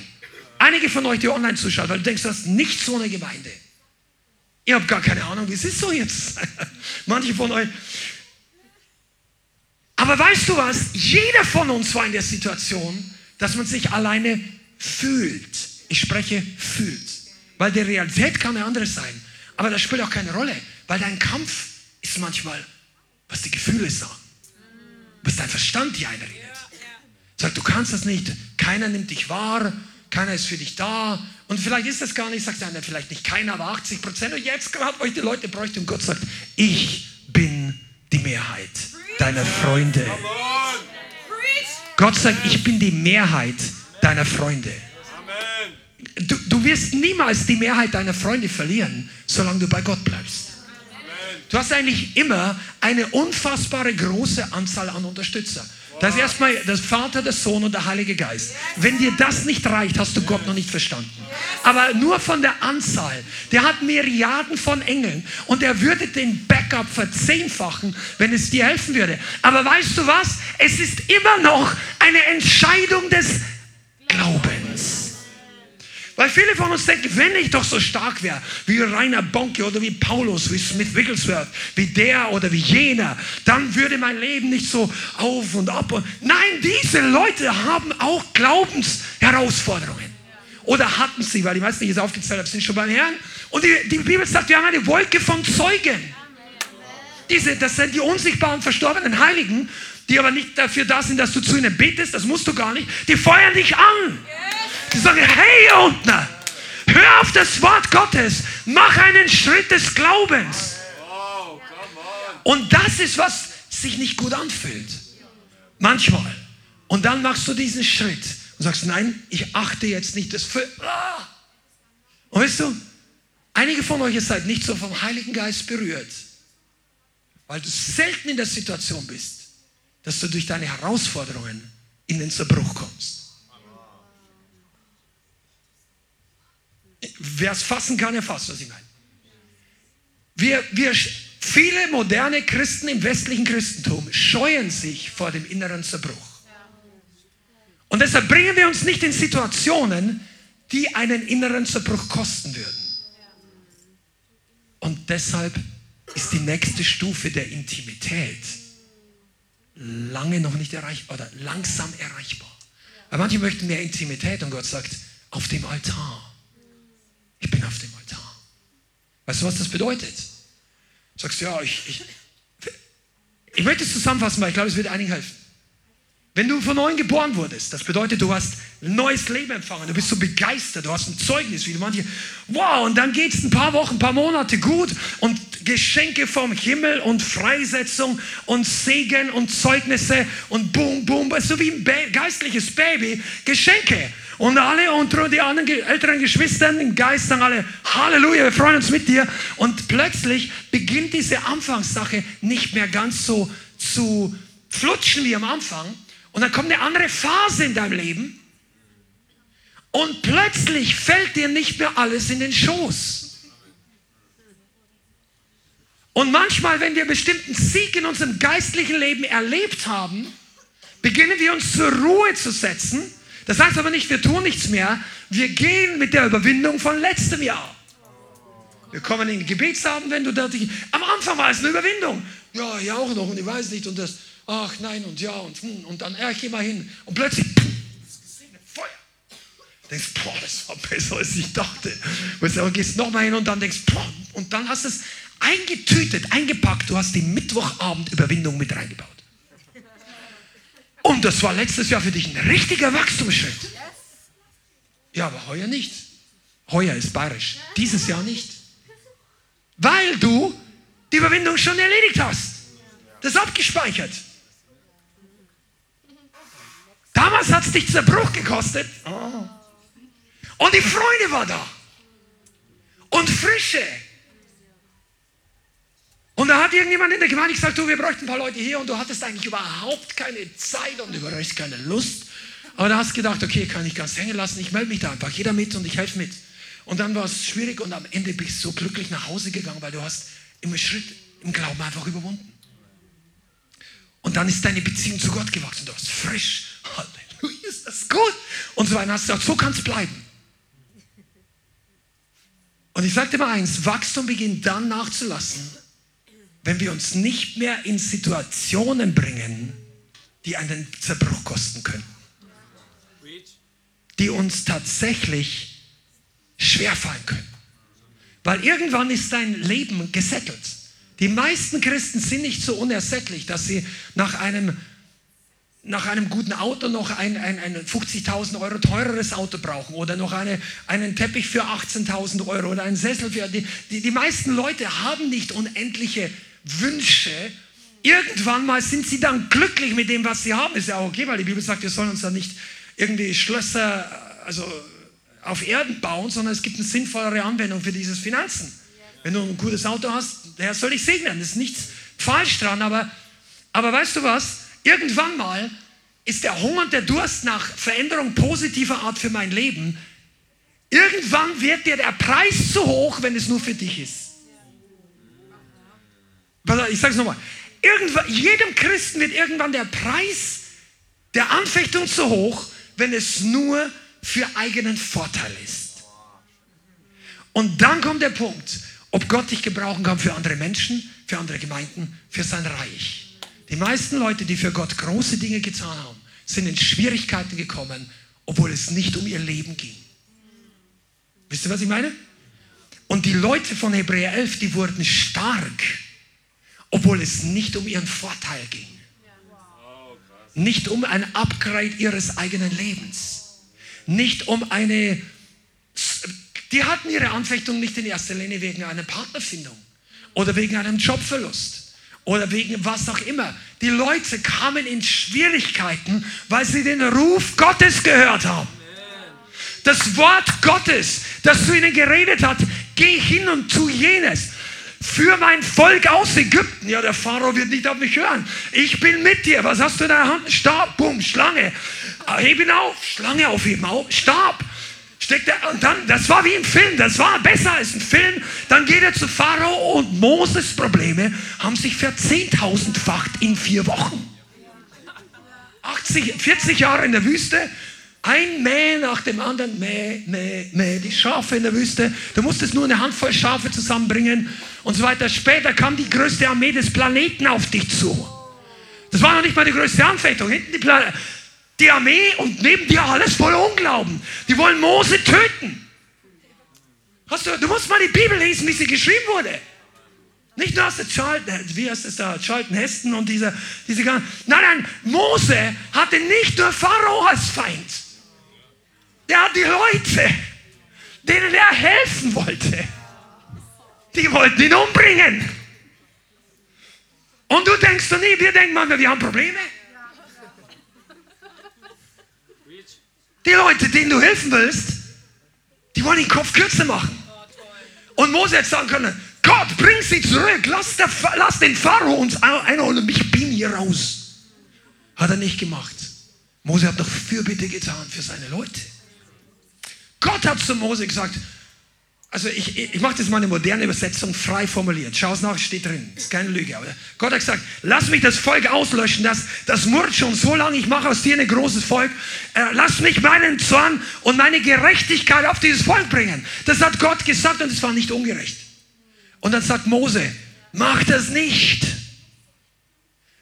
[0.60, 3.52] Einige von euch, die online zuschauen, weil du denkst, du hast nicht so eine Gemeinde.
[4.66, 6.40] Ihr habt gar keine Ahnung, wie es ist so jetzt.
[7.08, 7.68] Manche von euch.
[9.96, 10.92] Aber weißt du was?
[10.94, 13.13] Jeder von uns war in der Situation,
[13.44, 14.40] dass man sich alleine
[14.78, 15.58] fühlt.
[15.90, 17.10] Ich spreche fühlt.
[17.58, 19.22] Weil die Realität kann eine andere sein.
[19.58, 20.56] Aber das spielt auch keine Rolle,
[20.88, 21.72] weil dein Kampf
[22.02, 22.58] ist manchmal,
[23.28, 24.16] was die Gefühle sagen.
[25.24, 26.34] Was dein Verstand dir einredet.
[27.36, 29.74] Sagt, du kannst das nicht, keiner nimmt dich wahr,
[30.10, 31.22] keiner ist für dich da.
[31.50, 34.34] Und vielleicht ist das gar nicht, sagt einer, vielleicht nicht keiner, aber 80 Prozent.
[34.34, 36.22] Und jetzt gerade, wo ich die Leute bräuchte und Gott sagt,
[36.56, 37.78] ich bin
[38.10, 38.72] die Mehrheit
[39.20, 40.10] deiner Freunde.
[41.98, 43.56] Gott sagt, ich bin die Mehrheit
[44.02, 44.72] deiner Freunde.
[46.16, 50.50] Du, du wirst niemals die Mehrheit deiner Freunde verlieren, solange du bei Gott bleibst.
[51.50, 55.64] Du hast eigentlich immer eine unfassbare große Anzahl an Unterstützer.
[56.04, 58.56] Das ist erstmal der Vater, der Sohn und der Heilige Geist.
[58.76, 61.10] Wenn dir das nicht reicht, hast du Gott noch nicht verstanden.
[61.64, 63.24] Aber nur von der Anzahl.
[63.54, 68.96] Der hat Milliarden von Engeln und er würde den Backup verzehnfachen, wenn es dir helfen
[68.96, 69.18] würde.
[69.44, 70.40] Aber weißt du was?
[70.58, 73.40] Es ist immer noch eine Entscheidung des
[74.10, 75.03] Glaubens.
[76.16, 79.82] Weil viele von uns denken, wenn ich doch so stark wäre, wie Rainer Bonke oder
[79.82, 84.70] wie Paulus, wie Smith Wigglesworth, wie der oder wie jener, dann würde mein Leben nicht
[84.70, 85.92] so auf und ab.
[86.22, 90.14] Nein, diese Leute haben auch Glaubensherausforderungen.
[90.66, 93.16] Oder hatten sie, weil die meisten, die ich jetzt aufgezählt habe, sind schon beim Herrn.
[93.50, 96.00] Und die, die Bibel sagt, wir haben eine Wolke von Zeugen.
[97.30, 99.68] Diese, das sind die unsichtbaren, verstorbenen Heiligen,
[100.10, 102.74] die aber nicht dafür da sind, dass du zu ihnen betest, das musst du gar
[102.74, 102.88] nicht.
[103.08, 104.20] Die feuern dich an.
[104.94, 106.28] Die sagen, hey ihr unten,
[106.88, 110.76] hör auf das Wort Gottes, mach einen Schritt des Glaubens.
[112.44, 114.90] Und das ist, was sich nicht gut anfühlt.
[115.80, 116.36] Manchmal.
[116.88, 118.24] Und dann machst du diesen Schritt
[118.58, 120.68] und sagst, nein, ich achte jetzt nicht das für.
[120.80, 121.28] Ah!
[122.30, 122.76] Und weißt du,
[123.54, 126.12] einige von euch seid nicht so vom Heiligen Geist berührt,
[127.48, 129.42] weil du selten in der Situation bist,
[130.04, 131.72] dass du durch deine Herausforderungen
[132.08, 133.23] in den Zerbruch kommst.
[137.20, 138.84] Wer es fassen kann, er fasst, was ich meine.
[140.36, 146.34] Wir, wir, viele moderne Christen im westlichen Christentum scheuen sich vor dem inneren Zerbruch.
[147.90, 150.22] Und deshalb bringen wir uns nicht in Situationen,
[150.72, 152.84] die einen inneren Zerbruch kosten würden.
[154.80, 155.54] Und deshalb
[156.16, 158.44] ist die nächste Stufe der Intimität
[159.76, 162.52] lange noch nicht erreichbar oder langsam erreichbar.
[163.10, 164.90] Aber manche möchten mehr Intimität und Gott sagt,
[165.30, 166.33] auf dem Altar.
[167.44, 168.36] Ich bin auf dem Altar.
[169.26, 170.18] Weißt du, was das bedeutet?
[171.16, 172.06] Du sagst, ja, ich, ich,
[173.56, 175.36] ich möchte es zusammenfassen, weil ich glaube, es wird einigen helfen.
[176.36, 179.94] Wenn du von neuem geboren wurdest, das bedeutet, du hast ein neues Leben empfangen, du
[179.94, 182.04] bist so begeistert, du hast ein Zeugnis, wie manche,
[182.48, 186.52] wow, und dann geht es ein paar Wochen, ein paar Monate gut und Geschenke vom
[186.52, 193.22] Himmel und Freisetzung und Segen und Zeugnisse und boom, boom, so wie ein geistliches Baby,
[193.46, 194.12] Geschenke.
[194.40, 198.90] Und alle und die anderen älteren Geschwister im Geist sagen alle, Halleluja, wir freuen uns
[198.90, 199.28] mit dir.
[199.58, 204.36] Und plötzlich beginnt diese Anfangssache nicht mehr ganz so zu
[204.70, 205.86] flutschen wie am Anfang.
[206.34, 208.40] Und dann kommt eine andere Phase in deinem Leben.
[209.92, 213.24] Und plötzlich fällt dir nicht mehr alles in den Schoß.
[216.14, 220.28] Und manchmal, wenn wir bestimmten Sieg in unserem geistlichen Leben erlebt haben,
[221.02, 223.04] beginnen wir uns zur Ruhe zu setzen.
[223.46, 225.00] Das heißt aber nicht, wir tun nichts mehr.
[225.30, 227.76] Wir gehen mit der Überwindung von letztem Jahr.
[228.92, 230.50] Wir kommen in den Gebetsabend, wenn du da.
[230.92, 232.24] Am Anfang war es eine Überwindung.
[232.54, 234.18] Ja, ich auch noch und ich weiß nicht und das.
[234.46, 236.90] Ach nein und ja und hm, und dann, ja, ich geh mal hin.
[237.06, 237.76] Und plötzlich, pum,
[238.66, 238.86] Feuer.
[239.84, 241.98] Du denkst, boah, das war besser als ich dachte.
[242.40, 245.02] Und gehst nochmal hin und dann denkst, boah, und dann hast du es
[245.40, 246.90] eingetütet, eingepackt.
[246.90, 249.08] Du hast die Mittwochabend-Überwindung mit reingebaut.
[251.04, 253.72] Und das war letztes Jahr für dich ein richtiger Wachstumsschritt.
[255.14, 255.92] Ja, aber heuer nicht.
[256.72, 257.58] Heuer ist bayerisch.
[257.78, 258.50] Dieses Jahr nicht.
[259.78, 260.58] Weil du
[261.12, 262.54] die Überwindung schon erledigt hast.
[263.22, 264.12] Das ist abgespeichert.
[267.24, 268.86] Damals hat es dich Zerbruch gekostet.
[270.58, 271.66] Und die Freude war da.
[273.12, 273.82] Und Frische.
[276.36, 278.78] Und da hat irgendjemand in der Gemeinde gesagt, du, wir bräuchten ein paar Leute hier
[278.78, 282.26] und du hattest eigentlich überhaupt keine Zeit und überhaupt keine Lust.
[282.76, 285.12] Aber da hast du gedacht, okay, kann ich ganz hängen lassen, ich melde mich da
[285.12, 286.34] einfach, jeder mit und ich helfe mit.
[286.84, 289.82] Und dann war es schwierig und am Ende bist du so glücklich nach Hause gegangen,
[289.82, 290.28] weil du hast
[290.60, 291.06] im Schritt
[291.40, 292.52] im Glauben einfach überwunden.
[294.24, 295.86] Und dann ist deine Beziehung zu Gott gewachsen.
[295.86, 296.73] Du hast frisch,
[297.88, 298.34] ist das gut.
[298.76, 299.14] Und so weiter.
[299.14, 300.24] Hast du gesagt, so kann es bleiben.
[302.94, 305.62] Und ich sagte mal eins, Wachstum beginnt dann nachzulassen,
[306.64, 309.74] wenn wir uns nicht mehr in Situationen bringen,
[310.46, 312.04] die einen Zerbruch kosten können.
[314.20, 315.82] Die uns tatsächlich
[316.58, 317.48] schwerfallen können.
[318.44, 320.62] Weil irgendwann ist dein Leben gesettelt.
[321.20, 324.78] Die meisten Christen sind nicht so unersättlich, dass sie nach einem,
[325.84, 330.32] nach einem guten Auto noch ein, ein, ein 50.000 Euro teureres Auto brauchen oder noch
[330.32, 333.50] eine, einen Teppich für 18.000 Euro oder einen Sessel für...
[333.50, 336.30] Die, die, die meisten Leute haben nicht unendliche
[336.64, 337.32] Wünsche,
[338.02, 340.74] irgendwann mal sind sie dann glücklich mit dem, was sie haben.
[340.76, 342.52] Ist ja auch okay, weil die Bibel sagt, wir sollen uns dann nicht
[342.96, 344.10] irgendwie Schlösser
[344.46, 344.66] also
[345.42, 348.72] auf Erden bauen, sondern es gibt eine sinnvollere Anwendung für dieses Finanzen.
[349.24, 351.40] Wenn du ein gutes Auto hast, der Herr soll dich segnen.
[351.40, 353.10] Das ist nichts falsch dran, aber,
[353.74, 354.63] aber weißt du was?
[354.84, 355.70] Irgendwann mal
[356.26, 359.98] ist der Hunger und der Durst nach Veränderung positiver Art für mein Leben.
[360.90, 364.20] Irgendwann wird dir der Preis zu hoch, wenn es nur für dich ist.
[366.92, 367.36] Ich sage es nochmal.
[368.28, 370.62] Jedem Christen wird irgendwann der Preis
[371.34, 372.66] der Anfechtung zu hoch,
[372.96, 373.90] wenn es nur
[374.22, 376.04] für eigenen Vorteil ist.
[377.52, 378.80] Und dann kommt der Punkt,
[379.12, 383.23] ob Gott dich gebrauchen kann für andere Menschen, für andere Gemeinden, für sein Reich.
[383.70, 388.10] Die meisten Leute, die für Gott große Dinge getan haben, sind in Schwierigkeiten gekommen,
[388.46, 389.96] obwohl es nicht um ihr Leben ging.
[391.50, 392.12] Wisst ihr, was ich meine?
[393.08, 395.82] Und die Leute von Hebräer 11, die wurden stark
[396.94, 398.88] obwohl es nicht um ihren Vorteil ging.
[400.54, 403.62] Nicht um ein Upgrade ihres eigenen Lebens.
[404.06, 405.20] Nicht um eine...
[406.72, 409.76] Die hatten ihre Anfechtung nicht in erster Linie wegen einer Partnerfindung
[410.36, 411.83] oder wegen einem Jobverlust
[412.26, 413.54] oder wegen was auch immer.
[413.82, 418.68] Die Leute kamen in Schwierigkeiten, weil sie den Ruf Gottes gehört haben.
[419.84, 422.58] Das Wort Gottes, das zu ihnen geredet hat,
[422.96, 424.52] geh hin und tu jenes
[425.04, 426.88] für mein Volk aus Ägypten.
[426.88, 428.48] Ja, der Pharao wird nicht auf mich hören.
[428.72, 429.64] Ich bin mit dir.
[429.64, 430.50] Was hast du in der Hand?
[430.50, 431.74] Stab, bumm, Schlange.
[432.38, 432.96] Heb ihn auf.
[433.04, 434.10] Schlange aufheben, auf.
[434.10, 434.64] Stab.
[435.24, 438.44] Steckt er, und dann, das war wie ein Film, das war besser als ein Film.
[438.68, 444.30] Dann geht er zu Pharao und Moses Probleme haben sich verzehntausendfacht in vier Wochen.
[445.82, 447.58] 80, 40 Jahre in der Wüste,
[448.22, 452.14] ein Mäh nach dem anderen, Mäh, Mäh, Mäh, die Schafe in der Wüste.
[452.36, 454.50] Du musstest nur eine Handvoll Schafe zusammenbringen
[454.84, 455.30] und so weiter.
[455.30, 458.28] Später kam die größte Armee des Planeten auf dich zu.
[459.10, 460.50] Das war noch nicht mal die größte Anfechtung.
[460.50, 461.02] Hinten die, Plan
[461.80, 464.22] die Armee und neben dir alles voll Unglauben.
[464.48, 465.88] Die wollen Mose töten.
[467.30, 469.60] Hast du, du musst mal die Bibel lesen, wie sie geschrieben wurde.
[470.56, 473.58] Nicht nur aus der Charlton, wie heißt es da, Charlton Heston und diese,
[473.88, 474.28] diese ganzen.
[474.46, 477.92] Nein, nein, Mose hatte nicht nur Pharao als Feind.
[479.28, 480.30] Der hat die Leute,
[481.24, 482.88] denen er helfen wollte.
[484.14, 485.50] Die wollten ihn umbringen.
[487.48, 489.60] Und du denkst doch nie, wir denken manchmal, wir haben Probleme.
[493.46, 494.90] Die Leute, denen du helfen willst,
[495.96, 497.22] die wollen den Kopf kürzer machen.
[498.16, 502.42] Und Mose hätte sagen können, Gott, bring sie zurück, lass, der, lass den Pharao uns
[502.42, 504.20] einholen und mich beamen hier raus.
[505.16, 505.96] Hat er nicht gemacht.
[506.64, 508.80] Mose hat doch Fürbitte getan für seine Leute.
[510.22, 511.36] Gott hat zu Mose gesagt,
[512.34, 515.16] also ich, ich mache das mal eine moderne Übersetzung, frei formuliert.
[515.16, 516.12] Schau es nach, steht drin.
[516.16, 516.76] Ist keine Lüge.
[516.76, 516.88] Aber
[517.20, 519.24] Gott hat gesagt, lass mich das Volk auslöschen.
[519.24, 520.76] Das, das murrt schon so lange.
[520.78, 522.10] Ich mache aus dir ein großes Volk.
[522.56, 526.44] Äh, lass mich meinen Zorn und meine Gerechtigkeit auf dieses Volk bringen.
[526.66, 528.58] Das hat Gott gesagt und es war nicht ungerecht.
[529.42, 530.24] Und dann sagt Mose,
[530.72, 531.86] mach das nicht.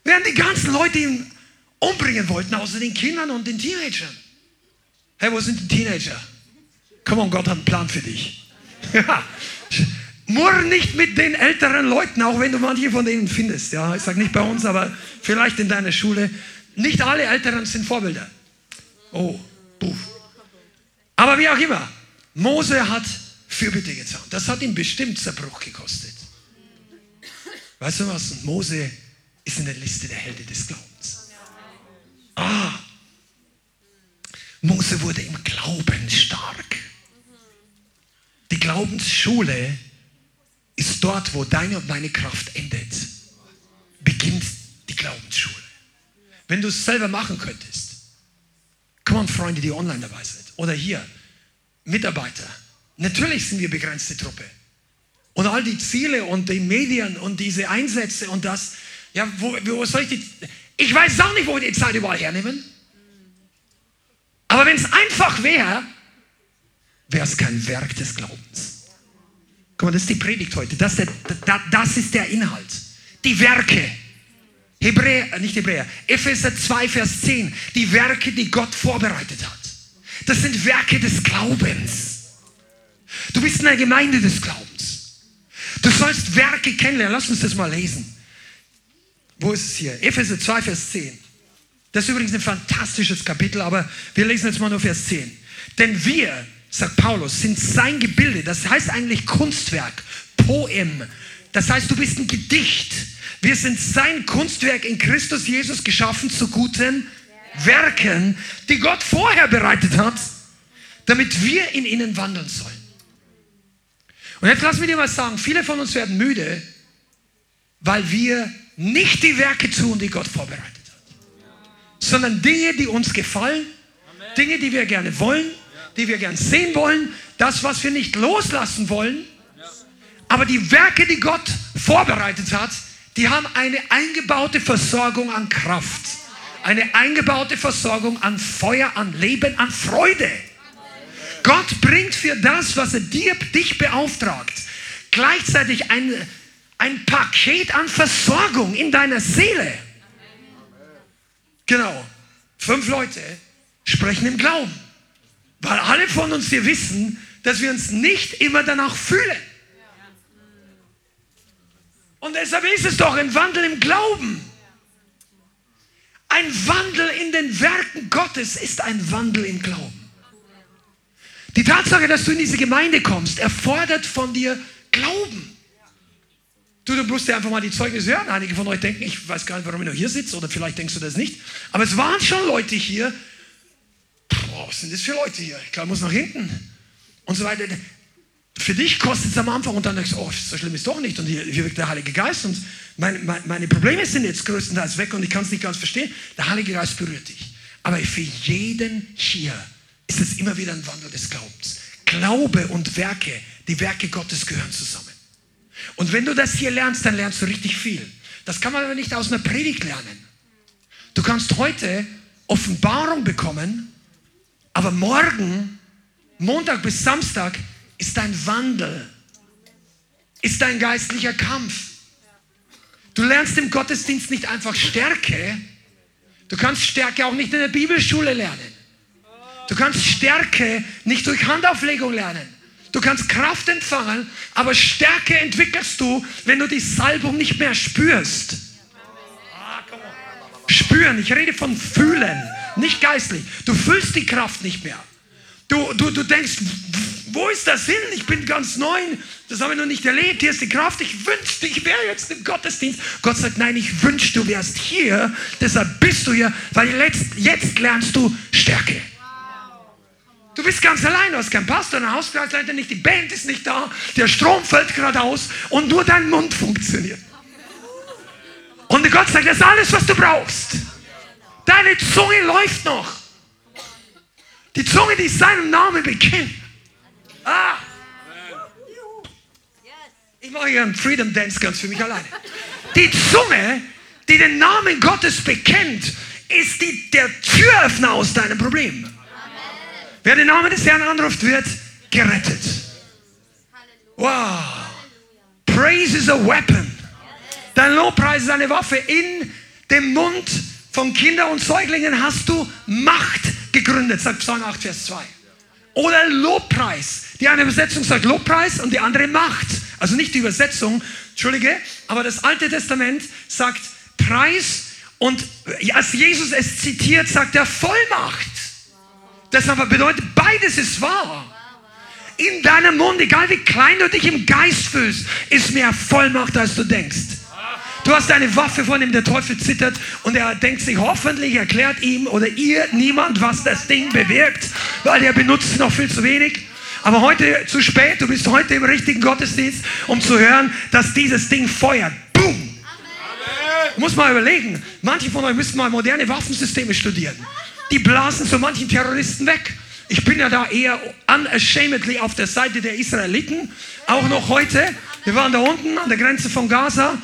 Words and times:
Während 0.03 0.27
die 0.27 0.33
ganzen 0.33 0.73
Leute 0.73 0.99
ihn 0.99 1.31
umbringen 1.79 2.27
wollten, 2.27 2.53
außer 2.55 2.81
den 2.81 2.93
Kindern 2.93 3.31
und 3.31 3.47
den 3.47 3.57
Teenagern. 3.57 4.17
Hey, 5.15 5.31
wo 5.31 5.39
sind 5.39 5.61
die 5.61 5.77
Teenager? 5.77 6.19
Komm 7.05 7.19
on, 7.19 7.31
Gott 7.31 7.47
hat 7.47 7.55
einen 7.55 7.63
Plan 7.63 7.87
für 7.87 8.01
dich. 8.01 8.40
Ja. 8.93 9.23
Murr 10.27 10.61
nicht 10.63 10.95
mit 10.95 11.17
den 11.17 11.35
älteren 11.35 11.89
Leuten, 11.89 12.21
auch 12.21 12.39
wenn 12.39 12.51
du 12.51 12.59
manche 12.59 12.89
von 12.89 13.05
denen 13.05 13.27
findest. 13.27 13.73
Ja, 13.73 13.95
ich 13.95 14.01
sage 14.01 14.19
nicht 14.19 14.31
bei 14.31 14.41
uns, 14.41 14.65
aber 14.65 14.91
vielleicht 15.21 15.59
in 15.59 15.67
deiner 15.67 15.91
Schule. 15.91 16.29
Nicht 16.75 17.01
alle 17.01 17.23
Älteren 17.23 17.65
sind 17.65 17.85
Vorbilder. 17.85 18.29
Oh, 19.11 19.37
puh. 19.79 19.95
Aber 21.17 21.37
wie 21.37 21.49
auch 21.49 21.57
immer, 21.57 21.87
Mose 22.33 22.89
hat 22.89 23.03
Fürbitte 23.47 23.93
getan. 23.93 24.21
Das 24.29 24.47
hat 24.47 24.61
ihm 24.61 24.73
bestimmt 24.73 25.19
Zerbruch 25.19 25.59
gekostet. 25.59 26.13
Weißt 27.79 27.99
du 27.99 28.07
was? 28.07 28.43
Mose 28.43 28.89
ist 29.43 29.59
in 29.59 29.65
der 29.65 29.73
Liste 29.75 30.07
der 30.07 30.17
Helden 30.17 30.45
des 30.45 30.67
Glaubens. 30.67 31.29
Ah, 32.35 32.73
Mose 34.61 35.01
wurde 35.01 35.21
im 35.21 35.43
Glauben 35.43 36.09
stark. 36.09 36.40
Glaubensschule 38.61 39.77
ist 40.77 41.03
dort, 41.03 41.33
wo 41.33 41.43
deine 41.43 41.77
und 41.77 41.87
meine 41.89 42.09
Kraft 42.09 42.55
endet. 42.55 42.93
Beginnt 43.99 44.43
die 44.87 44.95
Glaubensschule. 44.95 45.55
Wenn 46.47 46.61
du 46.61 46.69
es 46.69 46.85
selber 46.85 47.07
machen 47.07 47.37
könntest, 47.37 47.95
komm 49.03 49.17
on, 49.17 49.27
Freunde, 49.27 49.61
die 49.61 49.71
online 49.71 49.99
dabei 49.99 50.23
sind, 50.23 50.53
oder 50.55 50.73
hier, 50.73 51.05
Mitarbeiter. 51.83 52.47
Natürlich 52.97 53.49
sind 53.49 53.59
wir 53.59 53.69
begrenzte 53.69 54.15
Truppe. 54.15 54.45
Und 55.33 55.47
all 55.47 55.63
die 55.63 55.77
Ziele 55.77 56.25
und 56.25 56.49
die 56.49 56.59
Medien 56.59 57.17
und 57.17 57.39
diese 57.39 57.69
Einsätze 57.69 58.29
und 58.29 58.45
das, 58.45 58.73
ja, 59.13 59.27
wo, 59.37 59.57
wo 59.65 59.85
soll 59.85 60.03
ich 60.03 60.09
die, 60.09 60.29
ich 60.77 60.93
weiß 60.93 61.19
auch 61.21 61.33
nicht, 61.33 61.47
wo 61.47 61.55
wir 61.55 61.71
die 61.71 61.77
Zeit 61.77 61.95
überall 61.95 62.17
hernehmen. 62.17 62.63
Aber 64.47 64.65
wenn 64.65 64.75
es 64.75 64.91
einfach 64.91 65.41
wäre, 65.41 65.83
wäre 67.11 67.25
es 67.25 67.37
kein 67.37 67.67
Werk 67.67 67.95
des 67.95 68.15
Glaubens. 68.15 68.85
Guck 69.77 69.87
mal, 69.87 69.91
das 69.91 70.03
ist 70.03 70.09
die 70.09 70.15
Predigt 70.15 70.55
heute. 70.55 70.75
Das, 70.75 70.95
der, 70.95 71.07
das 71.71 71.97
ist 71.97 72.13
der 72.13 72.27
Inhalt. 72.29 72.71
Die 73.23 73.39
Werke. 73.39 73.89
Hebräer, 74.79 75.33
äh, 75.33 75.39
nicht 75.39 75.55
Hebräer, 75.55 75.85
Epheser 76.07 76.55
2, 76.55 76.87
Vers 76.87 77.21
10. 77.21 77.53
Die 77.75 77.91
Werke, 77.91 78.31
die 78.31 78.49
Gott 78.49 78.73
vorbereitet 78.73 79.45
hat. 79.45 79.59
Das 80.25 80.41
sind 80.41 80.65
Werke 80.65 80.99
des 80.99 81.21
Glaubens. 81.23 82.19
Du 83.33 83.41
bist 83.41 83.59
in 83.59 83.65
der 83.65 83.77
Gemeinde 83.77 84.19
des 84.19 84.41
Glaubens. 84.41 85.21
Du 85.81 85.89
sollst 85.89 86.35
Werke 86.35 86.73
kennenlernen. 86.73 87.13
Lass 87.13 87.29
uns 87.29 87.41
das 87.41 87.55
mal 87.55 87.69
lesen. 87.69 88.05
Wo 89.39 89.51
ist 89.51 89.65
es 89.65 89.75
hier? 89.77 90.03
Epheser 90.03 90.39
2, 90.39 90.61
Vers 90.61 90.91
10. 90.91 91.17
Das 91.91 92.05
ist 92.05 92.09
übrigens 92.09 92.33
ein 92.33 92.41
fantastisches 92.41 93.25
Kapitel, 93.25 93.61
aber 93.61 93.89
wir 94.15 94.25
lesen 94.25 94.47
jetzt 94.47 94.59
mal 94.59 94.69
nur 94.69 94.79
Vers 94.79 95.07
10. 95.07 95.37
Denn 95.77 96.05
wir, 96.05 96.45
sagt 96.71 96.95
Paulus, 96.95 97.41
sind 97.41 97.59
sein 97.59 97.99
Gebilde. 97.99 98.43
Das 98.43 98.67
heißt 98.67 98.89
eigentlich 98.89 99.25
Kunstwerk, 99.27 100.03
Poem. 100.37 101.03
Das 101.51 101.69
heißt, 101.69 101.91
du 101.91 101.95
bist 101.95 102.17
ein 102.17 102.27
Gedicht. 102.27 102.93
Wir 103.41 103.55
sind 103.55 103.79
sein 103.79 104.25
Kunstwerk 104.25 104.85
in 104.85 104.97
Christus 104.97 105.47
Jesus 105.47 105.83
geschaffen 105.83 106.29
zu 106.29 106.47
guten 106.47 107.07
Werken, 107.65 108.37
die 108.69 108.79
Gott 108.79 109.03
vorher 109.03 109.47
bereitet 109.47 109.97
hat, 109.97 110.15
damit 111.05 111.43
wir 111.43 111.69
in 111.71 111.85
ihnen 111.85 112.15
wandeln 112.15 112.47
sollen. 112.47 112.71
Und 114.39 114.47
jetzt 114.47 114.61
lass 114.61 114.79
mich 114.79 114.89
dir 114.89 114.97
was 114.97 115.15
sagen. 115.15 115.37
Viele 115.37 115.63
von 115.63 115.79
uns 115.79 115.93
werden 115.93 116.17
müde, 116.17 116.61
weil 117.81 118.09
wir 118.11 118.49
nicht 118.77 119.21
die 119.23 119.37
Werke 119.37 119.69
tun, 119.69 119.99
die 119.99 120.07
Gott 120.07 120.27
vorbereitet 120.27 120.65
hat, 120.65 121.15
sondern 121.99 122.41
Dinge, 122.41 122.75
die 122.75 122.87
uns 122.87 123.13
gefallen, 123.13 123.65
Dinge, 124.37 124.57
die 124.59 124.71
wir 124.71 124.85
gerne 124.85 125.19
wollen, 125.19 125.45
die 125.97 126.07
wir 126.07 126.17
gern 126.17 126.37
sehen 126.37 126.73
wollen, 126.75 127.13
das, 127.37 127.63
was 127.63 127.83
wir 127.83 127.91
nicht 127.91 128.15
loslassen 128.15 128.89
wollen. 128.89 129.25
Aber 130.27 130.45
die 130.45 130.71
Werke, 130.71 131.05
die 131.05 131.19
Gott 131.19 131.41
vorbereitet 131.75 132.53
hat, 132.53 132.71
die 133.17 133.27
haben 133.27 133.45
eine 133.53 133.79
eingebaute 133.89 134.61
Versorgung 134.61 135.33
an 135.33 135.49
Kraft, 135.49 136.01
eine 136.63 136.95
eingebaute 136.95 137.57
Versorgung 137.57 138.21
an 138.23 138.39
Feuer, 138.39 138.91
an 138.95 139.19
Leben, 139.19 139.57
an 139.59 139.69
Freude. 139.69 140.31
Gott 141.43 141.81
bringt 141.81 142.15
für 142.15 142.35
das, 142.37 142.77
was 142.77 142.93
er 142.93 143.01
dir, 143.01 143.35
dich 143.53 143.77
beauftragt, 143.77 144.53
gleichzeitig 145.09 145.91
ein, 145.91 146.13
ein 146.77 147.05
Paket 147.05 147.73
an 147.75 147.87
Versorgung 147.87 148.73
in 148.73 148.91
deiner 148.91 149.19
Seele. 149.19 149.73
Genau. 151.65 152.05
Fünf 152.57 152.87
Leute 152.89 153.21
sprechen 153.85 154.27
im 154.27 154.37
Glauben. 154.37 154.71
Weil 155.61 155.79
alle 155.79 156.07
von 156.07 156.31
uns 156.31 156.49
hier 156.49 156.65
wissen, 156.65 157.17
dass 157.43 157.61
wir 157.61 157.69
uns 157.71 157.91
nicht 157.91 158.41
immer 158.41 158.63
danach 158.63 158.95
fühlen. 158.95 159.37
Und 162.19 162.35
deshalb 162.35 162.63
ist 162.65 162.85
es 162.85 162.97
doch 162.97 163.15
ein 163.15 163.33
Wandel 163.33 163.65
im 163.65 163.79
Glauben. 163.79 164.41
Ein 166.29 166.45
Wandel 166.67 167.09
in 167.09 167.31
den 167.31 167.59
Werken 167.59 168.09
Gottes 168.09 168.55
ist 168.55 168.81
ein 168.81 169.11
Wandel 169.11 169.45
im 169.45 169.61
Glauben. 169.61 170.09
Die 171.55 171.63
Tatsache, 171.63 172.07
dass 172.07 172.23
du 172.23 172.31
in 172.31 172.37
diese 172.37 172.57
Gemeinde 172.57 173.01
kommst, 173.01 173.39
erfordert 173.39 174.05
von 174.05 174.33
dir 174.33 174.57
Glauben. 174.91 175.57
Du, 176.85 176.95
du 176.95 177.03
musst 177.03 177.27
dir 177.27 177.35
einfach 177.35 177.49
mal 177.49 177.61
die 177.61 177.71
Zeugnisse 177.71 178.11
hören. 178.11 178.29
Einige 178.29 178.55
von 178.55 178.67
euch 178.67 178.79
denken, 178.79 179.03
ich 179.03 179.27
weiß 179.27 179.45
gar 179.45 179.57
nicht, 179.57 179.65
warum 179.65 179.81
ich 179.81 179.87
noch 179.87 179.93
hier 179.93 180.09
sitze, 180.09 180.37
oder 180.37 180.47
vielleicht 180.49 180.77
denkst 180.77 180.93
du 180.93 180.99
das 180.99 181.17
nicht. 181.17 181.41
Aber 181.71 181.83
es 181.83 181.97
waren 181.97 182.19
schon 182.21 182.47
Leute 182.47 182.75
hier, 182.75 183.13
was 184.67 184.81
sind 184.81 184.93
das 184.93 185.01
für 185.01 185.13
Leute 185.13 185.41
hier? 185.41 185.59
Ich 185.65 185.71
glaube, 185.71 185.89
muss 185.89 186.01
nach 186.01 186.11
hinten. 186.11 186.49
Und 187.25 187.35
so 187.35 187.43
weiter. 187.43 187.63
Für 188.57 188.75
dich 188.75 188.99
kostet 188.99 189.31
es 189.31 189.37
am 189.37 189.49
Anfang 189.49 189.75
und 189.75 189.85
dann 189.85 189.95
denkst 189.95 190.11
du, 190.11 190.17
oh, 190.17 190.31
so 190.31 190.57
schlimm 190.57 190.75
ist 190.75 190.85
doch 190.85 190.99
nicht. 190.99 191.17
Und 191.19 191.25
hier, 191.25 191.43
hier 191.43 191.63
wirkt 191.63 191.77
der 191.77 191.87
Heilige 191.87 192.11
Geist 192.11 192.45
und 192.45 192.57
meine, 192.97 193.19
meine, 193.19 193.41
meine 193.47 193.67
Probleme 193.67 194.05
sind 194.05 194.25
jetzt 194.25 194.45
größtenteils 194.45 194.97
weg 194.97 195.13
und 195.13 195.23
ich 195.23 195.29
kann 195.29 195.43
es 195.43 195.51
nicht 195.51 195.63
ganz 195.63 195.77
verstehen. 195.77 196.11
Der 196.37 196.49
Heilige 196.49 196.73
Geist 196.73 196.97
berührt 196.97 197.27
dich. 197.27 197.53
Aber 197.83 197.97
für 197.97 198.21
jeden 198.21 199.07
hier 199.15 199.53
ist 200.07 200.19
es 200.19 200.37
immer 200.37 200.55
wieder 200.57 200.73
ein 200.73 200.85
Wandel 200.85 201.09
des 201.09 201.29
Glaubens. 201.29 201.77
Glaube 202.05 202.67
und 202.67 202.97
Werke, 202.97 203.31
die 203.67 203.79
Werke 203.79 204.09
Gottes 204.09 204.45
gehören 204.45 204.71
zusammen. 204.71 205.07
Und 205.95 206.11
wenn 206.11 206.25
du 206.25 206.35
das 206.35 206.53
hier 206.53 206.71
lernst, 206.71 207.05
dann 207.05 207.15
lernst 207.15 207.41
du 207.41 207.45
richtig 207.45 207.75
viel. 207.77 208.05
Das 208.45 208.59
kann 208.59 208.73
man 208.73 208.83
aber 208.83 208.95
nicht 208.95 209.13
aus 209.13 209.31
einer 209.31 209.41
Predigt 209.41 209.83
lernen. 209.83 210.25
Du 211.13 211.23
kannst 211.23 211.57
heute 211.57 212.05
Offenbarung 212.47 213.23
bekommen 213.23 213.90
aber 214.73 214.91
morgen, 214.91 215.79
Montag 216.37 216.81
bis 216.81 217.03
Samstag, 217.03 217.57
ist 217.97 218.17
dein 218.17 218.33
Wandel, 218.45 219.09
ist 220.41 220.61
dein 220.61 220.79
geistlicher 220.79 221.33
Kampf. 221.33 221.89
Du 223.13 223.23
lernst 223.23 223.57
im 223.57 223.69
Gottesdienst 223.69 224.31
nicht 224.31 224.47
einfach 224.47 224.73
Stärke, 224.73 225.57
du 226.47 226.57
kannst 226.57 226.83
Stärke 226.83 227.25
auch 227.25 227.33
nicht 227.33 227.53
in 227.53 227.59
der 227.59 227.67
Bibelschule 227.67 228.33
lernen. 228.33 228.71
Du 229.67 229.75
kannst 229.75 230.03
Stärke 230.05 230.83
nicht 231.05 231.27
durch 231.27 231.45
Handauflegung 231.45 232.13
lernen. 232.13 232.47
Du 232.91 232.99
kannst 232.99 233.29
Kraft 233.29 233.69
empfangen, 233.69 234.29
aber 234.53 234.75
Stärke 234.75 235.39
entwickelst 235.39 236.01
du, 236.01 236.25
wenn 236.43 236.59
du 236.59 236.67
die 236.67 236.79
Salbung 236.79 237.37
nicht 237.37 237.57
mehr 237.57 237.73
spürst. 237.73 238.57
Spüren, 240.67 241.19
ich 241.19 241.31
rede 241.33 241.53
von 241.53 241.75
fühlen, 241.75 242.37
nicht 242.77 243.01
geistlich. 243.01 243.43
Du 243.65 243.73
fühlst 243.73 244.15
die 244.15 244.25
Kraft 244.25 244.63
nicht 244.63 244.83
mehr. 244.83 244.97
Du, 245.67 245.93
du, 245.93 246.11
du 246.11 246.23
denkst, 246.23 246.57
wo 247.31 247.47
ist 247.49 247.65
der 247.65 247.77
Sinn? 247.77 247.95
Ich 248.13 248.25
bin 248.25 248.45
ganz 248.45 248.75
neu, 248.75 248.99
das 249.47 249.61
habe 249.61 249.73
ich 249.73 249.79
noch 249.79 249.85
nicht 249.85 250.05
erlebt. 250.05 250.41
Hier 250.41 250.51
ist 250.51 250.61
die 250.61 250.67
Kraft. 250.67 250.99
Ich 251.01 251.25
wünschte, 251.25 251.67
ich 251.67 251.85
wäre 251.85 252.05
jetzt 252.07 252.29
im 252.31 252.43
Gottesdienst. 252.43 252.99
Gott 253.21 253.37
sagt, 253.37 253.57
nein, 253.57 253.77
ich 253.77 254.03
wünschte, 254.03 254.39
du 254.39 254.47
wärst 254.47 254.77
hier. 254.77 255.33
Deshalb 255.61 255.99
bist 255.99 256.27
du 256.27 256.33
hier, 256.33 256.51
weil 256.71 256.89
jetzt, 256.99 257.27
jetzt 257.37 257.79
lernst 257.79 258.15
du 258.15 258.35
Stärke. 258.51 259.01
Du 260.55 260.63
bist 260.63 260.81
ganz 260.81 261.05
allein, 261.05 261.31
du 261.31 261.37
hast 261.37 261.49
keinen 261.49 261.65
Pastor, 261.65 262.01
eine 262.01 262.11
Hauskreisleiter 262.11 262.73
nicht, 262.73 262.89
die 262.89 262.95
Band 262.95 263.31
ist 263.31 263.45
nicht 263.45 263.65
da, 263.65 263.89
der 264.17 264.27
Strom 264.27 264.63
fällt 264.65 264.93
gerade 264.93 265.21
aus 265.21 265.49
und 265.69 265.87
nur 265.87 266.03
dein 266.03 266.29
Mund 266.29 266.53
funktioniert. 266.53 267.19
Und 268.89 269.09
Gott 269.09 269.29
sagt, 269.29 269.47
das 269.47 269.55
ist 269.55 269.63
alles, 269.63 269.91
was 269.93 270.05
du 270.05 270.13
brauchst. 270.13 270.75
Deine 271.65 271.97
Zunge 271.97 272.41
läuft 272.41 272.85
noch. 272.85 273.11
Die 274.75 274.85
Zunge, 274.85 275.15
die 275.15 275.27
seinem 275.27 275.69
Namen 275.69 276.03
bekennt. 276.03 276.51
Ah. 277.43 277.77
Ich 280.39 280.51
mache 280.51 280.67
hier 280.69 280.81
einen 280.81 280.95
Freedom 280.95 281.33
Dance 281.33 281.59
ganz 281.59 281.79
für 281.79 281.87
mich 281.87 282.01
alleine. 282.03 282.25
Die 282.95 283.09
Zunge, 283.11 283.81
die 284.27 284.37
den 284.37 284.57
Namen 284.57 284.99
Gottes 284.99 285.43
bekennt, 285.43 286.13
ist 286.49 286.81
die, 286.81 287.09
der 287.11 287.29
Türöffner 287.41 288.11
aus 288.11 288.33
deinem 288.33 288.57
Problem. 288.57 289.07
Wer 290.23 290.35
den 290.35 290.47
Namen 290.47 290.69
des 290.69 290.85
Herrn 290.85 291.01
anruft, 291.01 291.41
wird 291.43 291.65
gerettet. 292.09 292.61
Wow. 294.17 294.91
Praise 295.65 296.15
is 296.15 296.29
a 296.29 296.37
weapon. 296.45 296.91
Dein 297.73 297.93
Lobpreis 297.93 298.43
ist 298.43 298.49
eine 298.49 298.69
Waffe. 298.69 298.97
In 298.97 299.51
dem 299.89 300.13
Mund 300.13 300.49
von 300.91 301.13
Kindern 301.13 301.51
und 301.51 301.63
Säuglingen 301.63 302.21
hast 302.21 302.47
du 302.49 302.69
Macht 302.85 303.41
gegründet, 303.71 304.21
sagt 304.21 304.39
Psalm 304.39 304.63
8, 304.63 304.81
Vers 304.81 305.05
2. 305.05 305.15
Oder 305.93 306.29
Lobpreis. 306.29 307.23
Die 307.39 307.47
eine 307.47 307.63
Übersetzung 307.63 308.03
sagt 308.03 308.25
Lobpreis 308.25 308.79
und 308.79 308.91
die 308.91 308.99
andere 308.99 309.27
Macht. 309.27 309.67
Also 309.99 310.15
nicht 310.15 310.33
die 310.33 310.39
Übersetzung, 310.39 311.01
Entschuldige, 311.31 311.75
aber 312.07 312.23
das 312.23 312.43
Alte 312.43 312.69
Testament 312.69 313.23
sagt 313.47 313.81
Preis 314.17 314.85
und 315.17 315.43
als 315.93 316.13
Jesus 316.13 316.51
es 316.51 316.79
zitiert, 316.79 317.27
sagt 317.27 317.55
er 317.55 317.65
Vollmacht. 317.65 318.49
Das 319.51 319.69
aber 319.69 319.85
bedeutet, 319.85 320.33
beides 320.33 320.77
ist 320.77 321.01
wahr. 321.01 321.45
In 322.37 322.63
deinem 322.63 322.97
Mund, 322.97 323.21
egal 323.21 323.49
wie 323.49 323.57
klein 323.57 323.99
du 323.99 324.09
dich 324.09 324.25
im 324.25 324.45
Geist 324.45 324.87
fühlst, 324.87 325.25
ist 325.49 325.71
mehr 325.71 325.93
Vollmacht, 325.93 326.57
als 326.57 326.75
du 326.75 326.83
denkst. 326.83 327.40
Du 328.03 328.11
hast 328.15 328.31
eine 328.31 328.55
Waffe, 328.55 328.83
von 328.83 328.99
dem 328.99 329.11
der 329.11 329.23
Teufel 329.23 329.57
zittert 329.57 329.95
und 330.23 330.35
er 330.35 330.55
denkt 330.55 330.81
sich, 330.81 330.97
hoffentlich 330.97 331.55
erklärt 331.55 332.01
ihm 332.01 332.25
oder 332.27 332.47
ihr 332.47 332.87
niemand, 332.93 333.41
was 333.41 333.63
das 333.63 333.87
Ding 333.87 334.11
bewirkt, 334.11 334.69
weil 335.03 335.23
er 335.23 335.33
benutzt 335.33 335.77
noch 335.77 335.91
viel 335.91 336.09
zu 336.09 336.23
wenig. 336.23 336.67
Aber 337.03 337.21
heute 337.21 337.65
zu 337.67 337.81
spät, 337.81 338.19
du 338.19 338.27
bist 338.27 338.47
heute 338.47 338.75
im 338.75 338.83
richtigen 338.83 339.21
Gottesdienst, 339.21 339.83
um 340.07 340.19
zu 340.19 340.37
hören, 340.37 340.73
dass 340.91 341.13
dieses 341.13 341.49
Ding 341.49 341.67
feuert. 341.67 342.13
Boom! 342.33 342.79
Muss 343.97 344.15
mal 344.15 344.31
überlegen, 344.31 344.81
manche 345.01 345.29
von 345.29 345.43
euch 345.43 345.55
müssten 345.55 345.77
mal 345.77 345.89
moderne 345.89 346.27
Waffensysteme 346.27 346.93
studieren. 346.93 347.35
Die 347.91 347.99
blasen 347.99 348.47
so 348.47 348.57
manchen 348.57 348.87
Terroristen 348.87 349.45
weg. 349.45 349.73
Ich 350.07 350.23
bin 350.23 350.39
ja 350.39 350.49
da 350.49 350.65
eher 350.65 350.99
unashamedly 351.27 352.19
auf 352.19 352.35
der 352.35 352.47
Seite 352.47 352.81
der 352.81 352.95
Israeliten, 352.95 353.71
auch 354.07 354.27
noch 354.27 354.49
heute. 354.49 354.83
Wir 355.23 355.35
waren 355.35 355.51
da 355.51 355.59
unten 355.59 355.97
an 355.97 356.09
der 356.09 356.17
Grenze 356.17 356.49
von 356.49 356.67
Gaza 356.67 357.17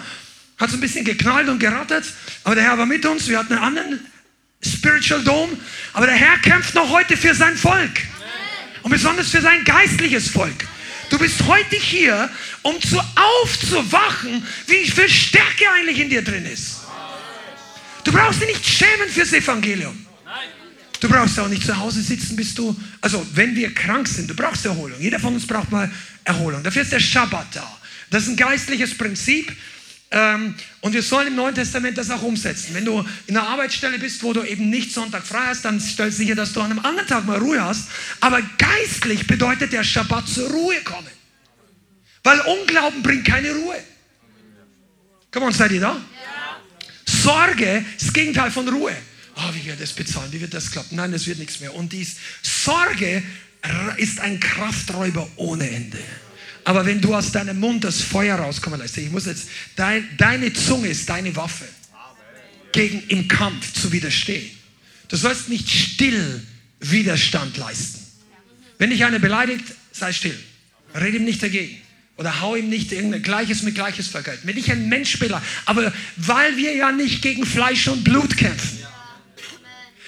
hat 0.58 0.70
so 0.70 0.78
ein 0.78 0.82
bisschen 0.82 1.06
geknallt 1.06 1.50
und 1.50 1.60
gerattert, 1.60 2.06
aber 2.44 2.56
der 2.56 2.64
Herr 2.64 2.78
war 2.78 2.86
mit 2.86 3.06
uns. 3.06 3.28
Wir 3.28 3.40
hatten 3.40 3.54
einen 3.54 3.64
anderen 3.64 4.00
Spiritual 4.64 5.24
Dome, 5.24 5.54
aber 5.94 6.08
der 6.08 6.16
Herr 6.16 6.38
kämpft 6.40 6.74
noch 6.74 6.90
heute 6.90 7.16
für 7.16 7.36
sein 7.36 7.56
Volk 7.56 8.02
und 8.82 8.92
besonders 8.92 9.30
für 9.30 9.42
sein 9.42 9.64
geistliches 9.64 10.30
Volk. 10.30 10.68
Du 11.10 11.18
bist 11.18 11.46
heute 11.46 11.76
hier, 11.76 12.30
um 12.64 12.82
zu 12.82 13.00
aufzuwachen, 13.00 14.46
wie 14.68 14.90
viel 14.90 15.10
Stärke 15.10 15.64
eigentlich 15.76 16.00
in 16.00 16.10
dir 16.10 16.22
drin 16.22 16.46
ist. 16.46 16.82
Du 18.04 18.12
brauchst 18.12 18.42
dich 18.42 18.48
nicht 18.48 18.66
schämen 18.66 19.10
fürs 19.10 19.34
Evangelium. 19.34 20.06
Du 21.00 21.08
brauchst 21.08 21.40
auch 21.40 21.48
nicht 21.48 21.64
zu 21.64 21.78
Hause 21.78 22.02
sitzen, 22.02 22.36
bis 22.36 22.56
du, 22.56 22.76
also 23.02 23.26
wenn 23.34 23.56
wir 23.56 23.74
krank 23.74 24.08
sind, 24.08 24.30
du 24.30 24.36
brauchst 24.36 24.66
Erholung. 24.66 25.00
Jeder 25.00 25.20
von 25.20 25.36
uns 25.36 25.46
braucht 25.46 25.72
mal 25.72 25.92
Erholung. 26.24 26.64
Dafür 26.64 26.82
ist 26.82 26.92
der 26.92 27.00
Schabbat 27.00 27.48
da. 27.54 27.78
Das 28.10 28.24
ist 28.24 28.30
ein 28.30 28.36
geistliches 28.36 28.98
Prinzip. 28.98 29.56
Ähm, 30.10 30.56
und 30.82 30.94
wir 30.94 31.04
sollen 31.04 31.28
im 31.28 31.36
Neuen 31.36 31.54
Testament 31.54 31.98
das 31.98 32.10
auch 32.10 32.22
umsetzen. 32.22 32.74
Wenn 32.74 32.86
du 32.86 33.06
in 33.28 33.36
einer 33.36 33.48
Arbeitsstelle 33.48 34.00
bist, 34.00 34.24
wo 34.24 34.32
du 34.32 34.44
eben 34.44 34.70
nicht 34.70 34.94
Sonntag 34.94 35.26
frei 35.26 35.48
hast, 35.48 35.66
dann 35.66 35.82
stell 35.82 36.12
sicher, 36.12 36.36
dass 36.36 36.54
du 36.54 36.62
an 36.62 36.72
einem 36.72 36.86
anderen 36.86 37.08
Tag 37.08 37.26
mal 37.26 37.38
Ruhe 37.38 37.62
hast. 37.62 37.90
Aber 38.22 38.42
geistlich 38.58 39.28
bedeutet 39.28 39.74
der 39.74 39.84
Schabbat 39.84 40.28
zur 40.28 40.50
Ruhe 40.50 40.82
kommen. 40.82 41.08
Weil 42.24 42.40
Unglauben 42.42 43.04
bringt 43.04 43.26
keine 43.26 43.52
Ruhe. 43.52 43.76
Komm 45.32 45.44
on, 45.44 45.54
seid 45.54 45.72
ihr 45.72 45.82
da? 45.82 45.92
Ja. 45.92 46.02
Sorge 47.06 47.86
ist 47.98 48.08
das 48.08 48.14
Gegenteil 48.14 48.50
von 48.50 48.68
Ruhe. 48.70 48.96
Oh, 49.36 49.54
wie 49.54 49.66
wird 49.66 49.80
das 49.82 49.94
bezahlen? 49.94 50.32
Wie 50.32 50.40
wird 50.40 50.54
das 50.54 50.72
klappen? 50.72 50.96
Nein, 50.96 51.12
das 51.12 51.28
wird 51.28 51.38
nichts 51.38 51.60
mehr. 51.60 51.76
Und 51.76 51.92
dies 51.92 52.16
Sorge 52.42 53.24
ist 53.98 54.20
ein 54.20 54.40
Krafträuber 54.40 55.30
ohne 55.36 55.70
Ende. 55.70 56.00
Aber 56.68 56.86
wenn 56.86 57.00
du 57.00 57.16
aus 57.16 57.32
deinem 57.32 57.62
Mund 57.62 57.86
das 57.86 58.02
Feuer 58.02 58.36
rauskommen 58.36 58.82
lässt, 58.82 58.98
ich 58.98 59.10
muss 59.10 59.26
jetzt, 59.26 59.48
dein, 59.78 60.06
deine 60.18 60.52
Zunge 60.52 60.90
ist 60.90 61.08
deine 61.08 61.34
Waffe, 61.38 61.64
gegen 62.74 63.02
im 63.08 63.30
Kampf 63.30 63.72
zu 63.72 63.94
widerstehen. 63.94 64.52
Du 65.08 65.16
sollst 65.16 65.48
nicht 65.48 65.70
still 65.70 66.46
Widerstand 66.82 67.56
leisten. 67.56 68.06
Wenn 68.80 68.90
dich 68.90 69.06
einer 69.06 69.20
beleidigt, 69.20 69.64
sei 69.94 70.12
still. 70.12 70.38
Red 70.94 71.14
ihm 71.14 71.24
nicht 71.24 71.42
dagegen. 71.42 71.78
Oder 72.18 72.42
hau 72.42 72.58
ihm 72.58 72.68
nicht 72.68 72.92
irgendein 72.92 73.24
Gleiches 73.24 73.64
mit 73.64 73.76
Gleiches 73.76 74.10
vergelt. 74.10 74.40
Wenn 74.44 74.56
dich 74.56 74.70
ein 74.70 74.90
Mensch 74.90 75.18
beleidigt, 75.20 75.50
aber 75.64 75.94
weil 76.18 76.58
wir 76.58 76.76
ja 76.76 76.92
nicht 76.92 77.22
gegen 77.22 77.46
Fleisch 77.46 77.88
und 77.88 78.04
Blut 78.04 78.36
kämpfen, 78.36 78.80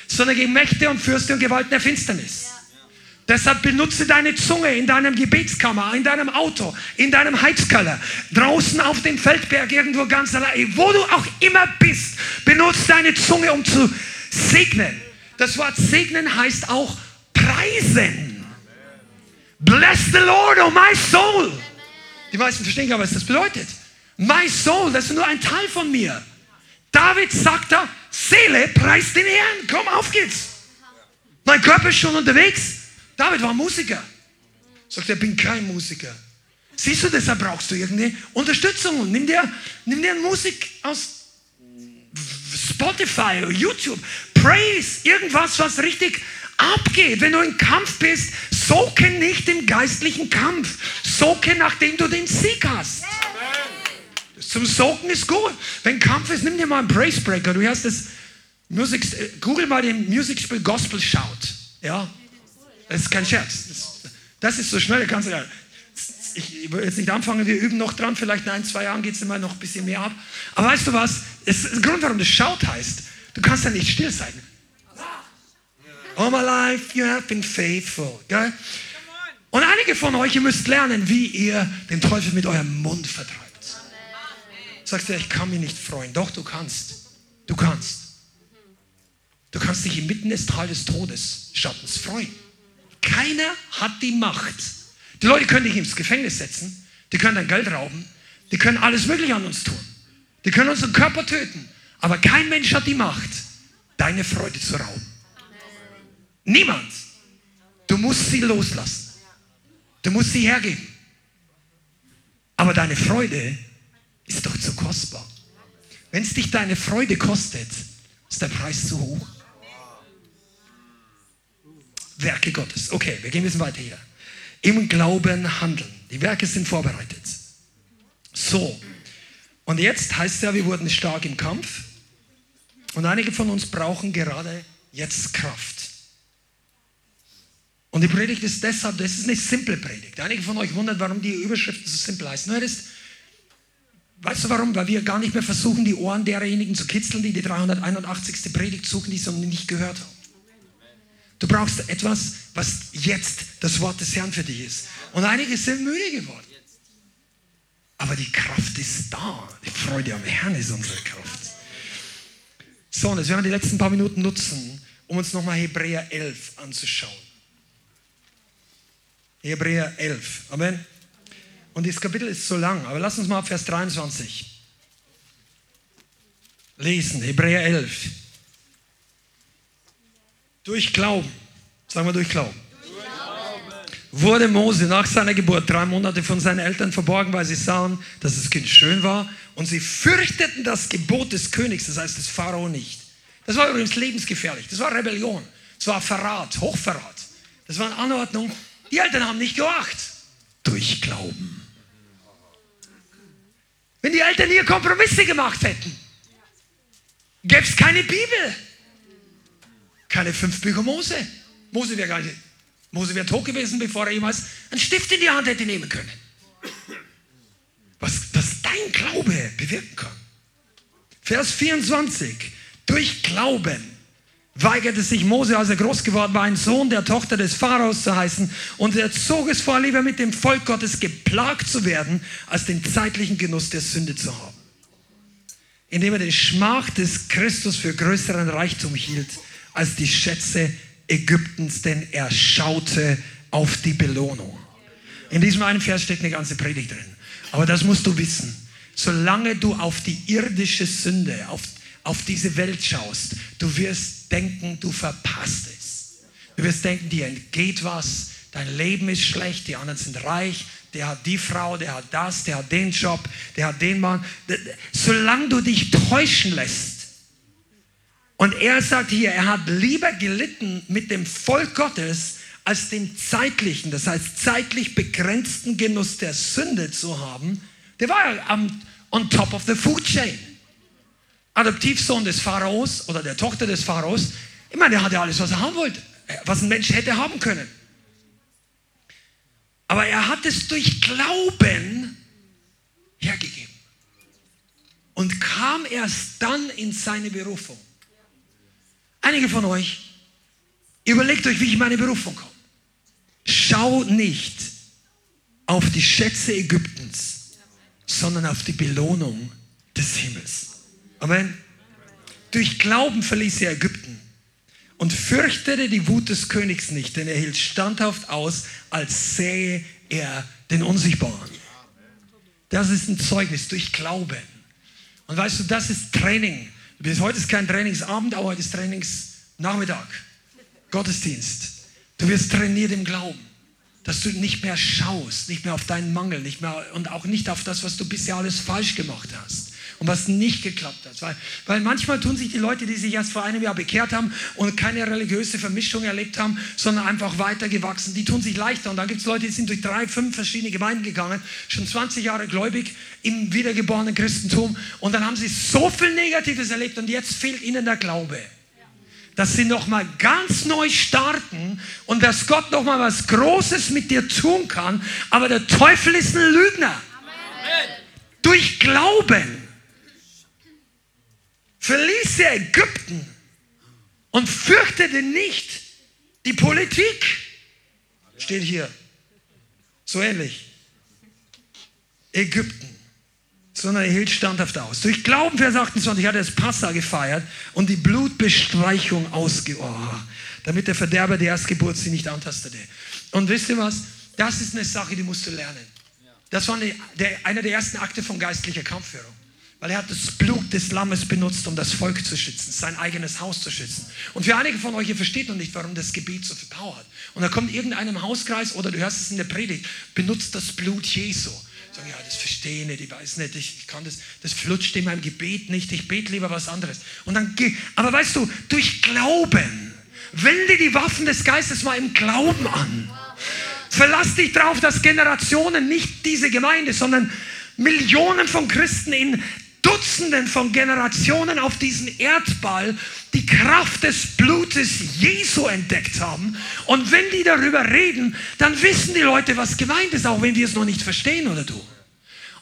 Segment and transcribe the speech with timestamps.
[0.07, 2.48] sondern gegen Mächte und Fürste und Gewalten der Finsternis.
[3.29, 7.99] Deshalb benutze deine Zunge in deinem Gebetskammer, in deinem Auto, in deinem Heizkeller,
[8.31, 12.17] draußen auf dem Feldberg, irgendwo ganz allein, wo du auch immer bist.
[12.43, 13.87] Benutze deine Zunge, um zu
[14.31, 14.99] segnen.
[15.37, 16.97] Das Wort segnen heißt auch
[17.31, 18.43] preisen.
[19.59, 21.51] Bless the Lord, oh my soul.
[22.33, 23.67] Die meisten verstehen gar nicht, was das bedeutet.
[24.17, 26.19] My soul, das ist nur ein Teil von mir.
[26.91, 29.67] David sagt da, Seele, preist den Herrn.
[29.69, 30.47] Komm, auf geht's.
[31.45, 32.78] Mein Körper ist schon unterwegs.
[33.19, 34.01] David war Musiker.
[34.87, 36.15] Sagt er, bin kein Musiker.
[36.77, 39.11] Siehst du, deshalb brauchst du irgendeine Unterstützung.
[39.11, 39.43] Nimm dir,
[39.83, 41.25] nimm dir Musik aus
[42.69, 43.99] Spotify oder YouTube.
[44.33, 46.21] Praise, irgendwas, was richtig
[46.55, 47.19] abgeht.
[47.19, 50.77] Wenn du im Kampf bist, soke nicht im geistlichen Kampf.
[51.03, 53.03] Soke, nachdem du den Sieg hast.
[54.39, 55.53] Zum Soken ist gut.
[55.83, 57.53] Wenn Kampf ist, nimm dir mal einen Praise Breaker.
[57.53, 58.05] Du hast das
[58.69, 61.19] Musik, Google mal den Musikspiel Gospel Shout.
[61.81, 62.09] Ja,
[62.89, 63.65] das ist kein Scherz.
[64.39, 65.43] Das, ist so schnell, kannst du ja.
[66.33, 69.15] Ich will jetzt nicht anfangen, wir üben noch dran, vielleicht in ein, zwei Jahren geht
[69.15, 70.11] es immer noch ein bisschen mehr ab.
[70.55, 71.21] Aber weißt du was?
[71.45, 73.03] Das ist der Grund, warum das Schaut heißt.
[73.33, 74.33] Du kannst ja nicht still sein.
[76.15, 78.19] All my life you have been faithful.
[78.27, 78.51] Gell?
[79.51, 83.39] Und einige von euch, ihr müsst lernen, wie ihr den Teufel mit eurem Mund vertreibt.
[84.83, 86.13] Sagst du, ich kann mich nicht freuen.
[86.13, 86.95] Doch, du kannst.
[87.47, 88.09] Du kannst.
[89.51, 92.29] Du kannst dich inmitten des Tal des Todes Schattens freuen.
[93.01, 94.55] Keiner hat die Macht,
[95.21, 98.05] Die Leute können dich ins Gefängnis setzen, die können dein Geld rauben,
[98.51, 99.77] die können alles Mögliche an uns tun.
[100.45, 101.67] Die können unseren Körper töten.
[101.99, 103.29] Aber kein Mensch hat die Macht,
[103.97, 105.05] deine Freude zu rauben.
[106.45, 106.91] Niemand.
[107.87, 109.09] Du musst sie loslassen.
[110.01, 110.87] Du musst sie hergeben.
[112.55, 113.57] Aber deine Freude
[114.25, 115.27] ist doch zu kostbar.
[116.11, 117.67] Wenn es dich deine Freude kostet,
[118.29, 119.27] ist der Preis zu hoch.
[122.19, 122.91] Werke Gottes.
[122.91, 123.97] Okay, wir gehen ein bisschen weiter hier.
[124.61, 125.89] Im Glauben handeln.
[126.11, 127.21] Die Werke sind vorbereitet.
[128.33, 128.79] So.
[129.65, 131.83] Und jetzt heißt es ja, wir wurden stark im Kampf.
[132.95, 135.89] Und einige von uns brauchen gerade jetzt Kraft.
[137.91, 140.19] Und die Predigt ist deshalb, das ist eine simple Predigt.
[140.19, 142.51] Einige von euch wundern, warum die Überschriften so simpel heißen.
[142.51, 142.85] Nur ist,
[144.21, 144.75] weißt du warum?
[144.75, 148.51] Weil wir gar nicht mehr versuchen, die Ohren derjenigen zu kitzeln, die die 381.
[148.53, 150.18] Predigt suchen, die sie nicht gehört haben.
[151.39, 154.87] Du brauchst etwas, was jetzt das Wort des Herrn für dich ist.
[155.13, 156.45] Und einige sind müde geworden.
[157.97, 159.49] Aber die Kraft ist da.
[159.65, 161.39] Die Freude am Herrn ist unsere Kraft.
[162.91, 166.53] So, und jetzt werden wir die letzten paar Minuten nutzen, um uns nochmal Hebräer 11
[166.57, 167.11] anzuschauen.
[169.41, 170.45] Hebräer 11.
[170.49, 170.85] Amen.
[171.73, 174.61] Und dieses Kapitel ist so lang, aber lass uns mal ab Vers 23
[176.77, 177.21] lesen.
[177.21, 178.09] Hebräer 11.
[180.63, 181.31] Durch Glauben,
[181.87, 182.59] sagen wir durch Glauben,
[184.11, 188.35] wurde Mose nach seiner Geburt drei Monate von seinen Eltern verborgen, weil sie sahen, dass
[188.35, 192.67] das Kind schön war und sie fürchteten das Gebot des Königs, das heißt des Pharao
[192.67, 193.01] nicht.
[193.45, 195.43] Das war übrigens lebensgefährlich, das war Rebellion,
[195.77, 197.15] das war Verrat, Hochverrat,
[197.67, 198.51] das war eine Anordnung.
[198.91, 199.97] Die Eltern haben nicht gewacht,
[200.63, 201.61] durch Glauben.
[204.01, 205.95] Wenn die Eltern hier Kompromisse gemacht hätten,
[207.43, 208.55] gäbe es keine Bibel.
[210.09, 211.15] Keine fünf Bücher Mose.
[211.71, 212.35] Mose wäre gar nicht,
[212.91, 216.09] Mose wäre tot gewesen, bevor er jemals einen Stift in die Hand hätte nehmen können.
[217.99, 220.11] Was, was dein Glaube bewirken kann.
[221.21, 222.35] Vers 24.
[222.87, 223.83] Durch Glauben
[224.55, 228.15] weigerte sich Mose, als er groß geworden war, ein Sohn der Tochter des Pharaos zu
[228.15, 228.49] heißen.
[228.77, 232.83] Und er zog es vor, lieber mit dem Volk Gottes geplagt zu werden, als den
[232.83, 234.55] zeitlichen Genuss der Sünde zu haben.
[235.89, 239.29] Indem er den Schmach des Christus für größeren Reichtum hielt
[239.79, 240.69] als die Schätze
[241.07, 243.17] Ägyptens, denn er schaute
[243.49, 244.59] auf die Belohnung.
[245.29, 247.15] In diesem einen Vers steht eine ganze Predigt drin.
[247.53, 248.53] Aber das musst du wissen.
[248.93, 251.61] Solange du auf die irdische Sünde, auf,
[252.03, 256.25] auf diese Welt schaust, du wirst denken, du verpasst es.
[256.57, 261.07] Du wirst denken, dir entgeht was, dein Leben ist schlecht, die anderen sind reich, der
[261.07, 263.21] hat die Frau, der hat das, der hat den Job,
[263.55, 264.25] der hat den Mann.
[264.91, 266.98] Solange du dich täuschen lässt,
[268.39, 273.91] und er sagt hier, er hat lieber gelitten mit dem Volk Gottes, als den zeitlichen,
[273.91, 277.61] das heißt zeitlich begrenzten Genuss der Sünde zu haben.
[277.99, 278.81] Der war ja am,
[279.11, 280.39] on top of the food chain.
[281.53, 284.31] Adoptivsohn des Pharaos oder der Tochter des Pharaos.
[284.69, 286.01] Ich meine, der hatte alles, was er haben wollte,
[286.45, 287.67] was ein Mensch hätte haben können.
[289.89, 292.15] Aber er hat es durch Glauben
[293.17, 293.73] hergegeben
[295.15, 297.77] und kam erst dann in seine Berufung.
[299.29, 299.99] Einige von euch,
[301.05, 302.49] überlegt euch, wie ich meine Berufung komme.
[303.45, 304.55] Schau nicht
[305.67, 307.51] auf die Schätze Ägyptens,
[308.07, 309.51] sondern auf die Belohnung
[309.95, 310.69] des Himmels.
[311.19, 311.55] Amen.
[312.49, 314.19] Durch Glauben verließ er Ägypten
[314.97, 320.43] und fürchtete die Wut des Königs nicht, denn er hielt standhaft aus, als sähe er
[320.71, 321.51] den Unsichtbaren.
[322.69, 324.41] Das ist ein Zeugnis durch Glauben.
[325.27, 326.69] Und weißt du, das ist Training
[327.19, 330.07] heute ist kein Trainingsabend, aber heute ist Trainingsnachmittag.
[330.91, 331.79] Gottesdienst.
[332.17, 333.39] Du wirst trainiert im Glauben,
[334.03, 337.49] dass du nicht mehr schaust, nicht mehr auf deinen Mangel, nicht mehr und auch nicht
[337.49, 339.68] auf das, was du bisher alles falsch gemacht hast
[339.99, 341.21] und was nicht geklappt hat.
[341.21, 341.35] Weil,
[341.65, 344.75] weil manchmal tun sich die Leute, die sich erst vor einem Jahr bekehrt haben und
[344.77, 348.89] keine religiöse Vermischung erlebt haben, sondern einfach weitergewachsen, die tun sich leichter.
[348.89, 352.23] Und dann gibt es Leute, die sind durch drei, fünf verschiedene Gemeinden gegangen, schon 20
[352.23, 357.33] Jahre gläubig im wiedergeborenen Christentum und dann haben sie so viel Negatives erlebt und jetzt
[357.33, 358.39] fehlt ihnen der Glaube
[359.35, 364.67] dass sie nochmal ganz neu starten und dass Gott nochmal was Großes mit dir tun
[364.67, 365.01] kann.
[365.29, 366.87] Aber der Teufel ist ein Lügner.
[366.87, 367.89] Amen.
[368.41, 369.68] Durch Glauben
[371.79, 373.25] verließ er Ägypten
[374.31, 375.81] und fürchtete nicht
[376.45, 377.25] die Politik.
[378.37, 378.89] Steht hier.
[380.05, 380.65] So ähnlich.
[382.31, 382.87] Ägypten.
[383.73, 385.01] Sondern er hielt standhaft aus.
[385.01, 387.43] Durch Glauben, Vers 28, hat er das Passa gefeiert
[387.73, 390.27] und die Blutbestreichung ausgeohren,
[390.63, 392.77] damit der Verderber der Erstgeburt sie nicht antastete.
[393.31, 394.01] Und wisst ihr was?
[394.35, 395.85] Das ist eine Sache, die musst du lernen.
[396.49, 399.33] Das war eine, der, einer der ersten Akte von geistlicher Kampfführung.
[399.79, 403.39] Weil er hat das Blut des Lammes benutzt, um das Volk zu schützen, sein eigenes
[403.39, 404.05] Haus zu schützen.
[404.33, 406.97] Und für einige von euch, ihr versteht noch nicht, warum das Gebet so viel Power
[406.97, 407.05] hat.
[407.33, 409.85] Und da kommt irgendeinem Hauskreis oder du hörst es in der Predigt,
[410.15, 411.49] benutzt das Blut Jesu.
[411.93, 414.97] Sagen, ja, das verstehe ich nicht, ich weiß nicht, ich, ich kann das, das flutscht
[414.97, 416.99] in meinem Gebet nicht, ich bete lieber was anderes.
[417.23, 417.55] Und dann,
[417.95, 419.93] aber weißt du, durch Glauben,
[420.33, 423.09] wende die Waffen des Geistes mal im Glauben an.
[423.89, 427.31] Verlass dich darauf, dass Generationen, nicht diese Gemeinde, sondern
[427.77, 429.43] Millionen von Christen in
[429.81, 432.95] Dutzenden von Generationen auf diesem Erdball
[433.33, 436.57] die Kraft des Blutes Jesu entdeckt haben.
[436.85, 440.65] Und wenn die darüber reden, dann wissen die Leute, was gemeint ist, auch wenn wir
[440.65, 441.79] es noch nicht verstehen oder du.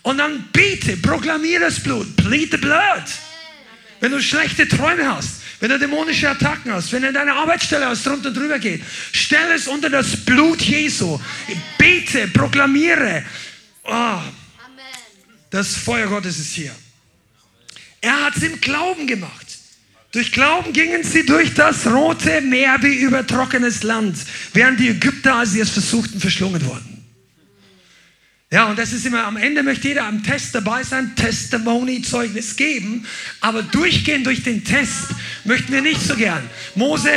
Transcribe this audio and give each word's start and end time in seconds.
Und 0.03 0.19
dann 0.19 0.49
bete, 0.53 0.97
proklamiere 0.97 1.61
das 1.61 1.79
Blut, 1.79 2.15
plead 2.15 2.51
the 2.51 2.57
blood. 2.57 3.03
Wenn 3.99 4.11
du 4.11 4.21
schlechte 4.21 4.67
Träume 4.67 5.15
hast, 5.15 5.41
wenn 5.59 5.69
du 5.69 5.79
dämonische 5.79 6.29
Attacken 6.29 6.71
hast, 6.71 6.91
wenn 6.91 7.03
in 7.03 7.13
deiner 7.13 7.35
Arbeitsstelle 7.35 7.87
was 7.87 8.03
drunter 8.03 8.31
drüber 8.31 8.59
geht, 8.59 8.83
stell 9.11 9.51
es 9.51 9.67
unter 9.67 9.89
das 9.89 10.15
Blut 10.17 10.61
Jesu. 10.61 11.19
Bete, 11.79 12.27
proklamiere. 12.27 13.25
Oh, 13.83 14.19
das 15.49 15.75
Feuer 15.75 16.07
Gottes 16.07 16.37
ist 16.37 16.53
hier. 16.53 16.75
Er 18.01 18.25
hat 18.25 18.37
es 18.37 18.43
im 18.43 18.59
Glauben 18.61 19.07
gemacht. 19.07 19.45
Durch 20.11 20.31
Glauben 20.31 20.73
gingen 20.73 21.03
sie 21.03 21.25
durch 21.25 21.53
das 21.53 21.85
rote 21.85 22.41
Meer 22.41 22.77
wie 22.81 22.95
über 22.95 23.25
trockenes 23.25 23.83
Land, 23.83 24.17
während 24.53 24.79
die 24.79 24.89
Ägypter, 24.89 25.35
als 25.35 25.51
sie 25.51 25.59
es 25.59 25.69
versuchten, 25.69 26.19
verschlungen 26.19 26.65
wurden. 26.65 26.97
Ja, 28.49 28.67
und 28.67 28.79
das 28.79 28.93
ist 28.93 29.05
immer, 29.05 29.25
am 29.25 29.35
Ende 29.35 29.61
möchte 29.61 29.89
jeder 29.89 30.05
am 30.05 30.23
Test 30.23 30.55
dabei 30.55 30.81
sein, 30.81 31.13
Testimony, 31.17 32.01
Zeugnis 32.01 32.55
geben, 32.55 33.05
aber 33.41 33.61
durchgehen 33.61 34.23
durch 34.23 34.41
den 34.41 34.63
Test 34.63 35.09
möchten 35.43 35.73
wir 35.73 35.81
nicht 35.81 36.01
so 36.01 36.15
gern. 36.15 36.49
Mose 36.75 37.11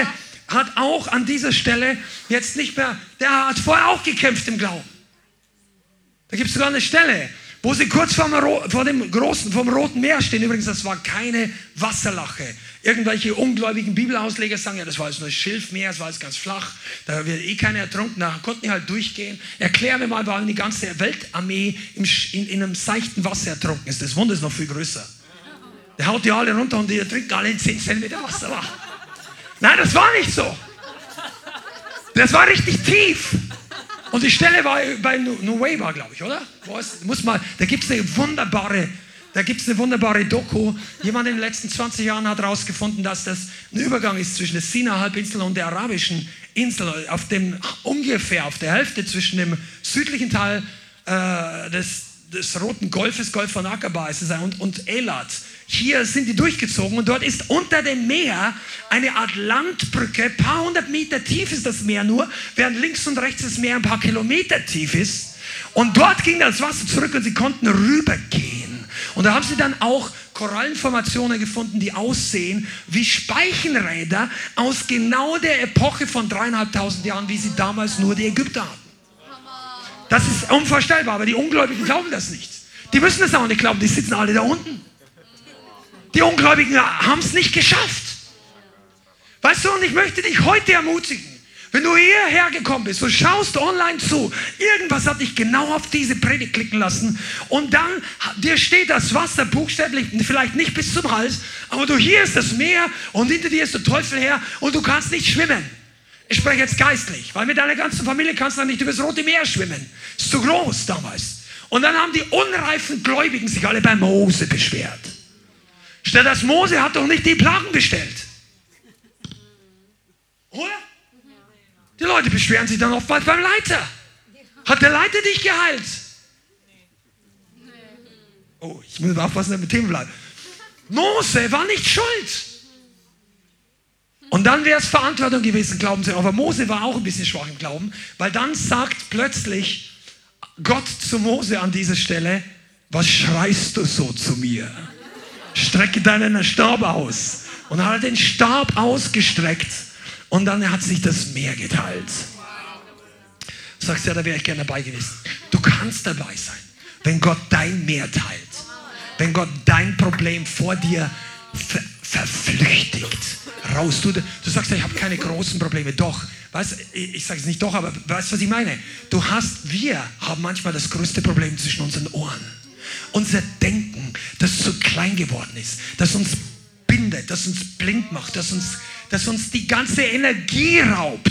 hat 0.48 0.77
auch 0.77 1.07
an 1.07 1.27
dieser 1.27 1.52
Stelle 1.52 1.97
jetzt 2.28 2.57
nicht 2.57 2.77
mehr, 2.77 2.98
der 3.20 3.48
hat 3.48 3.61
vorher 3.61 3.89
auch 3.89 4.02
gekämpft 4.02 4.48
im 4.48 4.59
Glauben. 4.59 4.82
Da 6.28 6.36
gibt 6.36 6.48
es 6.48 6.55
sogar 6.55 6.69
eine 6.69 6.81
Stelle, 6.81 7.31
wo 7.62 7.74
sie 7.74 7.89
kurz 7.89 8.15
vor 8.15 8.28
dem, 8.28 8.70
vor 8.70 8.85
dem 8.85 9.11
großen, 9.11 9.53
vom 9.53 9.69
Roten 9.69 10.01
Meer 10.01 10.23
stehen. 10.23 10.43
Übrigens, 10.43 10.65
das 10.65 10.85
war 10.85 10.97
keine 11.03 11.51
Wasserlache. 11.74 12.55
Irgendwelche 12.82 13.35
ungläubigen 13.35 13.95
Bibelausleger 13.95 14.57
sagen, 14.57 14.78
ja, 14.78 14.87
das 14.87 14.99
war 14.99 15.11
jetzt 15.11 15.20
nur 15.20 15.31
Schilfmeer, 15.31 15.91
das 15.91 16.01
war 16.01 16.09
jetzt 16.09 16.20
ganz 16.20 16.37
flach, 16.37 16.73
da 17.05 17.27
wird 17.27 17.43
eh 17.43 17.55
keiner 17.57 17.81
ertrunken, 17.81 18.20
da 18.20 18.41
konnten 18.43 18.62
die 18.62 18.70
halt 18.70 18.89
durchgehen. 18.89 19.39
Erklär 19.59 19.99
mir 19.99 20.07
mal, 20.07 20.27
warum 20.27 20.47
die 20.47 20.55
ganze 20.55 20.99
Weltarmee 20.99 21.78
im, 21.97 22.05
in, 22.32 22.49
in, 22.49 22.62
einem 22.62 22.74
seichten 22.74 23.23
Wasser 23.24 23.51
ertrunken 23.51 23.87
ist. 23.87 24.01
Das 24.01 24.16
Wunder 24.16 24.32
ist 24.32 24.43
noch 24.43 24.53
viel 24.53 24.66
größer. 24.66 25.07
Der 25.99 26.07
haut 26.07 26.24
die 26.24 26.32
alle 26.32 26.55
runter 26.55 26.78
und 26.78 26.89
die 26.89 26.99
ertrinken 26.99 27.35
alle 27.35 27.51
in 27.51 27.59
10 27.59 27.78
cm 27.78 28.11
Wasser. 28.23 28.49
Nein, 29.61 29.77
das 29.77 29.95
war 29.95 30.11
nicht 30.19 30.32
so. 30.32 30.57
Das 32.15 32.32
war 32.32 32.47
richtig 32.49 32.82
tief. 32.82 33.35
Und 34.12 34.23
die 34.23 34.31
Stelle 34.31 34.65
war 34.65 34.81
bei 35.03 35.19
Nueva, 35.19 35.93
glaube 35.93 36.15
ich, 36.15 36.23
oder? 36.23 36.43
Muss 37.05 37.23
mal, 37.23 37.41
da 37.59 37.65
gibt 37.65 37.85
es 37.85 37.91
eine 37.91 38.16
wunderbare, 38.16 38.89
da 39.32 39.43
gibt 39.43 39.61
es 39.61 39.69
eine 39.69 39.78
wunderbare 39.78 40.24
Doku. 40.24 40.74
Jemand 41.03 41.28
in 41.28 41.35
den 41.35 41.41
letzten 41.41 41.69
20 41.69 42.07
Jahren 42.07 42.27
hat 42.27 42.39
herausgefunden, 42.39 43.05
dass 43.05 43.24
das 43.24 43.49
ein 43.73 43.78
Übergang 43.78 44.16
ist 44.16 44.37
zwischen 44.37 44.55
der 44.55 44.62
Sinai-Halbinsel 44.62 45.41
und 45.43 45.55
der 45.55 45.66
arabischen 45.66 46.28
Insel, 46.55 47.09
auf 47.09 47.28
dem 47.28 47.57
ungefähr 47.85 48.47
auf 48.47 48.59
der 48.59 48.73
Hälfte 48.73 49.07
zwischen 49.07 49.39
dem 49.39 49.57
südlichen 49.82 50.31
Teil 50.31 50.62
äh, 51.07 51.70
des, 51.70 52.03
des 52.32 52.61
Roten 52.61 52.91
Golfes, 52.91 53.31
Golf 53.31 53.53
von 53.53 53.66
Aqaba 53.66 54.09
ist 54.09 54.23
es, 54.23 54.31
und, 54.31 54.61
und 54.61 54.89
Elat 54.89 55.28
hier 55.73 56.05
sind 56.05 56.27
die 56.27 56.35
durchgezogen 56.35 56.99
und 56.99 57.09
dort 57.09 57.23
ist 57.23 57.49
unter 57.49 57.81
dem 57.81 58.09
Meer 58.09 58.55
eine 58.89 59.15
Art 59.15 59.37
Landbrücke. 59.37 60.25
Ein 60.25 60.37
paar 60.37 60.65
hundert 60.65 60.91
Meter 60.91 61.23
tief 61.23 61.53
ist 61.53 61.65
das 61.65 61.83
Meer 61.83 62.03
nur, 62.03 62.29
während 62.57 62.81
links 62.81 63.07
und 63.07 63.17
rechts 63.19 63.43
das 63.43 63.57
Meer 63.57 63.77
ein 63.77 63.83
paar 63.83 64.01
Kilometer 64.01 64.67
tief 64.67 64.95
ist. 64.95 65.37
Und 65.73 65.97
dort 65.97 66.25
ging 66.25 66.41
das 66.41 66.61
Wasser 66.61 66.89
zurück 66.89 67.15
und 67.15 67.23
sie 67.23 67.35
konnten 67.35 67.69
rübergehen. 67.69 68.85
Und 69.15 69.25
da 69.25 69.35
haben 69.35 69.47
sie 69.47 69.55
dann 69.55 69.81
auch 69.81 70.11
Korallenformationen 70.35 71.39
gefunden, 71.39 71.79
die 71.79 71.93
aussehen 71.93 72.67
wie 72.89 73.05
Speichenräder 73.05 74.29
aus 74.57 74.89
genau 74.89 75.39
der 75.39 75.63
Epoche 75.63 76.09
von 76.09 76.29
dreieinhalbtausend 76.29 77.07
Jahren, 77.07 77.29
wie 77.29 77.39
sie 77.39 77.53
damals 77.55 78.01
nur 78.01 78.17
die 78.17 78.27
Ägypter 78.27 78.63
hatten. 78.63 78.91
Das 80.09 80.25
ist 80.27 80.51
unvorstellbar, 80.51 81.15
aber 81.15 81.27
die 81.27 81.35
Ungläubigen 81.35 81.85
glauben 81.85 82.11
das 82.11 82.31
nicht. 82.31 82.51
Die 82.93 82.99
müssen 82.99 83.23
es 83.23 83.33
auch 83.37 83.47
nicht 83.47 83.61
glauben, 83.61 83.79
die 83.79 83.87
sitzen 83.87 84.15
alle 84.15 84.35
da 84.35 84.41
unten. 84.41 84.90
Die 86.15 86.23
Ungläubigen 86.23 86.78
haben 86.78 87.20
es 87.20 87.32
nicht 87.32 87.53
geschafft. 87.53 88.03
Weißt 89.43 89.65
du, 89.65 89.70
und 89.73 89.85
ich 89.85 89.93
möchte 89.93 90.23
dich 90.23 90.41
heute 90.41 90.73
ermutigen, 90.73 91.24
wenn 91.73 91.85
du 91.85 91.97
hierher 91.97 92.51
gekommen 92.51 92.85
bist 92.85 93.03
und 93.03 93.11
schaust 93.11 93.57
online 93.57 93.99
zu, 93.99 94.32
irgendwas 94.59 95.07
hat 95.07 95.20
dich 95.20 95.37
genau 95.37 95.73
auf 95.73 95.89
diese 95.89 96.16
Predigt 96.16 96.53
klicken 96.53 96.81
lassen 96.81 97.19
und 97.49 97.73
dann 97.73 97.91
dir 98.39 98.57
steht 98.57 98.91
das 98.91 99.15
Wasser 99.15 99.45
buchstäblich, 99.45 100.09
vielleicht 100.27 100.57
nicht 100.57 100.74
bis 100.74 100.93
zum 100.93 101.11
Hals, 101.11 101.41
aber 101.69 101.87
du 101.87 101.97
hier 101.97 102.23
ist 102.23 102.37
das 102.37 102.53
Meer 102.53 102.87
und 103.12 103.31
hinter 103.31 103.49
dir 103.49 103.62
ist 103.62 103.74
der 103.74 103.85
Teufel 103.85 104.19
her 104.19 104.43
und 104.59 104.74
du 104.74 104.82
kannst 104.82 105.12
nicht 105.12 105.28
schwimmen. 105.28 105.65
Ich 106.28 106.39
spreche 106.39 106.61
jetzt 106.61 106.77
geistlich, 106.77 107.35
weil 107.35 107.47
mit 107.47 107.57
deiner 107.57 107.77
ganzen 107.77 108.05
Familie 108.05 108.35
kannst 108.35 108.57
du 108.57 108.62
dann 108.62 108.69
nicht 108.69 108.81
übers 108.81 109.01
Rote 109.01 109.23
Meer 109.23 109.45
schwimmen. 109.47 109.91
Ist 110.16 110.31
zu 110.31 110.41
groß 110.41 110.87
damals. 110.87 111.41
Und 111.70 111.82
dann 111.82 111.97
haben 111.97 112.12
die 112.12 112.23
unreifen 112.23 113.03
Gläubigen 113.03 113.49
sich 113.49 113.66
alle 113.66 113.81
bei 113.81 113.97
Mose 113.97 114.47
beschwert. 114.47 115.01
Statt 116.03 116.27
das 116.27 116.43
Mose 116.43 116.83
hat 116.83 116.97
doch 116.97 117.07
nicht 117.07 117.25
die 117.27 117.35
Plagen 117.35 117.71
bestellt. 117.73 118.27
Oder? 120.51 120.79
Die 121.99 122.05
Leute 122.05 122.31
beschweren 122.31 122.67
sich 122.67 122.79
dann 122.79 122.93
oftmals 122.93 123.25
beim 123.25 123.41
Leiter. 123.41 123.87
Hat 124.65 124.83
der 124.83 124.91
Leiter 124.91 125.21
dich 125.23 125.43
geheilt? 125.43 125.83
Oh, 128.61 128.81
ich 128.87 129.01
muss 129.01 129.17
aufpassen, 129.17 129.53
dass 129.53 129.61
mit 129.61 129.71
Themen 129.71 129.89
bleiben. 129.89 130.11
Mose 130.89 131.51
war 131.51 131.65
nicht 131.67 131.87
schuld. 131.87 132.47
Und 134.31 134.45
dann 134.45 134.65
wäre 134.65 134.79
es 134.79 134.87
Verantwortung 134.87 135.43
gewesen, 135.43 135.79
glauben 135.79 136.05
sie. 136.05 136.15
Aber 136.15 136.33
Mose 136.33 136.69
war 136.69 136.85
auch 136.85 136.97
ein 136.97 137.03
bisschen 137.03 137.27
schwach 137.27 137.49
im 137.49 137.59
Glauben, 137.59 137.93
weil 138.19 138.31
dann 138.31 138.55
sagt 138.55 139.11
plötzlich 139.11 139.91
Gott 140.63 140.87
zu 140.89 141.19
Mose 141.19 141.61
an 141.61 141.73
dieser 141.73 141.97
Stelle, 141.97 142.43
was 142.91 143.09
schreist 143.09 143.77
du 143.77 143.85
so 143.85 144.13
zu 144.13 144.37
mir? 144.37 144.71
Strecke 145.55 146.01
deinen 146.01 146.43
Stab 146.45 146.83
aus. 146.83 147.45
Und 147.69 147.79
dann 147.79 147.87
hat 147.87 147.95
er 147.95 148.11
den 148.11 148.17
Stab 148.17 148.77
ausgestreckt 148.77 149.71
und 150.29 150.45
dann 150.45 150.69
hat 150.71 150.83
sich 150.83 151.01
das 151.01 151.29
Meer 151.29 151.55
geteilt. 151.55 152.09
Du 153.81 153.87
sagst 153.87 154.07
ja, 154.07 154.15
da 154.15 154.25
wäre 154.25 154.37
ich 154.37 154.45
gerne 154.45 154.65
dabei 154.65 154.83
gewesen. 154.83 155.11
Du 155.51 155.61
kannst 155.61 156.07
dabei 156.07 156.35
sein, 156.37 156.59
wenn 157.05 157.21
Gott 157.21 157.39
dein 157.49 157.85
Meer 157.87 158.11
teilt. 158.11 158.41
Wenn 159.19 159.33
Gott 159.33 159.49
dein 159.65 159.97
Problem 159.97 160.47
vor 160.47 160.77
dir 160.77 161.11
ver 161.55 161.83
verflüchtigt. 162.03 163.19
Raus. 163.75 164.01
Du, 164.01 164.11
du 164.13 164.51
sagst 164.51 164.73
ja, 164.73 164.77
ich 164.77 164.83
habe 164.83 164.95
keine 164.95 165.17
großen 165.17 165.61
Probleme. 165.61 165.93
Doch. 165.93 166.25
Weißt, 166.51 166.75
ich, 166.93 167.25
sage 167.25 167.39
es 167.39 167.47
nicht 167.47 167.63
doch, 167.63 167.73
aber 167.75 167.93
weißt 168.07 168.33
du, 168.33 168.35
was 168.35 168.43
ich 168.43 168.49
meine? 168.49 168.77
Du 169.11 169.25
hast, 169.25 169.71
wir 169.71 170.03
haben 170.19 170.43
manchmal 170.43 170.73
das 170.73 170.91
größte 170.91 171.23
Problem 171.23 171.57
zwischen 171.57 171.83
unseren 171.83 172.09
Ohren 172.09 172.41
unser 173.12 173.43
Denken, 173.62 174.12
das 174.39 174.59
so 174.59 174.73
klein 174.75 175.17
geworden 175.17 175.57
ist, 175.57 175.81
das 175.99 176.15
uns 176.15 176.31
bindet, 176.87 177.31
das 177.31 177.47
uns 177.47 177.77
blind 177.79 178.11
macht, 178.12 178.37
das 178.37 178.53
uns, 178.53 178.79
das 179.11 179.29
uns 179.29 179.51
die 179.51 179.67
ganze 179.67 180.03
Energie 180.03 180.81
raubt, 180.81 181.31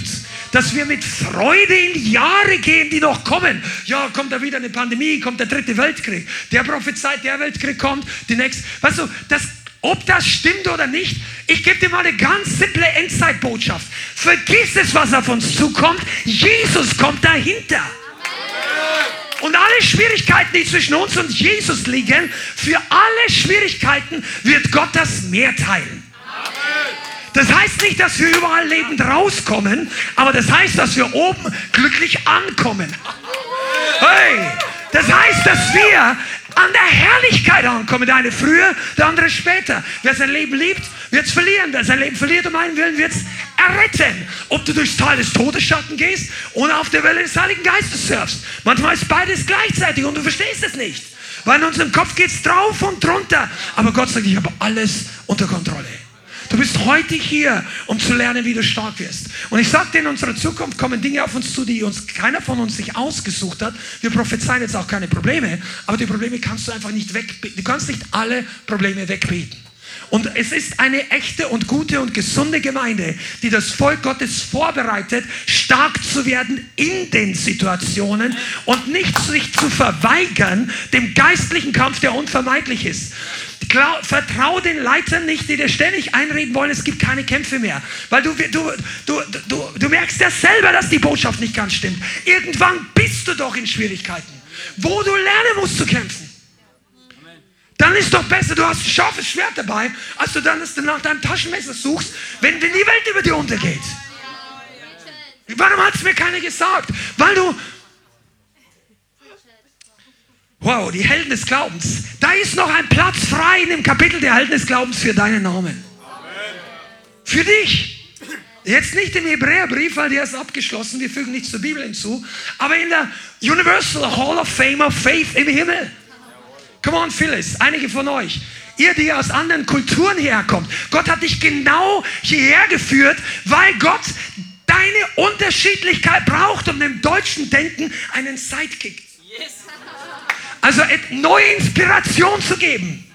dass 0.52 0.74
wir 0.74 0.86
mit 0.86 1.04
Freude 1.04 1.76
in 1.76 2.12
Jahre 2.12 2.58
gehen, 2.60 2.90
die 2.90 3.00
noch 3.00 3.24
kommen. 3.24 3.62
Ja, 3.86 4.10
kommt 4.14 4.32
da 4.32 4.42
wieder 4.42 4.58
eine 4.58 4.70
Pandemie, 4.70 5.20
kommt 5.20 5.40
der 5.40 5.48
dritte 5.48 5.76
Weltkrieg, 5.78 6.28
der 6.52 6.64
prophezeit, 6.64 7.24
der 7.24 7.40
Weltkrieg 7.40 7.78
kommt, 7.78 8.06
die 8.30 8.36
nächste. 8.36 8.64
Weißt 8.82 9.00
du, 9.00 9.10
das, 9.28 9.44
ob 9.82 10.06
das 10.06 10.28
stimmt 10.28 10.68
oder 10.68 10.88
nicht, 10.88 11.18
ich 11.48 11.64
gebe 11.64 11.80
dir 11.80 11.90
mal 11.90 12.06
eine 12.06 12.16
ganz 12.16 12.58
simple 12.58 12.86
Endzeitbotschaft. 12.86 13.86
Vergiss 14.16 14.76
es, 14.76 14.94
was 14.94 15.14
auf 15.14 15.28
uns 15.28 15.56
zukommt. 15.56 16.02
Jesus 16.26 16.98
kommt 16.98 17.24
dahinter. 17.24 17.84
Und 19.42 19.56
alle 19.56 19.82
Schwierigkeiten, 19.82 20.52
die 20.54 20.66
zwischen 20.66 20.96
uns 20.96 21.16
und 21.18 21.30
Jesus 21.32 21.88
liegen, 21.88 22.32
für 22.56 22.78
alle 22.90 23.30
Schwierigkeiten 23.30 24.24
wird 24.44 24.72
Gott 24.72 24.90
das 24.94 25.24
Meer 25.24 25.56
teilen. 25.56 26.04
Das 27.34 27.52
heißt 27.54 27.82
nicht, 27.84 28.00
dass 28.00 28.18
wir 28.20 28.36
überall 28.36 28.68
lebend 28.68 29.02
rauskommen, 29.02 29.90
aber 30.16 30.34
das 30.34 30.52
heißt, 30.52 30.78
dass 30.78 30.96
wir 30.96 31.14
oben 31.14 31.54
glücklich 31.72 32.28
ankommen. 32.28 32.94
Hey, 34.00 34.40
das 34.92 35.06
heißt, 35.12 35.46
dass 35.46 35.74
wir 35.74 36.18
an 36.56 36.74
der 36.74 36.82
Herrlichkeit 36.82 37.66
ankommen. 37.66 38.06
Der 38.06 38.16
eine 38.16 38.32
früher, 38.32 38.76
der 38.98 39.08
andere 39.08 39.30
später. 39.30 39.84
Wer 40.04 40.16
sein 40.16 40.30
Leben 40.30 40.58
liebt, 40.58 40.82
wird 41.12 41.26
es 41.26 41.32
verlieren. 41.32 41.70
Wer 41.72 41.84
sein 41.84 42.00
Leben 42.00 42.16
verliert 42.16 42.46
um 42.46 42.56
einen 42.56 42.76
Willen, 42.78 42.98
wird 42.98 43.12
es 43.12 43.24
erretten. 43.58 44.28
Ob 44.50 44.66
du 44.66 44.74
durchs 44.74 44.98
Tal 44.98 45.18
des 45.18 45.34
Todesschatten 45.34 45.98
gehst 45.98 46.32
oder 46.54 46.80
auf 46.80 46.90
der 46.90 47.04
Welle 47.04 47.24
des 47.24 47.36
Heiligen 47.36 47.64
Geistes 47.64 48.08
surfst. 48.08 48.40
Manchmal 48.64 48.94
ist 48.94 49.08
beides 49.08 49.46
gleichzeitig 49.46 50.06
und 50.06 50.16
du 50.16 50.22
verstehst 50.22 50.64
es 50.64 50.76
nicht. 50.76 51.04
Weil 51.46 51.60
in 51.60 51.68
unserem 51.68 51.92
Kopf 51.92 52.16
geht 52.16 52.28
es 52.28 52.42
drauf 52.42 52.82
und 52.82 53.04
drunter. 53.04 53.50
Aber 53.76 53.92
Gott 53.92 54.10
sagt, 54.10 54.26
ich 54.26 54.36
habe 54.36 54.52
alles 54.60 55.06
unter 55.26 55.48
Kontrolle. 55.48 55.88
Du 56.50 56.58
bist 56.58 56.80
heute 56.80 57.14
hier, 57.14 57.64
um 57.86 58.00
zu 58.00 58.14
lernen, 58.16 58.44
wie 58.44 58.56
du 58.56 58.64
stark 58.64 59.00
wirst. 59.00 59.28
Und 59.52 59.60
ich 59.60 59.70
sagte, 59.70 60.00
in 60.00 60.08
unserer 60.08 60.36
Zukunft 60.36 60.80
kommen 60.80 61.00
Dinge 61.00 61.24
auf 61.24 61.36
uns 61.36 61.54
zu, 61.54 61.64
die 61.64 61.84
uns 61.84 62.08
keiner 62.08 62.42
von 62.42 62.60
uns 62.60 62.78
sich 62.78 62.96
ausgesucht 62.96 63.62
hat. 63.62 63.76
Wir 64.02 64.10
prophezeien 64.10 64.62
jetzt 64.62 64.76
auch 64.76 64.88
keine 64.88 65.08
Probleme, 65.08 65.62
aber 65.86 65.98
die 65.98 66.08
Probleme 66.08 66.40
kannst 66.40 66.68
du 66.68 66.72
einfach 66.72 66.90
nicht 66.90 67.14
weg, 67.14 67.36
du 67.56 67.64
kannst 67.64 67.88
nicht 67.88 68.02
alle 68.12 68.44
Probleme 68.66 69.08
wegbeten. 69.08 69.69
Und 70.10 70.36
es 70.36 70.52
ist 70.52 70.80
eine 70.80 71.10
echte 71.12 71.50
und 71.50 71.68
gute 71.68 72.00
und 72.02 72.14
gesunde 72.14 72.62
Gemeinde, 72.62 73.16
die 73.42 73.50
das 73.50 73.72
Volk 73.72 74.02
Gottes 74.02 74.42
vorbereitet, 74.42 75.26
stark 75.46 76.04
zu 76.04 76.26
werden 76.26 76.70
in 76.76 77.12
den 77.12 77.36
Situationen 77.36 78.36
und 78.66 78.88
nicht 78.88 79.18
sich 79.20 79.54
zu 79.54 79.70
verweigern 79.70 80.72
dem 80.94 81.14
geistlichen 81.14 81.74
Kampf, 81.74 82.00
der 82.00 82.16
unvermeidlich 82.16 82.86
ist. 82.86 83.14
Vertrau 84.02 84.60
den 84.60 84.78
Leitern 84.78 85.28
nicht, 85.28 85.48
die 85.48 85.56
dir 85.56 85.70
ständig 85.70 86.16
einreden 86.16 86.56
wollen, 86.56 86.72
es 86.72 86.84
gibt 86.84 87.00
keine 87.00 87.24
Kämpfe 87.24 87.60
mehr. 87.60 87.82
Weil 88.10 88.24
du, 88.24 88.34
du, 88.34 88.72
du, 89.06 89.22
du, 89.48 89.70
du 89.78 89.90
merkst 89.90 90.20
ja 90.20 90.32
selber, 90.32 90.72
dass 90.72 90.90
die 90.90 90.98
Botschaft 90.98 91.40
nicht 91.40 91.54
ganz 91.54 91.74
stimmt. 91.74 92.02
Irgendwann 92.26 92.88
bist 92.96 93.28
du 93.28 93.36
doch 93.36 93.56
in 93.56 93.68
Schwierigkeiten, 93.68 94.34
wo 94.78 95.04
du 95.04 95.12
lernen 95.12 95.58
musst 95.58 95.78
zu 95.78 95.86
kämpfen. 95.86 96.29
Dann 97.80 97.96
ist 97.96 98.14
doch 98.14 98.24
besser, 98.26 98.56
du 98.56 98.66
hast 98.66 98.82
ein 98.82 98.90
scharfes 98.90 99.26
Schwert 99.26 99.54
dabei, 99.56 99.90
als 100.18 100.34
du 100.34 100.42
dann 100.42 100.62
nach 100.84 101.02
deinem 101.02 101.22
Taschenmesser 101.22 101.74
suchst, 101.74 102.14
wenn, 102.42 102.62
wenn 102.62 102.74
die 102.74 102.80
Welt 102.80 103.08
über 103.10 103.22
dir 103.22 103.38
untergeht. 103.38 103.80
Warum 105.56 105.80
hat 105.80 105.96
es 105.96 106.04
mir 106.04 106.14
keiner 106.14 106.42
gesagt? 106.42 106.90
Weil 107.18 107.36
du 107.36 107.56
Wow, 110.62 110.92
die 110.92 111.02
Helden 111.02 111.30
des 111.30 111.46
Glaubens. 111.46 112.04
Da 112.20 112.34
ist 112.34 112.56
noch 112.56 112.70
ein 112.70 112.90
Platz 112.90 113.28
frei 113.28 113.62
in 113.64 113.70
dem 113.70 113.82
Kapitel 113.82 114.20
der 114.20 114.36
Helden 114.36 114.52
des 114.52 114.66
Glaubens 114.66 115.00
für 115.00 115.14
deinen 115.14 115.44
Namen. 115.44 115.82
Amen. 116.04 116.56
Für 117.24 117.46
dich. 117.46 118.14
Jetzt 118.66 118.94
nicht 118.94 119.16
im 119.16 119.26
Hebräerbrief, 119.26 119.96
weil 119.96 120.10
der 120.10 120.24
ist 120.24 120.36
abgeschlossen, 120.36 121.00
wir 121.00 121.10
fügen 121.10 121.32
nichts 121.32 121.50
zur 121.50 121.62
Bibel 121.62 121.82
hinzu, 121.82 122.26
aber 122.58 122.76
in 122.76 122.90
der 122.90 123.10
Universal 123.42 124.18
Hall 124.18 124.38
of 124.38 124.50
Fame 124.50 124.82
of 124.82 124.94
Faith 124.94 125.34
im 125.36 125.48
Himmel. 125.48 125.90
Come 126.84 126.98
on, 126.98 127.12
Phyllis, 127.12 127.60
einige 127.60 127.90
von 127.90 128.08
euch. 128.08 128.42
Ihr, 128.78 128.94
die 128.94 129.12
aus 129.12 129.30
anderen 129.30 129.66
Kulturen 129.66 130.18
herkommt. 130.18 130.70
Gott 130.90 131.10
hat 131.10 131.22
dich 131.22 131.42
genau 131.42 132.04
hierher 132.22 132.68
geführt, 132.70 133.18
weil 133.46 133.74
Gott 133.80 134.00
deine 134.66 135.28
Unterschiedlichkeit 135.28 136.26
braucht, 136.26 136.70
um 136.70 136.80
dem 136.80 137.02
deutschen 137.02 137.50
Denken 137.50 137.94
einen 138.14 138.38
Sidekick 138.38 139.10
also 140.62 140.84
neue 141.10 141.54
Inspiration 141.54 142.42
zu 142.42 142.58
geben. 142.58 143.06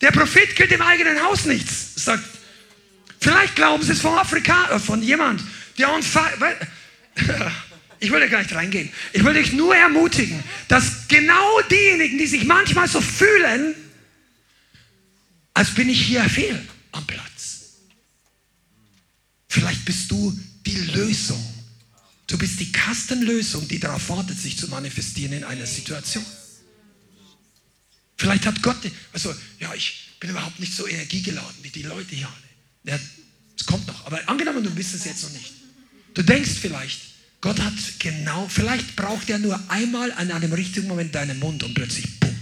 Der 0.00 0.10
Prophet 0.12 0.54
gilt 0.54 0.72
im 0.72 0.82
eigenen 0.82 1.22
Haus 1.22 1.44
nichts. 1.44 2.04
Sagt, 2.04 2.24
vielleicht 3.20 3.56
glauben 3.56 3.82
sie 3.82 3.92
es 3.92 4.00
von 4.00 4.16
Afrika, 4.16 4.70
äh, 4.70 4.78
von 4.78 5.02
jemand, 5.02 5.42
der 5.76 5.92
uns. 5.92 6.06
Ich 8.00 8.10
will 8.12 8.20
da 8.20 8.26
gar 8.26 8.42
nicht 8.42 8.54
reingehen. 8.54 8.90
Ich 9.12 9.24
will 9.24 9.34
dich 9.34 9.52
nur 9.52 9.74
ermutigen, 9.74 10.42
dass 10.68 11.08
genau 11.08 11.60
diejenigen, 11.70 12.18
die 12.18 12.26
sich 12.26 12.44
manchmal 12.44 12.88
so 12.88 13.00
fühlen, 13.00 13.74
als 15.54 15.74
bin 15.74 15.88
ich 15.88 16.00
hier 16.00 16.22
fehl 16.24 16.60
am 16.92 17.06
Platz. 17.06 17.78
Vielleicht 19.48 19.84
bist 19.84 20.10
du 20.10 20.38
die 20.64 20.76
Lösung 20.92 21.42
Du 22.28 22.36
bist 22.36 22.60
die 22.60 22.70
Kastenlösung, 22.70 23.66
die 23.68 23.80
darauf 23.80 24.10
wartet, 24.10 24.38
sich 24.38 24.58
zu 24.58 24.68
manifestieren 24.68 25.32
in 25.32 25.44
einer 25.44 25.66
Situation. 25.66 26.24
Vielleicht 28.16 28.44
hat 28.44 28.62
Gott, 28.62 28.76
also, 29.14 29.34
ja, 29.58 29.74
ich 29.74 30.10
bin 30.20 30.30
überhaupt 30.30 30.60
nicht 30.60 30.74
so 30.74 30.86
energiegeladen 30.86 31.56
wie 31.62 31.70
die 31.70 31.82
Leute 31.82 32.14
hier 32.14 32.28
alle. 32.28 32.96
Ja, 32.96 33.00
es 33.58 33.64
kommt 33.64 33.86
noch, 33.86 34.04
aber 34.04 34.28
angenommen, 34.28 34.62
du 34.62 34.70
bist 34.70 34.94
es 34.94 35.06
jetzt 35.06 35.22
noch 35.22 35.30
nicht. 35.30 35.54
Du 36.12 36.22
denkst 36.22 36.50
vielleicht, 36.60 37.00
Gott 37.40 37.60
hat 37.60 37.74
genau, 38.00 38.48
vielleicht 38.48 38.96
braucht 38.96 39.30
er 39.30 39.38
nur 39.38 39.60
einmal 39.70 40.10
an 40.12 40.30
einem 40.32 40.52
richtigen 40.52 40.88
Moment 40.88 41.14
deinen 41.14 41.38
Mund 41.38 41.62
und 41.62 41.74
plötzlich, 41.74 42.18
bumm. 42.18 42.36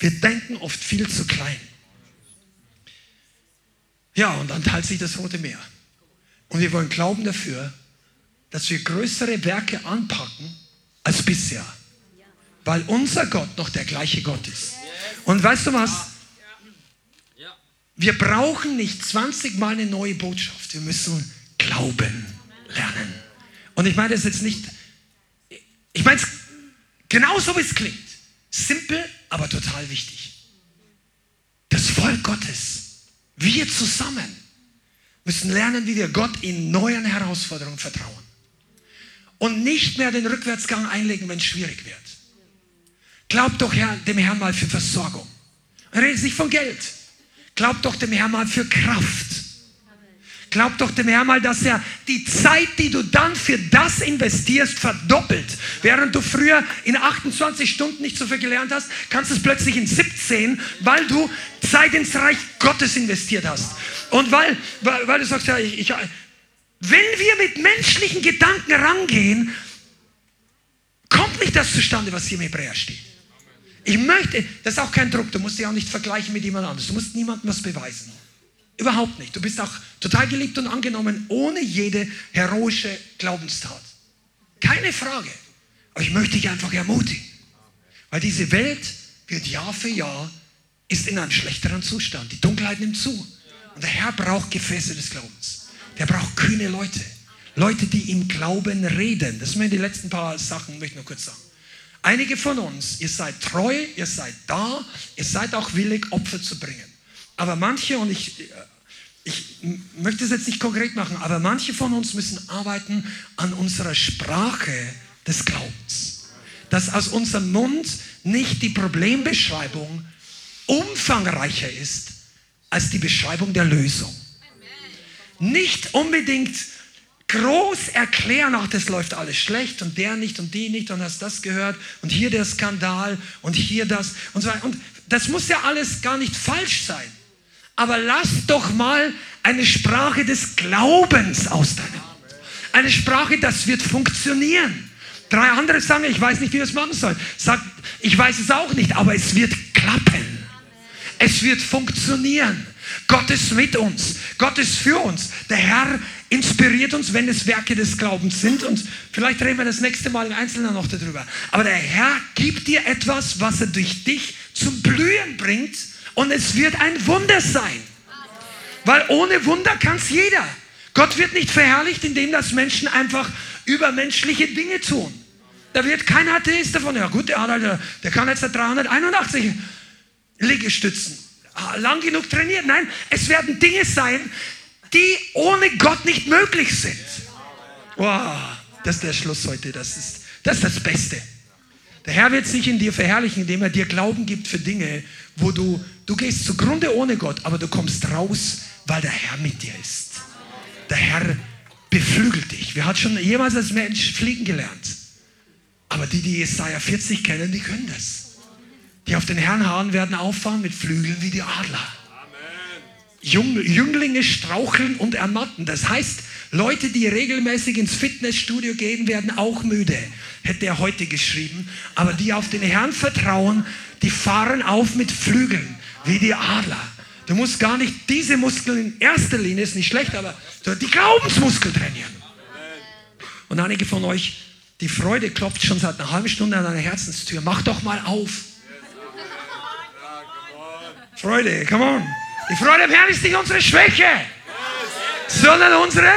Wir 0.00 0.10
denken 0.20 0.56
oft 0.56 0.82
viel 0.82 1.08
zu 1.08 1.26
klein. 1.26 1.60
Ja, 4.14 4.34
und 4.34 4.48
dann 4.48 4.62
teilt 4.62 4.86
sich 4.86 4.98
das 4.98 5.18
Rote 5.18 5.38
Meer. 5.38 5.58
Und 6.48 6.60
wir 6.60 6.72
wollen 6.72 6.88
glauben 6.88 7.24
dafür, 7.24 7.72
dass 8.50 8.70
wir 8.70 8.82
größere 8.82 9.44
Werke 9.44 9.84
anpacken 9.84 10.54
als 11.02 11.22
bisher. 11.22 11.64
Weil 12.64 12.82
unser 12.82 13.26
Gott 13.26 13.56
noch 13.58 13.68
der 13.68 13.84
gleiche 13.84 14.22
Gott 14.22 14.46
ist. 14.46 14.74
Und 15.24 15.42
weißt 15.42 15.66
du 15.66 15.72
was? 15.72 16.08
Wir 17.96 18.16
brauchen 18.16 18.76
nicht 18.76 19.04
20 19.04 19.58
Mal 19.58 19.74
eine 19.74 19.86
neue 19.86 20.14
Botschaft. 20.14 20.72
Wir 20.74 20.80
müssen 20.80 21.32
glauben 21.58 22.33
lernen. 22.74 23.12
Und 23.74 23.86
ich 23.86 23.96
meine 23.96 24.14
das 24.14 24.24
jetzt 24.24 24.42
nicht, 24.42 24.64
ich 25.92 26.04
meine 26.04 26.20
es 26.20 26.26
genauso 27.08 27.56
wie 27.56 27.60
es 27.60 27.74
klingt. 27.74 27.98
Simpel, 28.50 29.04
aber 29.30 29.48
total 29.48 29.88
wichtig. 29.90 30.48
Das 31.68 31.88
Volk 31.88 32.22
Gottes, 32.22 33.06
wir 33.36 33.68
zusammen, 33.68 34.36
müssen 35.24 35.50
lernen, 35.50 35.86
wie 35.86 35.96
wir 35.96 36.08
Gott 36.08 36.42
in 36.42 36.70
neuen 36.70 37.04
Herausforderungen 37.04 37.78
vertrauen 37.78 38.24
und 39.38 39.64
nicht 39.64 39.98
mehr 39.98 40.12
den 40.12 40.26
Rückwärtsgang 40.26 40.86
einlegen, 40.86 41.28
wenn 41.28 41.38
es 41.38 41.44
schwierig 41.44 41.84
wird. 41.84 41.96
Glaubt 43.28 43.60
doch 43.60 43.74
dem 44.06 44.18
Herrn 44.18 44.38
mal 44.38 44.52
für 44.52 44.66
Versorgung. 44.66 45.26
Redet 45.92 46.22
nicht 46.22 46.36
von 46.36 46.50
Geld. 46.50 46.78
Glaubt 47.54 47.84
doch 47.84 47.96
dem 47.96 48.12
Herrn 48.12 48.30
mal 48.30 48.46
für 48.46 48.64
Kraft. 48.68 49.43
Glaubt 50.54 50.80
doch 50.80 50.92
dem 50.92 51.08
Herrn 51.08 51.26
mal, 51.26 51.40
dass 51.40 51.64
er 51.64 51.82
die 52.06 52.24
Zeit, 52.24 52.68
die 52.78 52.88
du 52.88 53.02
dann 53.02 53.34
für 53.34 53.58
das 53.58 53.98
investierst, 53.98 54.78
verdoppelt. 54.78 55.48
Während 55.82 56.14
du 56.14 56.20
früher 56.20 56.62
in 56.84 56.96
28 56.96 57.68
Stunden 57.68 58.00
nicht 58.00 58.16
so 58.16 58.24
viel 58.24 58.38
gelernt 58.38 58.70
hast, 58.70 58.88
kannst 59.10 59.32
du 59.32 59.34
es 59.34 59.42
plötzlich 59.42 59.76
in 59.76 59.88
17, 59.88 60.60
weil 60.78 61.04
du 61.08 61.28
Zeit 61.68 61.92
ins 61.94 62.14
Reich 62.14 62.36
Gottes 62.60 62.96
investiert 62.96 63.44
hast. 63.44 63.72
Und 64.10 64.30
weil, 64.30 64.56
weil, 64.82 65.08
weil 65.08 65.18
du 65.18 65.26
sagst, 65.26 65.48
ja, 65.48 65.58
ich, 65.58 65.76
ich 65.76 65.88
wenn 65.88 67.00
wir 67.18 67.36
mit 67.36 67.60
menschlichen 67.60 68.22
Gedanken 68.22 68.74
rangehen, 68.74 69.52
kommt 71.08 71.40
nicht 71.40 71.56
das 71.56 71.72
zustande, 71.72 72.12
was 72.12 72.28
hier 72.28 72.38
im 72.38 72.42
Hebräer 72.42 72.76
steht. 72.76 73.00
Ich 73.82 73.98
möchte, 73.98 74.44
das 74.62 74.74
ist 74.74 74.78
auch 74.78 74.92
kein 74.92 75.10
Druck, 75.10 75.32
du 75.32 75.40
musst 75.40 75.58
dich 75.58 75.66
auch 75.66 75.72
nicht 75.72 75.88
vergleichen 75.88 76.32
mit 76.32 76.44
jemand 76.44 76.64
anderes. 76.64 76.86
Du 76.86 76.92
musst 76.92 77.16
niemandem 77.16 77.50
was 77.50 77.60
beweisen. 77.60 78.12
Überhaupt 78.76 79.18
nicht. 79.18 79.34
Du 79.34 79.40
bist 79.40 79.60
auch 79.60 79.70
total 80.00 80.26
geliebt 80.26 80.58
und 80.58 80.66
angenommen, 80.66 81.26
ohne 81.28 81.60
jede 81.60 82.08
heroische 82.32 82.96
Glaubenstat. 83.18 83.82
Keine 84.60 84.92
Frage. 84.92 85.30
Aber 85.94 86.02
ich 86.02 86.10
möchte 86.10 86.36
dich 86.36 86.48
einfach 86.48 86.72
ermutigen. 86.72 87.24
Weil 88.10 88.20
diese 88.20 88.50
Welt 88.50 88.84
wird 89.28 89.46
Jahr 89.46 89.72
für 89.72 89.88
Jahr, 89.88 90.30
ist 90.88 91.06
in 91.06 91.18
einem 91.18 91.30
schlechteren 91.30 91.82
Zustand. 91.82 92.32
Die 92.32 92.40
Dunkelheit 92.40 92.80
nimmt 92.80 92.96
zu. 92.96 93.10
Und 93.74 93.82
der 93.82 93.90
Herr 93.90 94.12
braucht 94.12 94.50
Gefäße 94.50 94.94
des 94.94 95.10
Glaubens. 95.10 95.66
Der 95.98 96.06
braucht 96.06 96.36
kühne 96.36 96.68
Leute. 96.68 97.00
Leute, 97.56 97.86
die 97.86 98.10
im 98.10 98.26
Glauben 98.26 98.84
reden. 98.84 99.38
Das 99.38 99.52
sind 99.52 99.70
die 99.70 99.78
letzten 99.78 100.10
paar 100.10 100.38
Sachen, 100.38 100.78
möchte 100.78 100.86
ich 100.86 100.96
nur 100.96 101.04
kurz 101.04 101.26
sagen. 101.26 101.38
Einige 102.02 102.36
von 102.36 102.58
uns, 102.58 103.00
ihr 103.00 103.08
seid 103.08 103.40
treu, 103.40 103.74
ihr 103.96 104.06
seid 104.06 104.34
da, 104.46 104.84
ihr 105.16 105.24
seid 105.24 105.54
auch 105.54 105.72
willig, 105.74 106.04
Opfer 106.10 106.42
zu 106.42 106.58
bringen. 106.58 106.93
Aber 107.36 107.56
manche, 107.56 107.98
und 107.98 108.10
ich, 108.10 108.50
ich 109.24 109.58
möchte 109.96 110.24
es 110.24 110.30
jetzt 110.30 110.46
nicht 110.46 110.60
konkret 110.60 110.94
machen, 110.94 111.16
aber 111.18 111.38
manche 111.38 111.74
von 111.74 111.92
uns 111.92 112.14
müssen 112.14 112.48
arbeiten 112.48 113.04
an 113.36 113.52
unserer 113.52 113.94
Sprache 113.94 114.94
des 115.26 115.44
Glaubens. 115.44 116.30
Dass 116.70 116.92
aus 116.92 117.08
unserem 117.08 117.52
Mund 117.52 117.86
nicht 118.22 118.62
die 118.62 118.70
Problembeschreibung 118.70 120.04
umfangreicher 120.66 121.70
ist 121.70 122.08
als 122.70 122.90
die 122.90 122.98
Beschreibung 122.98 123.52
der 123.52 123.64
Lösung 123.64 124.14
nicht 125.38 125.94
unbedingt 125.94 126.56
groß 127.28 127.88
erklären, 127.92 128.54
ach, 128.54 128.68
das 128.68 128.88
läuft 128.88 129.14
alles 129.14 129.36
schlecht 129.36 129.82
und 129.82 129.98
der 129.98 130.16
nicht 130.16 130.38
und 130.38 130.54
die 130.54 130.68
nicht 130.68 130.90
und 130.90 131.02
hast 131.02 131.22
das 131.22 131.42
gehört 131.42 131.76
und 132.02 132.10
hier 132.10 132.30
der 132.30 132.44
Skandal 132.44 133.18
und 133.42 133.54
hier 133.54 133.86
das 133.86 134.14
und 134.34 134.42
so 134.42 134.48
weiter. 134.48 134.64
Und 134.64 134.76
das 135.08 135.28
muss 135.28 135.48
ja 135.48 135.62
alles 135.62 136.00
gar 136.02 136.16
nicht 136.16 136.34
falsch 136.34 136.82
sein. 136.82 137.10
Aber 137.76 137.98
lass 137.98 138.46
doch 138.46 138.72
mal 138.72 139.12
eine 139.42 139.66
Sprache 139.66 140.24
des 140.24 140.56
Glaubens 140.56 141.48
aus 141.48 141.76
deinem 141.76 142.04
eine 142.74 142.90
Sprache, 142.90 143.38
das 143.38 143.66
wird 143.66 143.82
funktionieren. 143.82 144.90
Drei 145.30 145.50
andere 145.50 145.80
sagen, 145.80 146.04
ich 146.04 146.20
weiß 146.20 146.40
nicht, 146.40 146.52
wie 146.52 146.56
wir 146.56 146.64
es 146.64 146.72
machen 146.72 146.92
sollen. 146.92 147.16
Sagt, 147.36 147.62
ich 148.00 148.18
weiß 148.18 148.40
es 148.40 148.50
auch 148.50 148.72
nicht, 148.74 148.94
aber 148.96 149.14
es 149.14 149.34
wird 149.34 149.52
klappen. 149.72 150.38
Es 151.18 151.42
wird 151.42 151.62
funktionieren. 151.62 152.66
Gott 153.06 153.30
ist 153.30 153.52
mit 153.52 153.76
uns. 153.76 154.16
Gott 154.38 154.58
ist 154.58 154.74
für 154.74 154.98
uns. 154.98 155.30
Der 155.48 155.56
Herr 155.56 156.00
inspiriert 156.30 156.94
uns, 156.94 157.12
wenn 157.12 157.28
es 157.28 157.46
Werke 157.46 157.76
des 157.76 157.96
Glaubens 157.96 158.40
sind. 158.40 158.64
Und 158.64 158.84
vielleicht 159.12 159.40
reden 159.40 159.58
wir 159.58 159.64
das 159.64 159.80
nächste 159.80 160.10
Mal 160.10 160.26
im 160.26 160.32
Einzelnen 160.32 160.74
noch 160.74 160.88
darüber. 160.88 161.24
Aber 161.52 161.62
der 161.62 161.76
Herr 161.76 162.20
gibt 162.34 162.66
dir 162.66 162.84
etwas, 162.86 163.38
was 163.38 163.60
er 163.60 163.68
durch 163.68 164.02
dich 164.02 164.34
zum 164.52 164.82
Blühen 164.82 165.36
bringt. 165.36 165.76
Und 166.14 166.30
es 166.30 166.54
wird 166.54 166.80
ein 166.80 167.06
Wunder 167.06 167.40
sein. 167.40 167.82
Weil 168.84 169.04
ohne 169.08 169.44
Wunder 169.46 169.76
kann 169.76 169.96
es 169.96 170.10
jeder. 170.10 170.46
Gott 170.92 171.16
wird 171.18 171.32
nicht 171.32 171.50
verherrlicht, 171.50 172.04
indem 172.04 172.32
das 172.32 172.52
Menschen 172.52 172.86
einfach 172.88 173.30
übermenschliche 173.64 174.48
Dinge 174.48 174.80
tun. 174.80 175.12
Da 175.72 175.84
wird 175.84 176.06
kein 176.06 176.28
Atheist 176.28 176.74
davon, 176.74 176.94
ja 176.94 177.08
gut, 177.08 177.28
der, 177.28 177.40
hat 177.40 177.80
der 178.02 178.10
kann 178.10 178.28
jetzt 178.28 178.42
381 178.42 179.52
Liegestützen. 180.38 181.18
Ah, 181.54 181.76
lang 181.76 182.00
genug 182.00 182.28
trainiert. 182.30 182.66
Nein, 182.66 182.88
es 183.10 183.28
werden 183.28 183.58
Dinge 183.58 183.84
sein, 183.84 184.20
die 184.92 185.16
ohne 185.34 185.70
Gott 185.76 186.04
nicht 186.04 186.26
möglich 186.28 186.78
sind. 186.78 186.98
Wow, 187.96 188.36
das 188.84 188.96
ist 188.96 189.04
der 189.04 189.12
Schluss 189.12 189.46
heute. 189.46 189.72
Das 189.72 189.96
ist 189.96 190.24
das, 190.44 190.56
ist 190.56 190.64
das 190.64 190.80
Beste. 190.80 191.20
Der 192.06 192.12
Herr 192.12 192.30
wird 192.30 192.46
sich 192.46 192.68
in 192.68 192.78
dir 192.78 192.92
verherrlichen, 192.92 193.42
indem 193.42 193.62
er 193.62 193.70
dir 193.70 193.86
Glauben 193.86 194.26
gibt 194.26 194.46
für 194.46 194.58
Dinge, 194.58 195.02
wo 195.36 195.50
du, 195.50 195.82
du 196.06 196.16
gehst 196.16 196.44
zugrunde 196.44 196.94
ohne 196.96 197.16
Gott, 197.16 197.44
aber 197.44 197.58
du 197.58 197.68
kommst 197.68 198.10
raus, 198.10 198.62
weil 198.86 199.00
der 199.00 199.10
Herr 199.10 199.38
mit 199.38 199.62
dir 199.62 199.74
ist. 199.80 200.20
Der 200.90 200.96
Herr 200.96 201.36
beflügelt 201.90 202.52
dich. 202.52 202.74
Wer 202.74 202.84
hat 202.84 202.98
schon 202.98 203.16
jemals 203.18 203.56
als 203.56 203.72
Mensch 203.72 204.12
fliegen 204.12 204.44
gelernt? 204.44 204.96
Aber 205.88 206.06
die, 206.06 206.20
die 206.20 206.38
Jesaja 206.38 206.80
40 206.80 207.22
kennen, 207.22 207.52
die 207.52 207.60
können 207.60 207.88
das. 207.94 208.32
Die 209.06 209.16
auf 209.16 209.26
den 209.26 209.36
Herrn 209.36 209.66
harren, 209.66 209.92
werden 209.92 210.14
auffahren 210.14 210.60
mit 210.60 210.74
Flügeln 210.74 211.16
wie 211.20 211.30
die 211.30 211.42
Adler. 211.42 211.86
Jünglinge 213.24 214.22
straucheln 214.22 214.96
und 214.96 215.14
ermatten. 215.14 215.64
Das 215.64 215.88
heißt, 215.88 216.20
Leute, 216.50 216.90
die 216.90 217.06
regelmäßig 217.06 217.78
ins 217.78 217.94
Fitnessstudio 217.94 218.74
gehen, 218.74 219.08
werden 219.08 219.36
auch 219.38 219.62
müde, 219.62 219.96
hätte 220.42 220.66
er 220.66 220.78
heute 220.78 221.06
geschrieben. 221.06 221.68
Aber 221.94 222.12
die 222.12 222.32
auf 222.32 222.50
den 222.50 222.62
Herrn 222.62 222.92
vertrauen, 222.92 223.64
die 224.02 224.10
fahren 224.10 224.62
auf 224.62 224.94
mit 224.94 225.10
Flügeln, 225.10 225.76
wie 226.04 226.18
die 226.18 226.34
Adler. 226.34 226.80
Du 227.26 227.34
musst 227.34 227.58
gar 227.58 227.78
nicht 227.78 228.08
diese 228.08 228.36
Muskeln 228.36 228.78
in 228.78 229.00
erster 229.00 229.38
Linie, 229.38 229.64
ist 229.64 229.76
nicht 229.76 229.88
schlecht, 229.88 230.14
aber 230.14 230.34
die 230.66 230.90
Glaubensmuskel 230.90 231.72
trainieren. 231.72 232.14
Und 233.48 233.60
einige 233.60 233.84
von 233.86 234.04
euch, 234.04 234.44
die 234.80 234.88
Freude 234.88 235.30
klopft 235.30 235.62
schon 235.62 235.78
seit 235.78 235.98
einer 235.98 236.10
halben 236.10 236.28
Stunde 236.28 236.56
an 236.56 236.64
deiner 236.64 236.80
Herzenstür. 236.80 237.40
Mach 237.40 237.62
doch 237.62 237.82
mal 237.82 238.00
auf. 238.04 238.30
Freude, 241.16 241.64
come 241.64 241.84
on. 241.84 242.02
Die 242.50 242.56
Freude 242.56 242.84
am 242.84 242.90
Herrn 242.90 243.08
ist 243.08 243.22
nicht 243.22 243.34
unsere 243.34 243.62
Schwäche, 243.62 244.04
sondern 245.28 245.72
unsere 245.82 246.12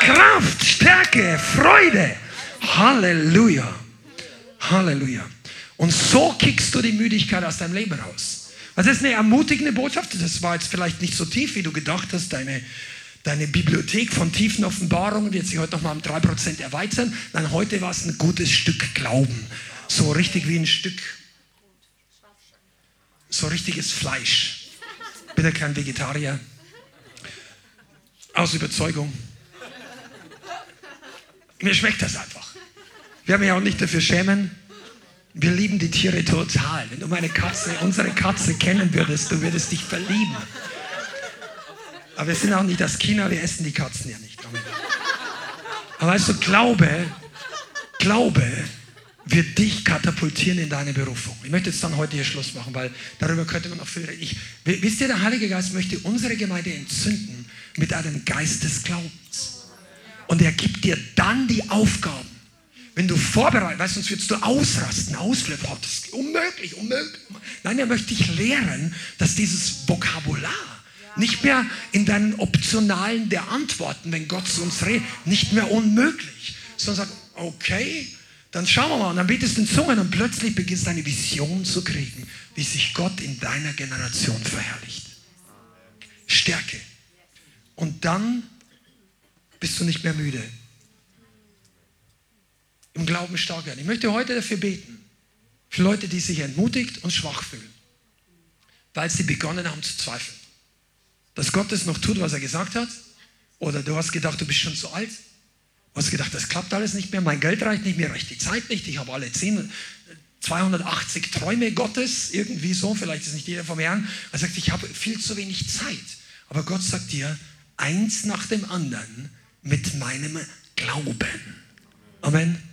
Kraft, 0.00 0.64
Stärke, 0.64 1.38
Freude. 1.38 2.16
Halleluja. 2.62 3.74
Halleluja. 4.60 5.24
Und 5.76 5.92
so 5.92 6.32
kickst 6.38 6.74
du 6.74 6.80
die 6.80 6.92
Müdigkeit 6.92 7.44
aus 7.44 7.58
deinem 7.58 7.74
Leben 7.74 7.98
raus. 7.98 8.37
Das 8.78 8.86
ist 8.86 9.04
eine 9.04 9.14
ermutigende 9.14 9.72
Botschaft. 9.72 10.14
Das 10.22 10.40
war 10.40 10.54
jetzt 10.54 10.68
vielleicht 10.68 11.02
nicht 11.02 11.14
so 11.14 11.24
tief, 11.24 11.56
wie 11.56 11.64
du 11.64 11.72
gedacht 11.72 12.10
hast. 12.12 12.32
Deine, 12.32 12.62
deine 13.24 13.48
Bibliothek 13.48 14.12
von 14.12 14.30
tiefen 14.30 14.64
Offenbarungen 14.64 15.32
wird 15.32 15.46
sich 15.46 15.58
heute 15.58 15.72
nochmal 15.72 15.96
um 15.96 16.00
3% 16.00 16.60
erweitern. 16.60 17.12
Nein, 17.32 17.50
heute 17.50 17.80
war 17.80 17.90
es 17.90 18.04
ein 18.04 18.16
gutes 18.18 18.52
Stück 18.52 18.94
Glauben. 18.94 19.46
So 19.88 20.12
richtig 20.12 20.46
wie 20.46 20.60
ein 20.60 20.66
Stück, 20.66 21.00
so 23.30 23.48
richtiges 23.48 23.90
Fleisch 23.90 24.68
ja 25.42 25.50
kein 25.50 25.74
Vegetarier. 25.74 26.38
Aus 28.34 28.54
Überzeugung. 28.54 29.12
Mir 31.60 31.74
schmeckt 31.74 32.00
das 32.00 32.14
einfach. 32.14 32.54
Wir 33.24 33.34
haben 33.34 33.42
ja 33.42 33.56
auch 33.56 33.60
nicht 33.60 33.80
dafür 33.80 34.00
schämen. 34.00 34.52
Wir 35.34 35.50
lieben 35.50 35.78
die 35.78 35.90
Tiere 35.90 36.24
total. 36.24 36.86
Wenn 36.90 37.00
du 37.00 37.06
meine 37.06 37.28
Katze, 37.28 37.70
unsere 37.80 38.10
Katze 38.10 38.54
kennen 38.54 38.92
würdest, 38.92 39.30
du 39.30 39.40
würdest 39.40 39.70
dich 39.72 39.82
verlieben. 39.82 40.36
Aber 42.16 42.28
wir 42.28 42.34
sind 42.34 42.52
auch 42.52 42.64
nicht 42.64 42.80
das 42.80 42.98
China, 42.98 43.30
wir 43.30 43.42
essen 43.42 43.64
die 43.64 43.72
Katzen 43.72 44.10
ja 44.10 44.18
nicht. 44.18 44.38
Aber 45.98 46.12
weißt 46.12 46.28
du, 46.28 46.34
Glaube, 46.34 46.88
Glaube 47.98 48.44
wird 49.24 49.58
dich 49.58 49.84
katapultieren 49.84 50.58
in 50.58 50.68
deine 50.68 50.92
Berufung. 50.92 51.36
Ich 51.44 51.50
möchte 51.50 51.70
jetzt 51.70 51.82
dann 51.84 51.96
heute 51.96 52.14
hier 52.14 52.24
Schluss 52.24 52.54
machen, 52.54 52.74
weil 52.74 52.90
darüber 53.18 53.44
könnte 53.44 53.68
man 53.68 53.78
noch 53.78 53.86
viel 53.86 54.04
reden. 54.04 54.22
Ich, 54.22 54.36
wisst 54.64 55.00
ihr, 55.00 55.08
der 55.08 55.20
Heilige 55.22 55.48
Geist 55.48 55.74
möchte 55.74 55.98
unsere 56.00 56.36
Gemeinde 56.36 56.72
entzünden 56.72 57.44
mit 57.76 57.92
einem 57.92 58.24
Geist 58.24 58.64
des 58.64 58.82
Glaubens. 58.82 59.66
Und 60.28 60.42
er 60.42 60.52
gibt 60.52 60.84
dir 60.84 60.96
dann 61.14 61.46
die 61.46 61.68
Aufgaben. 61.68 62.27
Wenn 62.98 63.06
du 63.06 63.16
vorbereitet, 63.16 63.78
weißt, 63.78 63.94
sonst 63.94 64.10
würdest 64.10 64.28
du 64.28 64.34
ausrasten, 64.34 65.14
ausflippen. 65.14 65.68
Oh, 65.70 65.78
das 65.80 65.92
ist 65.92 66.12
unmöglich, 66.12 66.74
unmöglich. 66.74 67.22
Nein, 67.62 67.78
er 67.78 67.86
möchte 67.86 68.08
dich 68.08 68.26
lehren, 68.34 68.92
dass 69.18 69.36
dieses 69.36 69.86
Vokabular 69.86 70.50
nicht 71.14 71.44
mehr 71.44 71.64
in 71.92 72.06
deinen 72.06 72.34
Optionalen 72.40 73.28
der 73.28 73.52
Antworten, 73.52 74.10
wenn 74.10 74.26
Gott 74.26 74.48
zu 74.48 74.64
uns 74.64 74.84
redet, 74.84 75.04
nicht 75.26 75.52
mehr 75.52 75.70
unmöglich, 75.70 76.56
sondern 76.76 77.06
sagt, 77.06 77.16
okay, 77.34 78.08
dann 78.50 78.66
schauen 78.66 78.90
wir 78.90 78.96
mal, 78.98 79.10
und 79.10 79.16
dann 79.16 79.28
betest 79.28 79.58
du 79.58 79.60
in 79.60 79.68
Zungen 79.68 80.00
und 80.00 80.10
plötzlich 80.10 80.56
beginnst 80.56 80.86
du 80.86 80.90
eine 80.90 81.06
Vision 81.06 81.64
zu 81.64 81.84
kriegen, 81.84 82.26
wie 82.56 82.64
sich 82.64 82.94
Gott 82.94 83.20
in 83.20 83.38
deiner 83.38 83.74
Generation 83.74 84.42
verherrlicht. 84.42 85.06
Stärke. 86.26 86.80
Und 87.76 88.04
dann 88.04 88.42
bist 89.60 89.78
du 89.78 89.84
nicht 89.84 90.02
mehr 90.02 90.14
müde. 90.14 90.42
Im 92.98 93.06
Glauben 93.06 93.38
stark 93.38 93.64
werden. 93.64 93.78
Ich 93.78 93.86
möchte 93.86 94.12
heute 94.12 94.34
dafür 94.34 94.58
beten, 94.58 94.98
für 95.70 95.82
Leute, 95.82 96.08
die 96.08 96.20
sich 96.20 96.40
entmutigt 96.40 97.04
und 97.04 97.12
schwach 97.12 97.42
fühlen, 97.42 97.72
weil 98.94 99.08
sie 99.08 99.22
begonnen 99.22 99.70
haben 99.70 99.82
zu 99.82 99.96
zweifeln. 99.96 100.36
Dass 101.34 101.52
Gott 101.52 101.72
es 101.72 101.86
noch 101.86 101.98
tut, 101.98 102.20
was 102.20 102.32
er 102.32 102.40
gesagt 102.40 102.74
hat, 102.74 102.88
oder 103.58 103.82
du 103.82 103.96
hast 103.96 104.12
gedacht, 104.12 104.40
du 104.40 104.46
bist 104.46 104.60
schon 104.60 104.74
zu 104.74 104.90
alt, 104.90 105.10
Du 105.98 106.04
hast 106.04 106.12
gedacht, 106.12 106.32
das 106.32 106.48
klappt 106.48 106.72
alles 106.74 106.94
nicht 106.94 107.10
mehr, 107.10 107.20
mein 107.20 107.40
Geld 107.40 107.60
reicht 107.62 107.84
nicht, 107.84 107.98
mir 107.98 108.08
reicht 108.08 108.30
die 108.30 108.38
Zeit 108.38 108.68
nicht, 108.70 108.86
ich 108.86 108.98
habe 108.98 109.12
alle 109.12 109.32
10, 109.32 109.68
280 110.40 111.32
Träume 111.32 111.72
Gottes, 111.72 112.30
irgendwie 112.30 112.72
so, 112.72 112.94
vielleicht 112.94 113.26
ist 113.26 113.34
nicht 113.34 113.48
jeder 113.48 113.64
vom 113.64 113.80
Herrn. 113.80 114.06
Er 114.30 114.38
sagt, 114.38 114.56
ich 114.56 114.70
habe 114.70 114.86
viel 114.86 115.18
zu 115.18 115.36
wenig 115.36 115.68
Zeit. 115.68 115.98
Aber 116.48 116.62
Gott 116.62 116.82
sagt 116.82 117.10
dir, 117.10 117.36
eins 117.76 118.24
nach 118.26 118.46
dem 118.46 118.64
anderen 118.70 119.30
mit 119.62 119.98
meinem 119.98 120.38
Glauben. 120.76 121.16
Amen. 122.22 122.67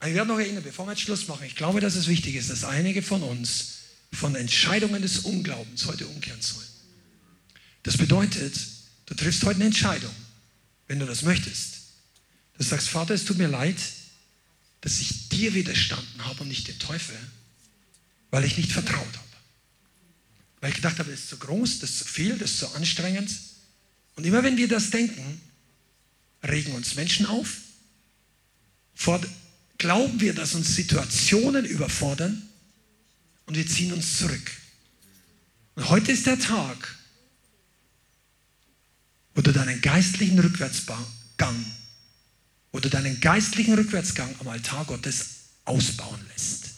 Ich 0.00 0.14
werde 0.14 0.28
noch 0.28 0.38
erinnern, 0.38 0.62
bevor 0.62 0.86
wir 0.86 0.92
jetzt 0.92 1.02
Schluss 1.02 1.26
machen, 1.26 1.44
ich 1.44 1.56
glaube, 1.56 1.80
dass 1.80 1.96
es 1.96 2.06
wichtig 2.06 2.36
ist, 2.36 2.50
dass 2.50 2.64
einige 2.64 3.02
von 3.02 3.22
uns 3.22 3.74
von 4.12 4.34
Entscheidungen 4.36 5.02
des 5.02 5.20
Unglaubens 5.20 5.86
heute 5.86 6.06
umkehren 6.06 6.40
sollen. 6.40 6.68
Das 7.82 7.96
bedeutet, 7.96 8.54
du 9.06 9.14
triffst 9.14 9.44
heute 9.44 9.56
eine 9.56 9.66
Entscheidung 9.66 10.14
wenn 10.88 10.98
du 10.98 11.06
das 11.06 11.22
möchtest. 11.22 11.74
Du 12.56 12.64
sagst, 12.64 12.88
Vater, 12.88 13.14
es 13.14 13.24
tut 13.24 13.38
mir 13.38 13.46
leid, 13.46 13.76
dass 14.80 15.00
ich 15.00 15.28
dir 15.28 15.54
widerstanden 15.54 16.24
habe 16.24 16.40
und 16.40 16.48
nicht 16.48 16.66
dem 16.66 16.78
Teufel, 16.78 17.16
weil 18.30 18.44
ich 18.44 18.56
nicht 18.56 18.72
vertraut 18.72 18.98
habe. 18.98 19.28
Weil 20.60 20.70
ich 20.70 20.76
gedacht 20.76 20.98
habe, 20.98 21.10
das 21.10 21.20
ist 21.20 21.28
zu 21.28 21.36
groß, 21.36 21.78
das 21.80 21.90
ist 21.90 21.98
zu 21.98 22.04
viel, 22.06 22.36
das 22.36 22.52
ist 22.52 22.58
zu 22.58 22.74
anstrengend. 22.74 23.30
Und 24.16 24.24
immer 24.24 24.42
wenn 24.42 24.56
wir 24.56 24.66
das 24.66 24.90
denken, 24.90 25.40
regen 26.42 26.72
uns 26.72 26.96
Menschen 26.96 27.26
auf, 27.26 27.58
glauben 29.78 30.20
wir, 30.20 30.34
dass 30.34 30.54
uns 30.54 30.74
Situationen 30.74 31.64
überfordern 31.64 32.42
und 33.46 33.56
wir 33.56 33.66
ziehen 33.66 33.92
uns 33.92 34.18
zurück. 34.18 34.50
Und 35.76 35.88
heute 35.88 36.12
ist 36.12 36.26
der 36.26 36.38
Tag, 36.38 36.96
wo 39.34 39.40
du 39.40 39.52
deinen 39.52 39.80
geistlichen 39.80 40.38
Rückwärtsgang, 40.40 41.64
wo 42.72 42.80
du 42.80 42.90
deinen 42.90 43.20
geistlichen 43.20 43.74
Rückwärtsgang 43.74 44.34
am 44.40 44.48
Altar 44.48 44.84
Gottes 44.84 45.26
ausbauen 45.64 46.20
lässt. 46.32 46.70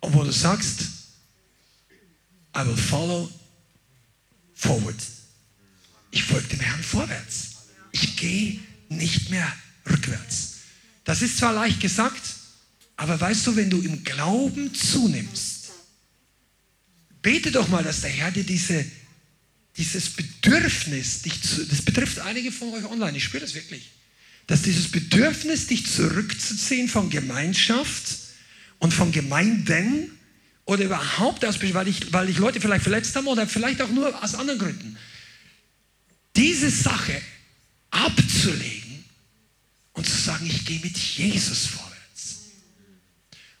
Und 0.00 0.14
wo 0.14 0.24
du 0.24 0.32
sagst, 0.32 0.80
I 2.56 2.64
will 2.66 2.76
follow 2.76 3.30
forward. 4.54 4.96
Ich 6.10 6.24
folge 6.24 6.48
dem 6.48 6.60
Herrn 6.60 6.82
vorwärts. 6.82 7.56
Ich 7.92 8.16
gehe 8.16 8.60
nicht 8.88 9.30
mehr 9.30 9.52
rückwärts. 9.90 10.53
Das 11.04 11.22
ist 11.22 11.38
zwar 11.38 11.52
leicht 11.52 11.80
gesagt, 11.80 12.22
aber 12.96 13.20
weißt 13.20 13.46
du, 13.46 13.56
wenn 13.56 13.70
du 13.70 13.80
im 13.80 14.04
Glauben 14.04 14.74
zunimmst, 14.74 15.72
bete 17.22 17.50
doch 17.50 17.68
mal, 17.68 17.84
dass 17.84 18.00
der 18.00 18.10
Herr 18.10 18.30
dir 18.30 18.44
diese 18.44 18.84
dieses 19.76 20.10
Bedürfnis, 20.10 21.22
dich 21.22 21.42
zu, 21.42 21.64
das 21.66 21.82
betrifft 21.82 22.20
einige 22.20 22.52
von 22.52 22.72
euch 22.74 22.84
online, 22.84 23.16
ich 23.16 23.24
spüre 23.24 23.42
das 23.42 23.54
wirklich, 23.54 23.90
dass 24.46 24.62
dieses 24.62 24.90
Bedürfnis, 24.90 25.66
dich 25.66 25.90
zurückzuziehen 25.90 26.88
von 26.88 27.10
Gemeinschaft 27.10 28.18
und 28.78 28.94
von 28.94 29.10
Gemeinden 29.10 30.10
oder 30.64 30.84
überhaupt 30.84 31.44
aus, 31.44 31.60
weil 31.60 31.88
ich, 31.88 32.12
weil 32.12 32.28
ich 32.28 32.38
Leute 32.38 32.60
vielleicht 32.60 32.84
verletzt 32.84 33.16
habe 33.16 33.26
oder 33.28 33.46
vielleicht 33.46 33.82
auch 33.82 33.90
nur 33.90 34.22
aus 34.22 34.34
anderen 34.34 34.60
Gründen, 34.60 34.96
diese 36.36 36.70
Sache 36.70 37.20
abzulegen 37.90 38.83
und 39.94 40.06
zu 40.06 40.16
sagen, 40.16 40.46
ich 40.46 40.64
gehe 40.64 40.80
mit 40.80 40.96
Jesus 40.96 41.66
vorwärts. 41.66 42.36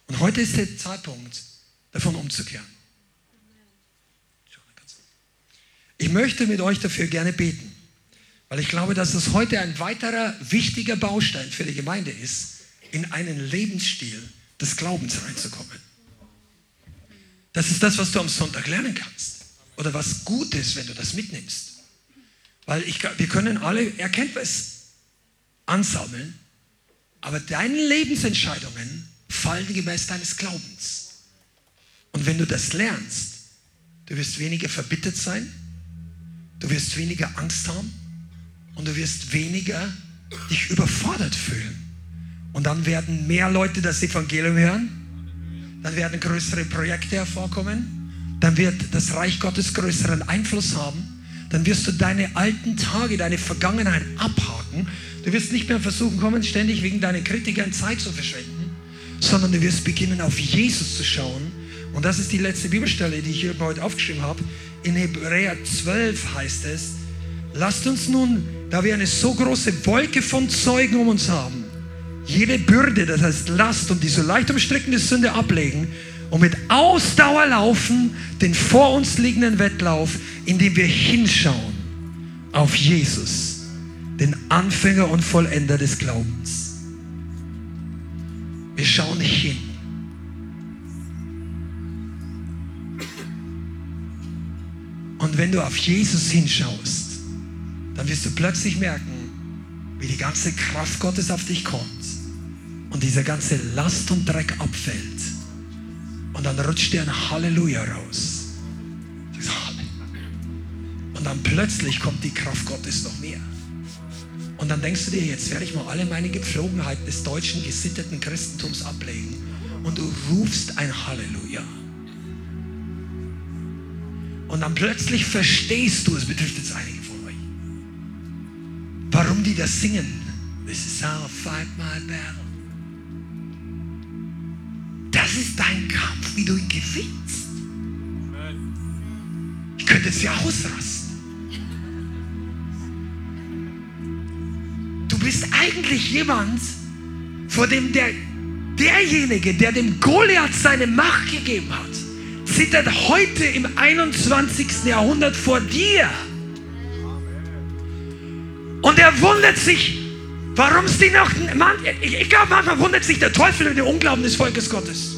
Und 0.06 0.20
heute 0.20 0.42
ist 0.42 0.56
der 0.56 0.76
Zeitpunkt, 0.76 1.42
davon 1.92 2.14
umzukehren. 2.16 2.66
Ich 5.96 6.10
möchte 6.10 6.46
mit 6.46 6.60
euch 6.60 6.80
dafür 6.80 7.06
gerne 7.06 7.32
beten, 7.32 7.72
weil 8.48 8.58
ich 8.58 8.68
glaube, 8.68 8.94
dass 8.94 9.14
es 9.14 9.32
heute 9.32 9.60
ein 9.60 9.78
weiterer 9.78 10.34
wichtiger 10.40 10.96
Baustein 10.96 11.48
für 11.50 11.64
die 11.64 11.74
Gemeinde 11.74 12.10
ist, 12.10 12.48
in 12.90 13.10
einen 13.12 13.38
Lebensstil 13.48 14.22
des 14.60 14.76
Glaubens 14.76 15.22
reinzukommen. 15.24 15.80
Das 17.52 17.70
ist 17.70 17.82
das, 17.82 17.96
was 17.98 18.10
du 18.10 18.20
am 18.20 18.28
Sonntag 18.28 18.66
lernen 18.66 18.94
kannst. 18.94 19.44
Oder 19.76 19.94
was 19.94 20.24
gut 20.24 20.54
ist, 20.54 20.76
wenn 20.76 20.86
du 20.86 20.94
das 20.94 21.14
mitnimmst. 21.14 21.74
Weil 22.66 22.82
ich, 22.82 23.02
wir 23.02 23.28
können 23.28 23.58
alle 23.58 23.96
Erkenntnis 23.98 24.73
ansammeln, 25.66 26.34
aber 27.20 27.40
deine 27.40 27.76
Lebensentscheidungen 27.76 29.08
fallen 29.28 29.72
gemäß 29.72 30.06
deines 30.06 30.36
Glaubens. 30.36 31.22
Und 32.12 32.26
wenn 32.26 32.38
du 32.38 32.46
das 32.46 32.72
lernst, 32.72 33.34
du 34.06 34.16
wirst 34.16 34.38
weniger 34.38 34.68
verbittert 34.68 35.16
sein, 35.16 35.50
du 36.60 36.70
wirst 36.70 36.96
weniger 36.96 37.36
Angst 37.38 37.68
haben 37.68 37.92
und 38.74 38.86
du 38.86 38.94
wirst 38.94 39.32
weniger 39.32 39.92
dich 40.50 40.70
überfordert 40.70 41.34
fühlen. 41.34 41.80
Und 42.52 42.64
dann 42.64 42.86
werden 42.86 43.26
mehr 43.26 43.50
Leute 43.50 43.82
das 43.82 44.02
Evangelium 44.02 44.56
hören, 44.56 45.80
dann 45.82 45.96
werden 45.96 46.20
größere 46.20 46.64
Projekte 46.66 47.16
hervorkommen, 47.16 48.38
dann 48.40 48.56
wird 48.56 48.92
das 48.92 49.12
Reich 49.14 49.40
Gottes 49.40 49.74
größeren 49.74 50.22
Einfluss 50.28 50.76
haben 50.76 51.13
dann 51.54 51.64
wirst 51.66 51.86
du 51.86 51.92
deine 51.92 52.34
alten 52.34 52.76
Tage, 52.76 53.16
deine 53.16 53.38
Vergangenheit 53.38 54.02
abhaken. 54.16 54.88
Du 55.24 55.32
wirst 55.32 55.52
nicht 55.52 55.68
mehr 55.68 55.78
versuchen, 55.78 56.18
kommen, 56.18 56.42
ständig 56.42 56.82
wegen 56.82 57.00
deiner 57.00 57.20
Kritiker 57.20 57.70
Zeit 57.70 58.00
zu 58.00 58.10
verschwenden, 58.10 58.74
sondern 59.20 59.52
du 59.52 59.62
wirst 59.62 59.84
beginnen, 59.84 60.20
auf 60.20 60.36
Jesus 60.36 60.96
zu 60.96 61.04
schauen. 61.04 61.52
Und 61.92 62.04
das 62.04 62.18
ist 62.18 62.32
die 62.32 62.38
letzte 62.38 62.70
Bibelstelle, 62.70 63.22
die 63.22 63.30
ich 63.30 63.42
hier 63.42 63.54
heute 63.60 63.84
aufgeschrieben 63.84 64.22
habe. 64.22 64.42
In 64.82 64.96
Hebräer 64.96 65.56
12 65.62 66.34
heißt 66.34 66.64
es, 66.64 66.94
lasst 67.54 67.86
uns 67.86 68.08
nun, 68.08 68.42
da 68.70 68.82
wir 68.82 68.92
eine 68.92 69.06
so 69.06 69.32
große 69.32 69.86
Wolke 69.86 70.22
von 70.22 70.50
Zeugen 70.50 70.96
um 70.96 71.06
uns 71.06 71.28
haben, 71.28 71.62
jede 72.26 72.58
Bürde, 72.58 73.06
das 73.06 73.22
heißt 73.22 73.48
Last 73.50 73.92
und 73.92 74.02
die 74.02 74.08
so 74.08 74.22
leicht 74.22 74.50
umstrickende 74.50 74.98
Sünde 74.98 75.30
ablegen 75.30 75.86
und 76.34 76.40
mit 76.40 76.56
Ausdauer 76.68 77.46
laufen 77.46 78.10
den 78.40 78.54
vor 78.54 78.94
uns 78.94 79.18
liegenden 79.18 79.60
Wettlauf, 79.60 80.18
indem 80.46 80.74
wir 80.74 80.84
hinschauen 80.84 81.74
auf 82.50 82.74
Jesus, 82.74 83.66
den 84.18 84.34
Anfänger 84.48 85.08
und 85.08 85.22
Vollender 85.22 85.78
des 85.78 85.96
Glaubens. 85.96 86.72
Wir 88.74 88.84
schauen 88.84 89.20
hin. 89.20 89.58
Und 95.18 95.38
wenn 95.38 95.52
du 95.52 95.64
auf 95.64 95.76
Jesus 95.76 96.32
hinschaust, 96.32 97.12
dann 97.94 98.08
wirst 98.08 98.26
du 98.26 98.30
plötzlich 98.32 98.80
merken, 98.80 99.30
wie 100.00 100.08
die 100.08 100.16
ganze 100.16 100.50
Kraft 100.50 100.98
Gottes 100.98 101.30
auf 101.30 101.44
dich 101.44 101.64
kommt 101.64 101.84
und 102.90 103.04
diese 103.04 103.22
ganze 103.22 103.54
Last 103.76 104.10
und 104.10 104.28
Dreck 104.28 104.52
abfällt 104.58 105.33
und 106.44 106.58
dann 106.58 106.66
rutscht 106.66 106.92
dir 106.92 107.00
ein 107.00 107.30
Halleluja 107.30 107.84
raus. 107.84 108.40
Und 111.14 111.24
dann 111.24 111.42
plötzlich 111.42 112.00
kommt 112.00 112.22
die 112.22 112.34
Kraft 112.34 112.66
Gottes 112.66 113.04
noch 113.04 113.18
mehr. 113.18 113.40
Und 114.58 114.68
dann 114.68 114.82
denkst 114.82 115.06
du 115.06 115.12
dir, 115.12 115.24
jetzt 115.24 115.50
werde 115.50 115.64
ich 115.64 115.74
mal 115.74 115.86
alle 115.88 116.04
meine 116.04 116.28
Gepflogenheiten 116.28 117.06
des 117.06 117.22
deutschen 117.22 117.64
gesitteten 117.64 118.20
Christentums 118.20 118.82
ablegen. 118.82 119.34
Und 119.84 119.96
du 119.96 120.12
rufst 120.30 120.76
ein 120.76 120.92
Halleluja. 121.06 121.62
Und 124.48 124.60
dann 124.60 124.74
plötzlich 124.74 125.24
verstehst 125.24 126.06
du, 126.06 126.14
es 126.14 126.26
betrifft 126.26 126.58
jetzt 126.58 126.72
einige 126.72 127.02
von 127.02 127.26
euch, 127.26 127.34
warum 129.12 129.42
die 129.42 129.54
das 129.54 129.80
singen. 129.80 130.20
This 130.66 130.84
is 130.84 131.02
how 131.02 131.24
I 131.24 131.28
fight 131.28 131.68
my 131.78 132.00
battle. 132.06 132.43
Wie 136.36 136.44
du 136.44 136.56
ihn 136.56 136.68
gewinnst. 136.68 137.46
Ich 139.78 139.86
könnte 139.86 140.08
es 140.08 140.22
ja 140.22 140.32
ausrasten. 140.32 141.18
Du 145.08 145.18
bist 145.18 145.46
eigentlich 145.52 146.12
jemand, 146.12 146.60
vor 147.48 147.66
dem 147.66 147.92
der, 147.92 148.10
derjenige, 148.78 149.54
der 149.54 149.72
dem 149.72 150.00
Goliath 150.00 150.54
seine 150.54 150.86
Macht 150.86 151.30
gegeben 151.30 151.68
hat, 151.70 152.46
zittert 152.46 152.88
heute 153.08 153.44
im 153.44 153.66
21. 153.76 154.84
Jahrhundert 154.84 155.36
vor 155.36 155.60
dir. 155.60 156.08
Und 158.82 158.98
er 158.98 159.20
wundert 159.20 159.56
sich, 159.56 160.04
Warum 160.56 160.84
es 160.84 160.98
die 160.98 161.10
noch. 161.10 161.30
Man, 161.54 161.72
ich, 162.00 162.14
ich 162.14 162.30
glaube, 162.30 162.46
manchmal 162.50 162.78
wundert 162.78 163.04
sich 163.04 163.18
der 163.18 163.32
Teufel 163.32 163.66
über 163.66 163.74
den 163.74 163.84
Unglauben 163.84 164.22
des 164.22 164.36
Volkes 164.36 164.70
Gottes. 164.70 165.16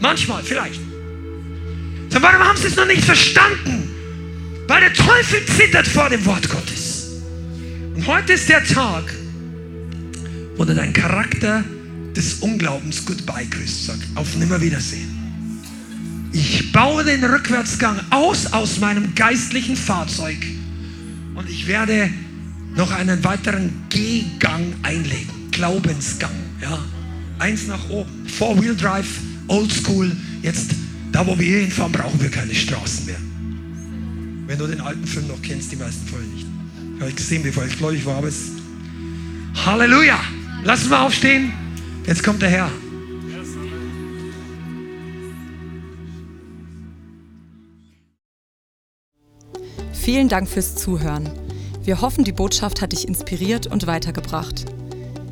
Manchmal, 0.00 0.42
vielleicht. 0.42 0.80
So, 2.10 2.22
warum 2.22 2.40
haben 2.40 2.56
sie 2.56 2.68
es 2.68 2.76
noch 2.76 2.86
nicht 2.86 3.04
verstanden? 3.04 3.90
Weil 4.66 4.80
der 4.80 4.92
Teufel 4.92 5.44
zittert 5.46 5.86
vor 5.86 6.08
dem 6.08 6.24
Wort 6.26 6.48
Gottes. 6.48 7.08
Und 7.94 8.06
heute 8.06 8.34
ist 8.34 8.48
der 8.48 8.64
Tag, 8.64 9.12
wo 10.56 10.64
du 10.64 10.74
deinen 10.74 10.92
Charakter 10.92 11.64
des 12.14 12.34
Unglaubens 12.34 13.04
goodbye 13.04 13.46
grüßt. 13.46 13.86
Sag, 13.86 13.98
auf 14.14 14.36
Nimmerwiedersehen. 14.36 15.18
Ich 16.32 16.72
baue 16.72 17.04
den 17.04 17.24
Rückwärtsgang 17.24 18.00
aus 18.10 18.52
aus 18.52 18.78
meinem 18.78 19.14
geistlichen 19.14 19.76
Fahrzeug 19.76 20.36
und 21.34 21.48
ich 21.48 21.66
werde 21.66 22.10
noch 22.76 22.90
einen 22.90 23.24
weiteren 23.24 23.72
Gehgang 23.88 24.74
einlegen. 24.82 25.50
Glaubensgang. 25.50 26.30
Ja. 26.60 26.78
Eins 27.38 27.66
nach 27.66 27.88
oben. 27.88 28.28
Four-Wheel 28.28 28.74
Drive, 29.48 29.56
Old 29.56 29.72
School. 29.72 30.16
Jetzt, 30.42 30.70
da 31.12 31.26
wo 31.26 31.38
wir 31.38 31.60
hinfahren, 31.60 31.92
brauchen 31.92 32.20
wir 32.20 32.30
keine 32.30 32.54
Straßen 32.54 33.06
mehr. 33.06 33.18
Wenn 34.46 34.58
du 34.58 34.66
den 34.66 34.80
alten 34.80 35.06
Film 35.06 35.28
noch 35.28 35.42
kennst, 35.42 35.72
die 35.72 35.76
meisten 35.76 36.06
vorher 36.06 36.28
nicht. 36.28 36.46
Habe 37.00 37.10
ich 37.10 37.16
gesehen, 37.16 37.42
bevor 37.42 37.64
ich 37.64 37.76
gläubig 37.76 38.04
war, 38.06 38.16
aber 38.16 38.28
es. 38.28 38.50
Halleluja! 39.64 40.18
Lass 40.64 40.82
uns 40.82 40.90
mal 40.90 41.06
aufstehen. 41.06 41.52
Jetzt 42.06 42.24
kommt 42.24 42.42
der 42.42 42.50
Herr. 42.50 42.70
Vielen 49.92 50.28
Dank 50.28 50.48
fürs 50.48 50.74
Zuhören. 50.74 51.28
Wir 51.84 52.00
hoffen, 52.00 52.24
die 52.24 52.32
Botschaft 52.32 52.80
hat 52.80 52.92
dich 52.92 53.06
inspiriert 53.06 53.66
und 53.66 53.86
weitergebracht. 53.86 54.64